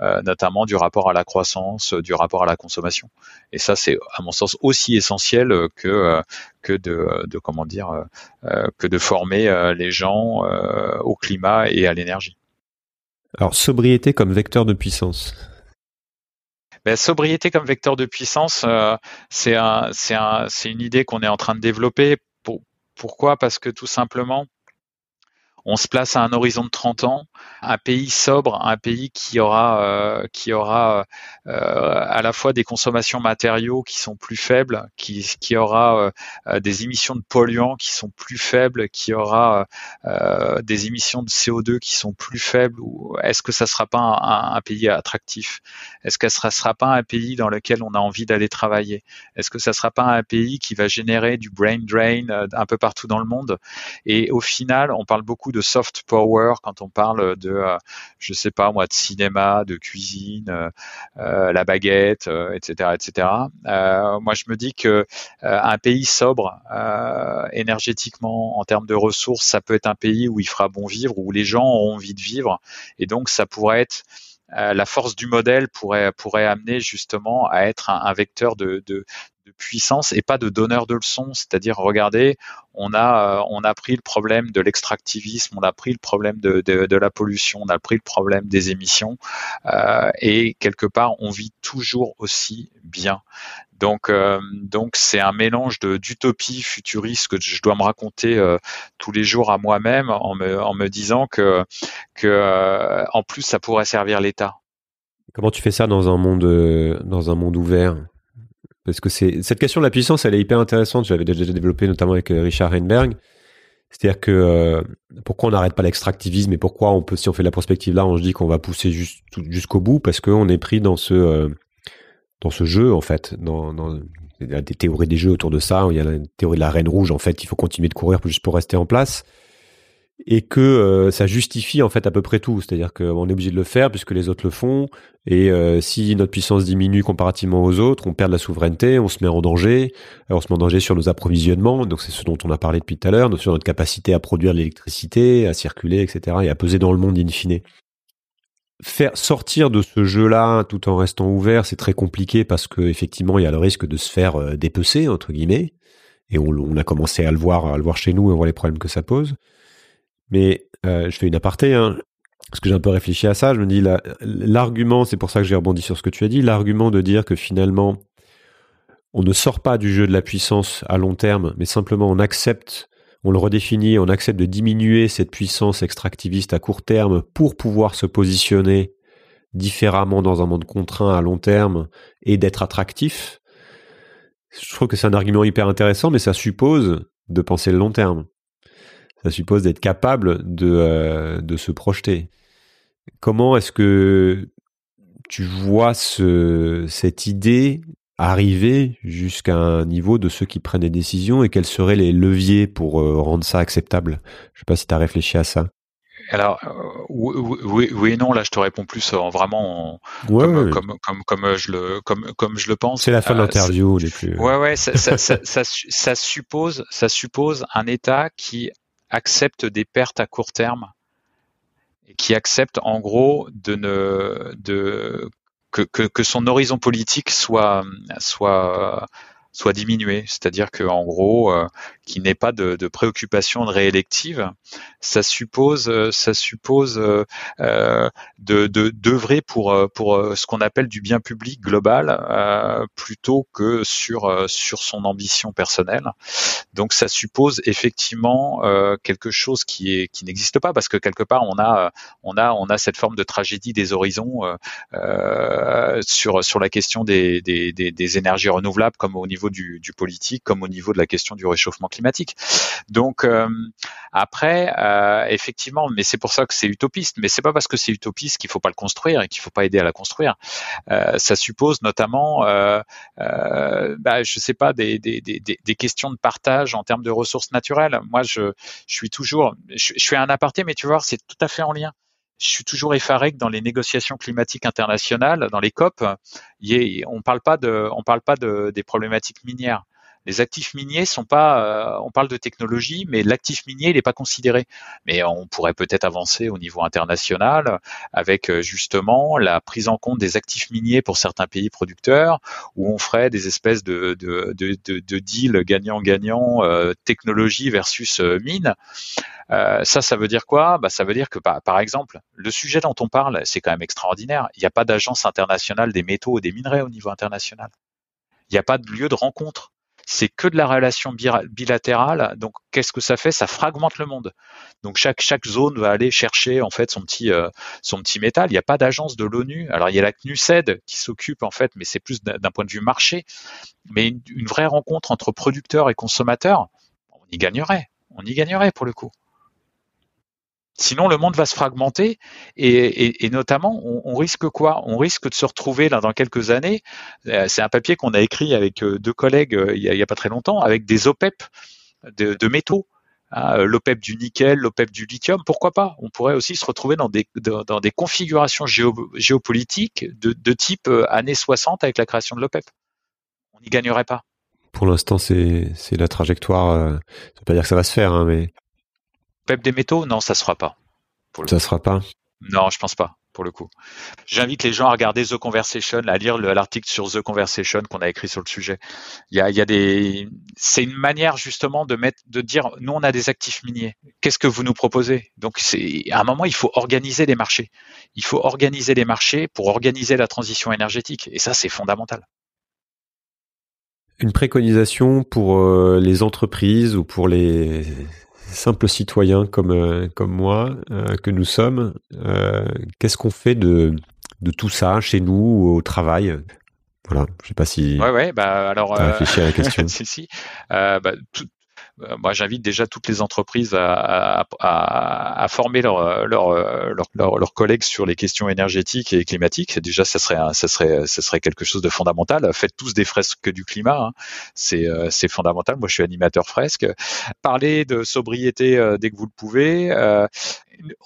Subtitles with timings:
[0.00, 3.10] euh, notamment du rapport à la croissance, du rapport à la consommation.
[3.50, 6.22] Et ça, c'est à mon sens aussi essentiel que,
[6.62, 7.90] que de, de comment dire,
[8.78, 10.42] que de former les gens
[11.00, 12.36] au climat et à l'énergie.
[13.38, 15.34] Alors, sobriété comme vecteur de puissance.
[16.84, 18.96] Ben, sobriété comme vecteur de puissance, euh,
[19.30, 22.16] c'est un, un, une idée qu'on est en train de développer.
[22.42, 22.62] Pour,
[22.96, 23.36] pourquoi?
[23.36, 24.46] Parce que tout simplement,
[25.64, 27.26] on se place à un horizon de 30 ans,
[27.62, 31.06] un pays sobre, un pays qui aura, euh, qui aura
[31.46, 36.10] euh, à la fois des consommations matériaux qui sont plus faibles, qui, qui aura
[36.46, 39.66] euh, des émissions de polluants qui sont plus faibles, qui aura
[40.62, 42.80] des émissions de CO2 qui sont plus faibles.
[43.22, 45.60] Est-ce que ça sera pas un, pays attractif?
[46.04, 49.04] Est-ce que ça sera pas un pays dans lequel on a envie d'aller travailler?
[49.36, 52.78] Est-ce que ça sera pas un pays qui va générer du brain drain un peu
[52.78, 53.58] partout dans le monde?
[54.06, 57.78] Et au final, on parle beaucoup de soft power quand on parle de, euh,
[58.18, 60.70] je sais pas moi, de cinéma, de cuisine, euh,
[61.18, 63.28] euh, la baguette, etc., etc.
[63.64, 65.06] moi, je me dis que
[65.42, 66.60] un pays sobre
[67.52, 71.16] énergétiquement en termes de ressources, ça peut être un pays où il fera bon vivre,
[71.18, 72.60] où les gens ont envie de vivre,
[72.98, 74.02] et donc ça pourrait être
[74.54, 79.06] la force du modèle pourrait pourrait amener justement à être un, vecteur de, de,
[79.46, 81.34] de puissance et pas de donneur de leçons.
[81.34, 82.36] C'est-à-dire, regardez,
[82.74, 86.38] on a, euh, on a pris le problème de l'extractivisme, on a pris le problème
[86.38, 89.18] de, de, la pollution, on a pris le problème des émissions,
[89.66, 93.20] euh, et quelque part, on vit toujours aussi bien.
[93.78, 98.58] Donc, euh, donc c'est un mélange d'utopie futuriste que je dois me raconter euh,
[98.98, 101.64] tous les jours à moi-même en me, en me disant que,
[102.14, 104.54] que en plus, ça pourrait servir l'État.
[105.34, 107.96] Comment tu fais ça dans un monde, dans un monde ouvert?
[108.84, 111.04] Parce que cette question de la puissance, elle est hyper intéressante.
[111.04, 113.14] J'avais déjà développé notamment avec euh, Richard Heinberg.
[113.90, 114.82] C'est-à-dire que euh,
[115.24, 117.94] pourquoi on n'arrête pas l'extractivisme et pourquoi on peut, si on fait de la prospective
[117.94, 121.14] là, on se dit qu'on va pousser jusqu'au bout parce qu'on est pris dans ce
[121.14, 121.48] euh,
[122.40, 123.36] dans ce jeu en fait.
[124.40, 125.86] Il y a des théories des jeux autour de ça.
[125.90, 127.44] Il y a la théorie de la reine rouge en fait.
[127.44, 129.24] Il faut continuer de courir juste pour rester en place
[130.26, 132.60] et que euh, ça justifie en fait à peu près tout.
[132.60, 134.88] C'est-à-dire qu'on est obligé de le faire puisque les autres le font.
[135.26, 139.08] Et euh, si notre puissance diminue comparativement aux autres, on perd de la souveraineté, on
[139.08, 139.92] se met en danger.
[140.30, 141.86] on se met en danger sur nos approvisionnements.
[141.86, 144.20] Donc c'est ce dont on a parlé depuis tout à l'heure, sur notre capacité à
[144.20, 146.38] produire l'électricité, à circuler, etc.
[146.42, 147.60] et à peser dans le monde in fine.
[148.84, 153.38] Faire sortir de ce jeu-là tout en restant ouvert, c'est très compliqué parce que effectivement
[153.38, 155.72] il y a le risque de se faire euh, dépecer entre guillemets.
[156.30, 158.36] Et on, on, a commencé à le voir, à le voir chez nous et on
[158.36, 159.36] voit les problèmes que ça pose.
[160.32, 161.96] Mais euh, je fais une aparté, hein,
[162.50, 163.54] parce que j'ai un peu réfléchi à ça.
[163.54, 163.84] Je me dis,
[164.20, 167.00] l'argument, c'est pour ça que j'ai rebondi sur ce que tu as dit, l'argument de
[167.00, 167.98] dire que finalement,
[169.14, 172.18] on ne sort pas du jeu de la puissance à long terme, mais simplement on
[172.18, 172.88] accepte,
[173.24, 177.94] on le redéfinit, on accepte de diminuer cette puissance extractiviste à court terme pour pouvoir
[177.94, 178.92] se positionner
[179.52, 181.88] différemment dans un monde contraint à long terme
[182.22, 183.40] et d'être attractif.
[184.50, 187.92] Je trouve que c'est un argument hyper intéressant, mais ça suppose de penser le long
[187.92, 188.26] terme
[189.22, 192.28] ça suppose d'être capable de, euh, de se projeter.
[193.20, 194.48] Comment est-ce que
[195.28, 197.80] tu vois ce, cette idée
[198.18, 202.66] arriver jusqu'à un niveau de ceux qui prennent des décisions et quels seraient les leviers
[202.66, 204.20] pour euh, rendre ça acceptable?
[204.54, 205.68] Je sais pas si tu as réfléchi à ça.
[206.30, 206.70] Alors euh,
[207.08, 208.32] oui, oui, et non.
[208.32, 212.56] Là, je te réponds plus en vraiment comme, Comme, comme, comme, je le comme comme
[212.56, 213.02] je le pense.
[213.02, 213.98] C'est la fin de l'interview.
[213.98, 214.38] les plus.
[214.38, 214.76] Ouais, ouais.
[214.76, 218.70] Ça, ça, ça, ça, suppose ça suppose un État qui
[219.12, 220.90] accepte des pertes à court terme
[222.08, 225.30] et qui accepte en gros de ne de
[225.70, 227.84] que, son horizon politique soit
[228.18, 229.08] soit
[229.52, 231.66] soit diminué, c'est-à-dire que en gros, euh,
[232.04, 234.50] qu'il n'ait pas de, de, préoccupation réélective,
[235.00, 237.24] ça suppose, euh, ça suppose euh,
[237.60, 244.48] euh d'œuvrer pour pour ce qu'on appelle du bien public global euh, plutôt que sur
[244.48, 246.10] sur son ambition personnelle.
[246.74, 248.62] Donc ça suppose effectivement
[249.02, 251.92] quelque chose qui est qui n'existe pas parce que quelque part on a
[252.22, 254.40] on a on a cette forme de tragédie des horizons
[256.00, 260.42] sur sur la question des, des, des, des énergies renouvelables comme au niveau du, politique
[260.44, 262.36] comme au niveau de la question du réchauffement climatique.
[262.88, 263.48] Donc euh,
[264.10, 267.18] après, euh, effectivement, mais c'est pour ça que c'est utopiste.
[267.18, 269.50] Mais c'est pas parce que c'est utopiste qu'il faut pas le construire et qu'il faut
[269.50, 270.34] pas aider à la construire.
[270.90, 272.40] Euh, ça suppose notamment,
[273.16, 275.00] bah, je sais pas, des,
[275.78, 278.00] questions de partage en termes de ressources naturelles.
[278.10, 278.52] Moi, je,
[278.86, 281.72] suis toujours, je, je fais un aparté, mais tu vois, c'est tout à fait en
[281.72, 281.92] lien
[282.42, 286.04] je suis toujours effaré que dans les négociations climatiques internationales, dans les COP,
[287.06, 289.84] on parle pas de, on parle pas de, des problématiques minières
[290.26, 294.02] les actifs miniers sont pas, euh, on parle de technologie, mais l'actif minier il n'est
[294.02, 294.66] pas considéré.
[295.06, 297.80] Mais on pourrait peut-être avancer au niveau international
[298.12, 302.40] avec euh, justement la prise en compte des actifs miniers pour certains pays producteurs,
[302.76, 308.74] où on ferait des espèces de, de, de, de, deals gagnant-gagnant, euh, technologie versus mine.
[309.50, 310.78] ça, ça veut dire quoi?
[310.78, 313.70] Bah, Ça veut dire que, par, par exemple, le sujet dont on parle, c'est quand
[313.70, 314.48] même extraordinaire.
[314.56, 317.70] Il n'y a pas d'agence internationale des métaux et des minerais au niveau international.
[318.50, 319.71] Il n'y a pas de lieu de rencontre
[320.06, 322.34] c'est que de la relation bilatérale.
[322.36, 323.32] Donc, qu'est-ce que ça fait?
[323.32, 324.32] Ça fragmente le monde.
[324.82, 327.48] Donc, chaque chaque zone va aller chercher en fait son petit euh,
[327.82, 328.50] son petit métal.
[328.50, 329.68] Il n'y a pas d'agence de l'ONU.
[329.70, 332.64] Alors, il y a la CNUSED qui s'occupe en fait, mais c'est plus d'un point
[332.64, 333.24] de vue marché.
[333.90, 336.68] Mais une, une vraie rencontre entre producteurs et consommateurs,
[337.12, 337.88] on y gagnerait.
[338.10, 339.10] On y gagnerait pour le coup.
[340.78, 342.18] Sinon, le monde va se fragmenter
[342.56, 344.82] et, notamment, on, risque quoi?
[344.86, 346.82] On risque de se retrouver là dans quelques années.
[347.26, 350.06] Euh, c'est un papier qu'on a écrit avec euh, deux collègues euh, il n'y a,
[350.06, 351.34] pas très longtemps, avec des OPEP
[352.16, 352.86] de, métaux.
[353.32, 355.94] Hein, L'OPEP du nickel, l'OPEP du lithium, pourquoi pas?
[355.98, 357.26] On pourrait aussi se retrouver dans des,
[357.94, 362.64] configurations géopolitiques de, type années 60 avec la création de l'OPEP.
[363.52, 364.22] On n'y gagnerait pas.
[364.72, 366.78] Pour l'instant, c'est la trajectoire.
[366.78, 368.52] ça veut pas dire que ça va se faire, hein, mais
[369.56, 370.76] Des métaux, non, ça se fera pas.
[371.46, 372.00] Ça ne sera pas?
[372.50, 373.70] Non, je pense pas pour le coup.
[374.26, 378.08] J'invite les gens à regarder The Conversation, à lire l'article sur The Conversation qu'on a
[378.10, 378.78] écrit sur le sujet.
[379.30, 382.68] Il y a, il y a des, c'est une manière justement de mettre, de dire,
[382.80, 383.94] nous on a des actifs miniers.
[384.20, 385.32] Qu'est-ce que vous nous proposez?
[385.38, 387.70] Donc c'est, à un moment il faut organiser les marchés.
[388.14, 391.30] Il faut organiser les marchés pour organiser la transition énergétique.
[391.32, 392.26] Et ça c'est fondamental.
[394.18, 397.86] Une préconisation pour euh, les entreprises ou pour les
[398.52, 401.94] simples citoyens comme, euh, comme moi euh, que nous sommes,
[402.24, 402.64] euh,
[402.98, 403.94] qu'est-ce qu'on fait de,
[404.40, 406.38] de tout ça chez nous au travail?
[407.08, 407.98] Voilà, je sais pas si.
[407.98, 408.94] Ouais, ouais, bah alors.
[408.96, 409.88] réfléchi à la question.
[409.88, 410.28] si, si.
[410.70, 411.00] bah,
[411.32, 411.46] tout,
[412.18, 416.54] moi, j'invite déjà toutes les entreprises à, former leurs leur,
[417.14, 419.78] leur, leur, collègues sur les questions énergétiques et climatiques.
[419.78, 422.50] Déjà, ça serait, quelque chose de fondamental.
[422.54, 424.06] Faites tous des fresques du climat.
[424.06, 424.12] Hein.
[424.54, 425.76] C'est, euh, c'est fondamental.
[425.76, 426.86] Moi, je suis animateur fresque.
[427.42, 429.92] Parlez de sobriété euh, dès que vous le pouvez.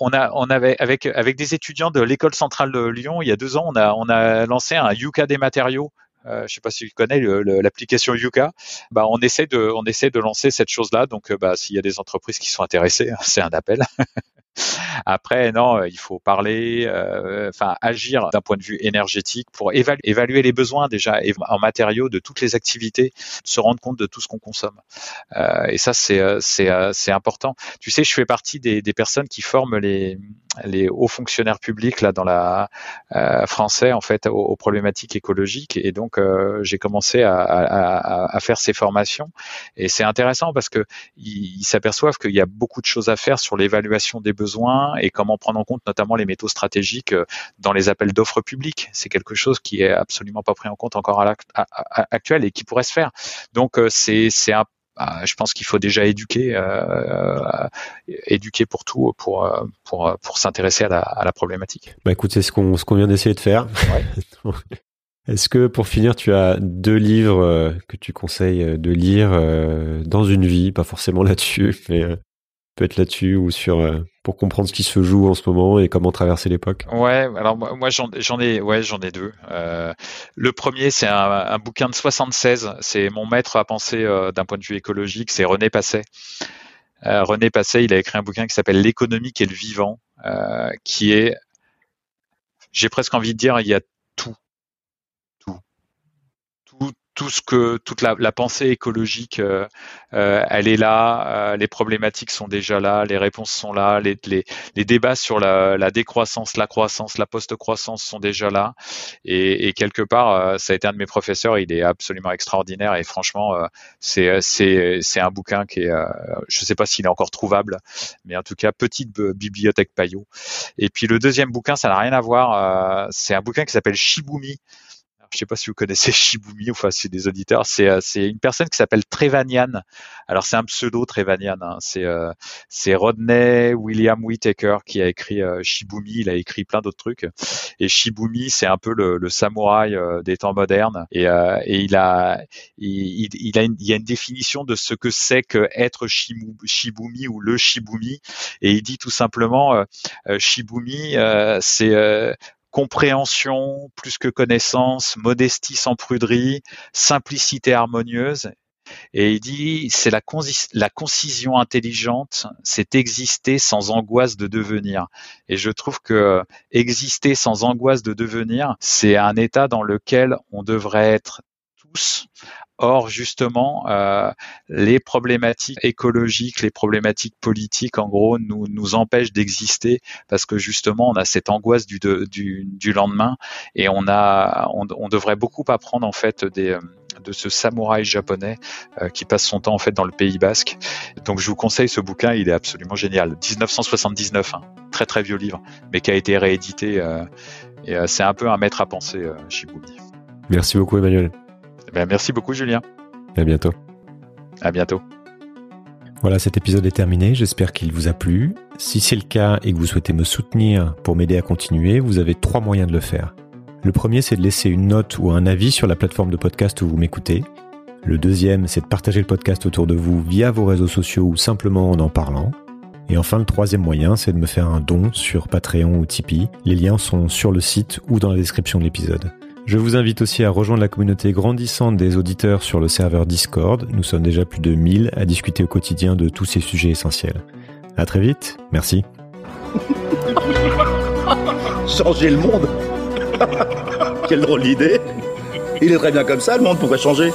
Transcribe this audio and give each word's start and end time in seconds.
on 0.01 0.11
avait 0.12 0.76
avec 0.78 1.37
des 1.37 1.55
étudiants 1.55 1.91
de 1.91 2.01
l'école 2.01 2.34
centrale 2.34 2.72
de 2.72 2.87
Lyon 2.87 3.22
il 3.22 3.28
y 3.28 3.32
a 3.32 3.37
deux 3.37 3.57
ans, 3.57 3.64
on 3.66 3.76
a 3.76 3.93
on 3.95 4.09
a 4.09 4.47
lancé 4.47 4.76
un 4.76 4.93
Yuka 4.93 5.26
des 5.26 5.39
matériaux 5.39 5.93
euh, 5.97 6.06
je 6.27 6.43
ne 6.43 6.47
sais 6.49 6.61
pas 6.61 6.70
si 6.70 6.87
tu 6.87 6.91
connais 6.91 7.20
l'application 7.20 8.14
Yuka. 8.14 8.53
Bah, 8.91 9.07
on 9.09 9.18
essaie 9.18 9.47
de, 9.47 9.70
on 9.74 9.85
essaie 9.85 10.11
de 10.11 10.20
lancer 10.20 10.51
cette 10.51 10.68
chose-là. 10.68 11.07
Donc, 11.07 11.31
euh, 11.31 11.37
bah, 11.37 11.55
s'il 11.57 11.77
y 11.77 11.79
a 11.79 11.83
des 11.83 12.01
entreprises 12.01 12.39
qui 12.39 12.51
sont 12.51 12.62
intéressées, 12.62 13.11
c'est 13.22 13.41
un 13.41 13.51
appel. 13.53 13.83
Après, 15.05 15.53
non, 15.53 15.77
euh, 15.77 15.89
il 15.89 15.99
faut 15.99 16.18
parler, 16.18 16.87
euh, 16.87 17.51
enfin 17.51 17.77
agir 17.83 18.31
d'un 18.33 18.41
point 18.41 18.57
de 18.57 18.62
vue 18.62 18.79
énergétique 18.81 19.49
pour 19.53 19.72
évaluer, 19.74 20.43
les 20.43 20.53
besoins 20.53 20.89
déjà 20.89 21.20
en 21.49 21.59
matériaux 21.59 22.09
de 22.09 22.18
toutes 22.18 22.41
les 22.41 22.55
activités, 22.55 23.12
se 23.45 23.61
rendre 23.61 23.81
compte 23.81 23.99
de 23.99 24.07
tout 24.07 24.20
ce 24.20 24.29
qu'on 24.29 24.39
consomme. 24.39 24.81
Euh, 25.37 25.66
et 25.66 25.79
ça, 25.79 25.93
c'est 25.93 26.20
c'est 26.41 27.12
important. 27.12 27.55
Tu 27.81 27.91
sais, 27.91 28.05
je 28.05 28.14
fais 28.14 28.24
partie 28.24 28.59
des, 28.61 28.81
des 28.81 28.93
personnes 28.93 29.29
qui 29.29 29.43
forment 29.43 29.77
les 29.77 30.18
les 30.65 30.89
hauts 30.89 31.09
fonctionnaires 31.09 31.59
publics 31.59 32.01
là 32.01 32.13
dans 32.13 32.25
la 32.25 32.69
euh, 33.15 33.47
français 33.47 33.93
en 33.93 34.01
fait 34.01 34.27
aux, 34.27 34.57
problématiques 34.57 35.17
écologiques 35.17 35.77
et 35.77 35.93
donc 35.93 36.19
j'ai 36.63 36.79
commencé 36.79 37.23
à, 37.23 37.37
à, 37.41 38.37
à, 38.37 38.41
faire 38.41 38.59
ces 38.59 38.73
formations 38.73 39.31
et 39.77 39.89
c'est 39.89 40.05
intéressant 40.05 40.53
parce 40.53 40.69
que 40.69 40.85
ils 41.17 41.65
s'aperçoivent 41.65 42.17
qu'il 42.19 42.35
y 42.35 42.41
a 42.41 42.47
beaucoup 42.47 42.81
de 42.81 42.87
choses 42.87 43.09
à 43.09 43.17
faire 43.17 43.39
sur 43.39 43.57
l'évaluation 43.57 44.21
des 44.21 44.33
besoins 44.33 44.97
et 44.97 45.11
comment 45.11 45.39
prendre 45.39 45.59
en 45.59 45.65
compte 45.65 45.83
notamment 45.87 46.17
les 46.17 46.27
métaux 46.27 46.49
stratégiques 46.49 47.13
euh, 47.13 47.25
dans 47.59 47.73
les 47.73 47.89
appels 47.89 48.13
d'offres 48.13 48.41
publics. 48.41 48.89
C'est 48.93 49.09
quelque 49.09 49.35
chose 49.35 49.61
qui 49.61 49.83
est 49.83 49.91
absolument 49.91 50.43
pas 50.43 50.55
pris 50.55 50.69
en 50.69 50.77
compte 50.77 50.97
encore 50.97 51.21
à 51.21 51.37
l'actuel 52.13 52.45
et 52.45 52.51
qui 52.51 52.65
pourrait 52.65 52.83
se 52.83 52.93
faire. 52.93 53.11
Donc 53.53 53.79
euh, 53.79 53.89
c'est 53.91 54.29
c'est 54.31 54.53
un 54.53 54.65
bah, 54.97 55.20
je 55.24 55.34
pense 55.34 55.53
qu'il 55.53 55.66
faut 55.66 55.78
déjà 55.78 56.05
éduquer, 56.05 56.55
euh, 56.55 57.68
éduquer 58.26 58.66
pour 58.66 58.84
tout, 58.84 59.12
pour 59.16 59.51
pour 59.84 60.16
pour 60.22 60.38
s'intéresser 60.38 60.84
à 60.84 60.88
la, 60.88 61.01
à 61.01 61.24
la 61.24 61.32
problématique. 61.32 61.94
Bah 62.05 62.12
écoute, 62.12 62.32
c'est 62.32 62.42
ce 62.42 62.53
qu'on 62.53 62.76
ce 62.76 62.84
qu'on 62.84 62.97
vient 62.97 63.07
d'essayer 63.07 63.34
de 63.34 63.40
faire. 63.40 63.66
Est-ce 65.28 65.49
que 65.49 65.66
pour 65.66 65.88
finir, 65.88 66.14
tu 66.14 66.32
as 66.32 66.57
deux 66.61 66.94
livres 66.97 67.74
que 67.88 67.97
tu 67.97 68.12
conseilles 68.12 68.78
de 68.78 68.90
lire 68.92 69.30
dans 70.05 70.22
une 70.22 70.47
vie, 70.47 70.70
pas 70.70 70.84
forcément 70.84 71.24
là-dessus, 71.24 71.76
mais 71.88 72.05
peut 72.77 72.85
être 72.85 72.97
là-dessus 72.97 73.35
ou 73.35 73.51
sur 73.51 73.81
euh, 73.81 74.07
pour 74.22 74.37
comprendre 74.37 74.68
ce 74.68 74.74
qui 74.74 74.83
se 74.83 75.03
joue 75.03 75.29
en 75.29 75.35
ce 75.35 75.43
moment 75.49 75.81
et 75.81 75.89
comment 75.89 76.12
traverser 76.12 76.49
l'époque? 76.49 76.87
Ouais, 76.93 77.27
alors 77.37 77.57
moi 77.57 77.89
j'en 77.91 78.39
ai 78.39 78.61
ouais 78.61 78.83
j'en 78.83 78.99
ai 79.01 79.11
deux. 79.11 79.33
Euh, 79.51 79.95
le 80.35 80.53
premier 80.53 80.91
c'est 80.91 81.09
un, 81.09 81.59
bouquin 81.59 81.89
de 81.89 81.95
76, 81.95 82.74
c'est 82.81 83.09
mon 83.09 83.27
maître 83.27 83.57
à 83.57 83.64
penser 83.64 84.05
euh, 84.05 84.31
d'un 84.31 84.45
point 84.45 84.59
de 84.59 84.64
vue 84.64 84.77
écologique, 84.77 85.31
c'est 85.33 85.45
René 85.45 85.70
Passet. 85.70 86.05
René 87.03 87.51
Passet, 87.51 87.85
il 87.85 87.95
a 87.95 87.99
écrit 87.99 88.18
un 88.18 88.22
bouquin 88.22 88.47
qui 88.47 88.55
s'appelle 88.55 88.81
L'économique 88.81 89.41
et 89.41 89.47
le 89.47 89.55
vivant, 89.55 90.01
qui 90.83 91.12
est, 91.12 91.37
j'ai 92.72 92.89
presque 92.89 93.14
envie 93.14 93.33
de 93.33 93.39
dire, 93.39 93.61
il 93.61 93.66
y 93.68 93.74
a 93.74 93.81
tout 97.17 97.31
ce 97.31 97.41
que 97.41 97.79
toute 97.79 98.03
la, 98.03 98.14
la 98.19 98.31
pensée 98.31 98.69
écologique, 98.69 99.41
euh, 99.41 99.67
euh, 100.12 100.45
elle 100.51 100.69
est 100.69 100.77
là, 100.77 101.53
euh, 101.53 101.57
les 101.57 101.67
problématiques 101.67 102.31
sont 102.31 102.47
déjà 102.47 102.79
là, 102.79 103.07
les 103.07 103.17
réponses 103.17 103.51
sont 103.51 103.73
là, 103.73 104.01
les, 104.01 104.19
les, 104.27 104.45
les 104.77 104.85
débats 104.85 105.17
sur 105.17 105.41
la, 105.41 105.79
la, 105.79 105.91
décroissance, 105.91 106.59
la 106.59 106.67
croissance, 106.67 107.17
la 107.17 107.27
post-croissance 107.27 108.05
sont 108.05 108.21
déjà 108.21 108.51
là. 108.51 108.75
Et, 109.25 109.67
et 109.67 109.73
quelque 109.73 110.03
part, 110.03 110.61
ça 110.61 110.75
a 110.75 110.77
été 110.77 110.87
un 110.87 110.93
de 110.93 110.99
mes 110.99 111.07
professeurs, 111.07 111.59
il 111.59 111.73
est 111.73 111.83
absolument 111.83 112.31
extraordinaire 112.33 112.95
et 112.95 113.03
franchement, 113.03 113.57
c'est 113.99 114.41
c'est 114.43 114.99
c'est 115.01 115.21
un 115.21 115.31
bouquin 115.31 115.64
qui 115.64 115.81
est, 115.81 115.93
je 116.49 116.64
sais 116.64 116.75
pas 116.75 116.85
s'il 116.85 117.07
est 117.07 117.09
encore 117.09 117.31
trouvable, 117.31 117.79
mais 118.27 118.37
en 118.37 118.43
tout 118.43 118.55
cas 118.55 118.73
petite 118.73 119.19
bibliothèque 119.19 119.91
Payot. 119.95 120.27
Et 120.77 120.91
puis 120.91 121.07
le 121.07 121.19
deuxième 121.19 121.51
bouquin, 121.51 121.77
ça 121.77 121.89
n'a 121.89 121.99
rien 121.99 122.12
à 122.12 122.21
voir, 122.21 123.09
c'est 123.11 123.35
un 123.35 123.41
bouquin 123.41 123.64
qui 123.64 123.73
s'appelle 123.73 123.95
Shibumi 123.97 124.61
je 125.33 125.39
sais 125.39 125.47
pas 125.47 125.57
si 125.57 125.70
vous 125.70 125.74
connaissez 125.74 126.12
Shibumi, 126.12 126.70
enfin 126.70 126.91
c'est 126.91 127.09
des 127.09 127.29
auditeurs, 127.29 127.66
c'est 127.66 127.89
euh, 127.89 127.99
c'est 128.01 128.29
une 128.29 128.39
personne 128.39 128.68
qui 128.68 128.77
s'appelle 128.77 129.05
Trevanian. 129.05 129.83
Alors 130.29 130.45
c'est 130.45 130.57
un 130.57 130.64
pseudo 130.64 131.05
Trevanian, 131.05 131.57
hein. 131.61 131.77
c'est 131.81 132.05
euh, 132.05 132.33
Rodney 132.95 133.74
William 133.74 134.24
Whitaker 134.24 134.79
qui 134.85 135.01
a 135.01 135.09
écrit 135.09 135.43
euh, 135.43 135.61
Shibumi, 135.62 136.12
il 136.20 136.31
a 136.31 136.35
écrit 136.35 136.64
plein 136.64 136.81
d'autres 136.81 136.97
trucs. 136.97 137.27
Et 137.79 137.89
Shibumi, 137.89 138.51
c'est 138.51 138.66
un 138.66 138.79
peu 138.79 138.93
le, 138.95 139.18
le 139.18 139.29
samouraï 139.29 139.97
des 140.24 140.37
temps 140.37 140.55
modernes 140.55 141.07
et, 141.11 141.24
et 141.24 141.81
il 141.81 141.97
a 141.97 142.43
il, 142.79 143.29
il, 143.35 143.59
a 143.59 143.62
une, 143.62 143.77
il 143.79 143.87
y 143.87 143.93
a 143.93 143.97
une 143.97 144.05
définition 144.05 144.64
de 144.64 144.74
ce 144.74 144.95
que 144.95 145.11
c'est 145.11 145.43
que 145.43 145.68
être 145.72 146.07
Shibumi 146.07 147.29
ou 147.29 147.41
le 147.41 147.57
Shibumi 147.57 148.20
et 148.62 148.72
il 148.72 148.83
dit 148.83 148.99
tout 148.99 149.11
simplement 149.11 149.85
Shibumi 150.39 151.16
c'est 151.61 152.37
compréhension 152.77 153.91
plus 153.97 154.18
que 154.18 154.29
connaissance, 154.29 155.16
modestie 155.16 155.77
sans 155.77 155.95
pruderie, 155.95 156.62
simplicité 156.93 157.72
harmonieuse. 157.72 158.51
Et 159.14 159.33
il 159.33 159.41
dit, 159.41 159.89
c'est 159.89 160.11
la, 160.11 160.20
la, 160.74 160.91
concision 160.91 161.57
intelligente, 161.57 162.47
c'est 162.64 162.95
exister 162.95 163.59
sans 163.59 163.91
angoisse 163.91 164.37
de 164.37 164.47
devenir. 164.47 165.07
Et 165.49 165.57
je 165.57 165.70
trouve 165.70 166.01
que 166.01 166.43
exister 166.70 167.35
sans 167.35 167.64
angoisse 167.64 168.03
de 168.03 168.12
devenir, 168.12 168.77
c'est 168.79 169.16
un 169.16 169.37
état 169.37 169.68
dans 169.68 169.83
lequel 169.83 170.37
on 170.53 170.62
devrait 170.62 171.14
être 171.14 171.41
tous 171.77 172.27
Or, 172.79 173.09
justement, 173.09 173.87
euh, 173.89 174.31
les 174.68 175.01
problématiques 175.01 175.79
écologiques, 175.83 176.61
les 176.61 176.70
problématiques 176.70 177.35
politiques, 177.41 177.97
en 177.97 178.07
gros, 178.07 178.39
nous, 178.39 178.66
nous 178.68 178.95
empêchent 178.95 179.33
d'exister 179.33 180.01
parce 180.29 180.45
que 180.45 180.59
justement, 180.59 181.09
on 181.09 181.14
a 181.14 181.24
cette 181.24 181.49
angoisse 181.49 181.87
du, 181.87 181.99
du, 181.99 182.93
lendemain 182.93 183.37
et 183.74 183.89
on 183.89 184.07
a, 184.09 184.68
on, 184.74 185.09
devrait 185.09 185.37
beaucoup 185.37 185.64
apprendre 185.68 186.07
en 186.07 186.12
fait 186.12 186.45
des, 186.45 186.79
de 187.24 187.33
ce 187.33 187.49
samouraï 187.49 188.05
japonais 188.05 188.59
qui 189.12 189.24
passe 189.24 189.45
son 189.45 189.61
temps 189.61 189.74
en 189.74 189.79
fait 189.79 189.93
dans 189.93 190.05
le 190.05 190.12
Pays 190.12 190.39
Basque. 190.39 190.77
Donc 191.24 191.41
je 191.41 191.49
vous 191.49 191.57
conseille 191.57 191.89
ce 191.89 192.01
bouquin, 192.01 192.35
il 192.35 192.49
est 192.49 192.53
absolument 192.53 192.95
génial. 192.95 193.31
1979, 193.31 194.55
hein. 194.55 194.61
très 194.93 195.07
très 195.07 195.22
vieux 195.22 195.37
livre, 195.37 195.62
mais 195.93 196.01
qui 196.01 196.11
a 196.11 196.14
été 196.14 196.39
réédité 196.39 197.03
c'est 198.07 198.22
un 198.22 198.35
peu 198.35 198.51
un 198.51 198.57
maître 198.57 198.81
à 198.81 198.87
penser, 198.87 199.22
Shibumi. 199.49 199.97
Merci 200.51 200.79
beaucoup 200.79 200.99
Emmanuel. 200.99 201.31
Ben, 201.93 202.07
merci 202.09 202.32
beaucoup 202.32 202.53
Julien. 202.53 202.82
À 203.37 203.45
bientôt. 203.45 203.72
À 204.61 204.70
bientôt. 204.72 205.01
Voilà, 206.22 206.39
cet 206.39 206.57
épisode 206.57 206.87
est 206.87 206.97
terminé. 206.97 207.34
J'espère 207.34 207.72
qu'il 207.72 207.93
vous 207.93 208.09
a 208.09 208.12
plu. 208.12 208.55
Si 208.78 209.01
c'est 209.01 209.16
le 209.16 209.22
cas 209.22 209.59
et 209.62 209.72
que 209.72 209.78
vous 209.78 209.87
souhaitez 209.87 210.12
me 210.12 210.24
soutenir 210.24 210.95
pour 211.03 211.14
m'aider 211.14 211.37
à 211.37 211.43
continuer, 211.43 212.01
vous 212.01 212.18
avez 212.18 212.34
trois 212.34 212.61
moyens 212.61 212.89
de 212.89 212.93
le 212.93 213.01
faire. 213.01 213.34
Le 213.84 213.93
premier, 213.93 214.22
c'est 214.22 214.37
de 214.37 214.43
laisser 214.43 214.70
une 214.70 214.89
note 214.89 215.18
ou 215.18 215.30
un 215.30 215.47
avis 215.47 215.70
sur 215.70 215.87
la 215.87 215.95
plateforme 215.95 216.30
de 216.30 216.37
podcast 216.37 216.80
où 216.82 216.89
vous 216.89 216.97
m'écoutez. 216.97 217.45
Le 218.05 218.18
deuxième, 218.18 218.66
c'est 218.66 218.80
de 218.80 218.87
partager 218.87 219.20
le 219.20 219.26
podcast 219.26 219.66
autour 219.66 219.87
de 219.87 219.95
vous 219.95 220.22
via 220.22 220.51
vos 220.51 220.64
réseaux 220.64 220.89
sociaux 220.89 221.24
ou 221.24 221.37
simplement 221.37 221.91
en 221.91 222.01
en 222.01 222.09
parlant. 222.09 222.51
Et 223.09 223.18
enfin, 223.18 223.39
le 223.39 223.45
troisième 223.45 223.82
moyen, 223.82 224.16
c'est 224.16 224.32
de 224.32 224.39
me 224.39 224.47
faire 224.47 224.68
un 224.68 224.80
don 224.80 225.12
sur 225.12 225.49
Patreon 225.49 225.99
ou 225.99 226.07
Tipeee. 226.07 226.49
Les 226.64 226.74
liens 226.74 226.99
sont 226.99 227.28
sur 227.28 227.53
le 227.53 227.61
site 227.61 228.01
ou 228.09 228.18
dans 228.18 228.30
la 228.30 228.37
description 228.37 228.78
de 228.78 228.84
l'épisode. 228.84 229.32
Je 229.67 229.79
vous 229.79 229.97
invite 229.97 230.23
aussi 230.23 230.45
à 230.45 230.51
rejoindre 230.51 230.81
la 230.81 230.87
communauté 230.87 231.33
grandissante 231.33 231.97
des 231.97 232.17
auditeurs 232.17 232.62
sur 232.62 232.79
le 232.79 232.87
serveur 232.87 233.27
Discord. 233.27 233.85
Nous 233.91 234.05
sommes 234.05 234.23
déjà 234.23 234.45
plus 234.45 234.61
de 234.61 234.73
1000 234.73 235.11
à 235.17 235.25
discuter 235.25 235.64
au 235.64 235.67
quotidien 235.67 236.14
de 236.14 236.29
tous 236.29 236.45
ces 236.45 236.61
sujets 236.61 236.91
essentiels. 236.91 237.43
À 237.97 238.07
très 238.07 238.21
vite. 238.21 238.59
Merci. 238.71 239.03
changer 241.89 242.31
le 242.31 242.37
monde 242.37 242.69
Quelle 244.29 244.43
drôle 244.43 244.62
d'idée 244.62 245.01
Il 245.83 245.91
est 245.91 245.99
très 245.99 246.12
bien 246.12 246.23
comme 246.23 246.41
ça, 246.41 246.57
le 246.57 246.62
monde 246.62 246.79
pourrait 246.79 246.97
changer. 246.97 247.33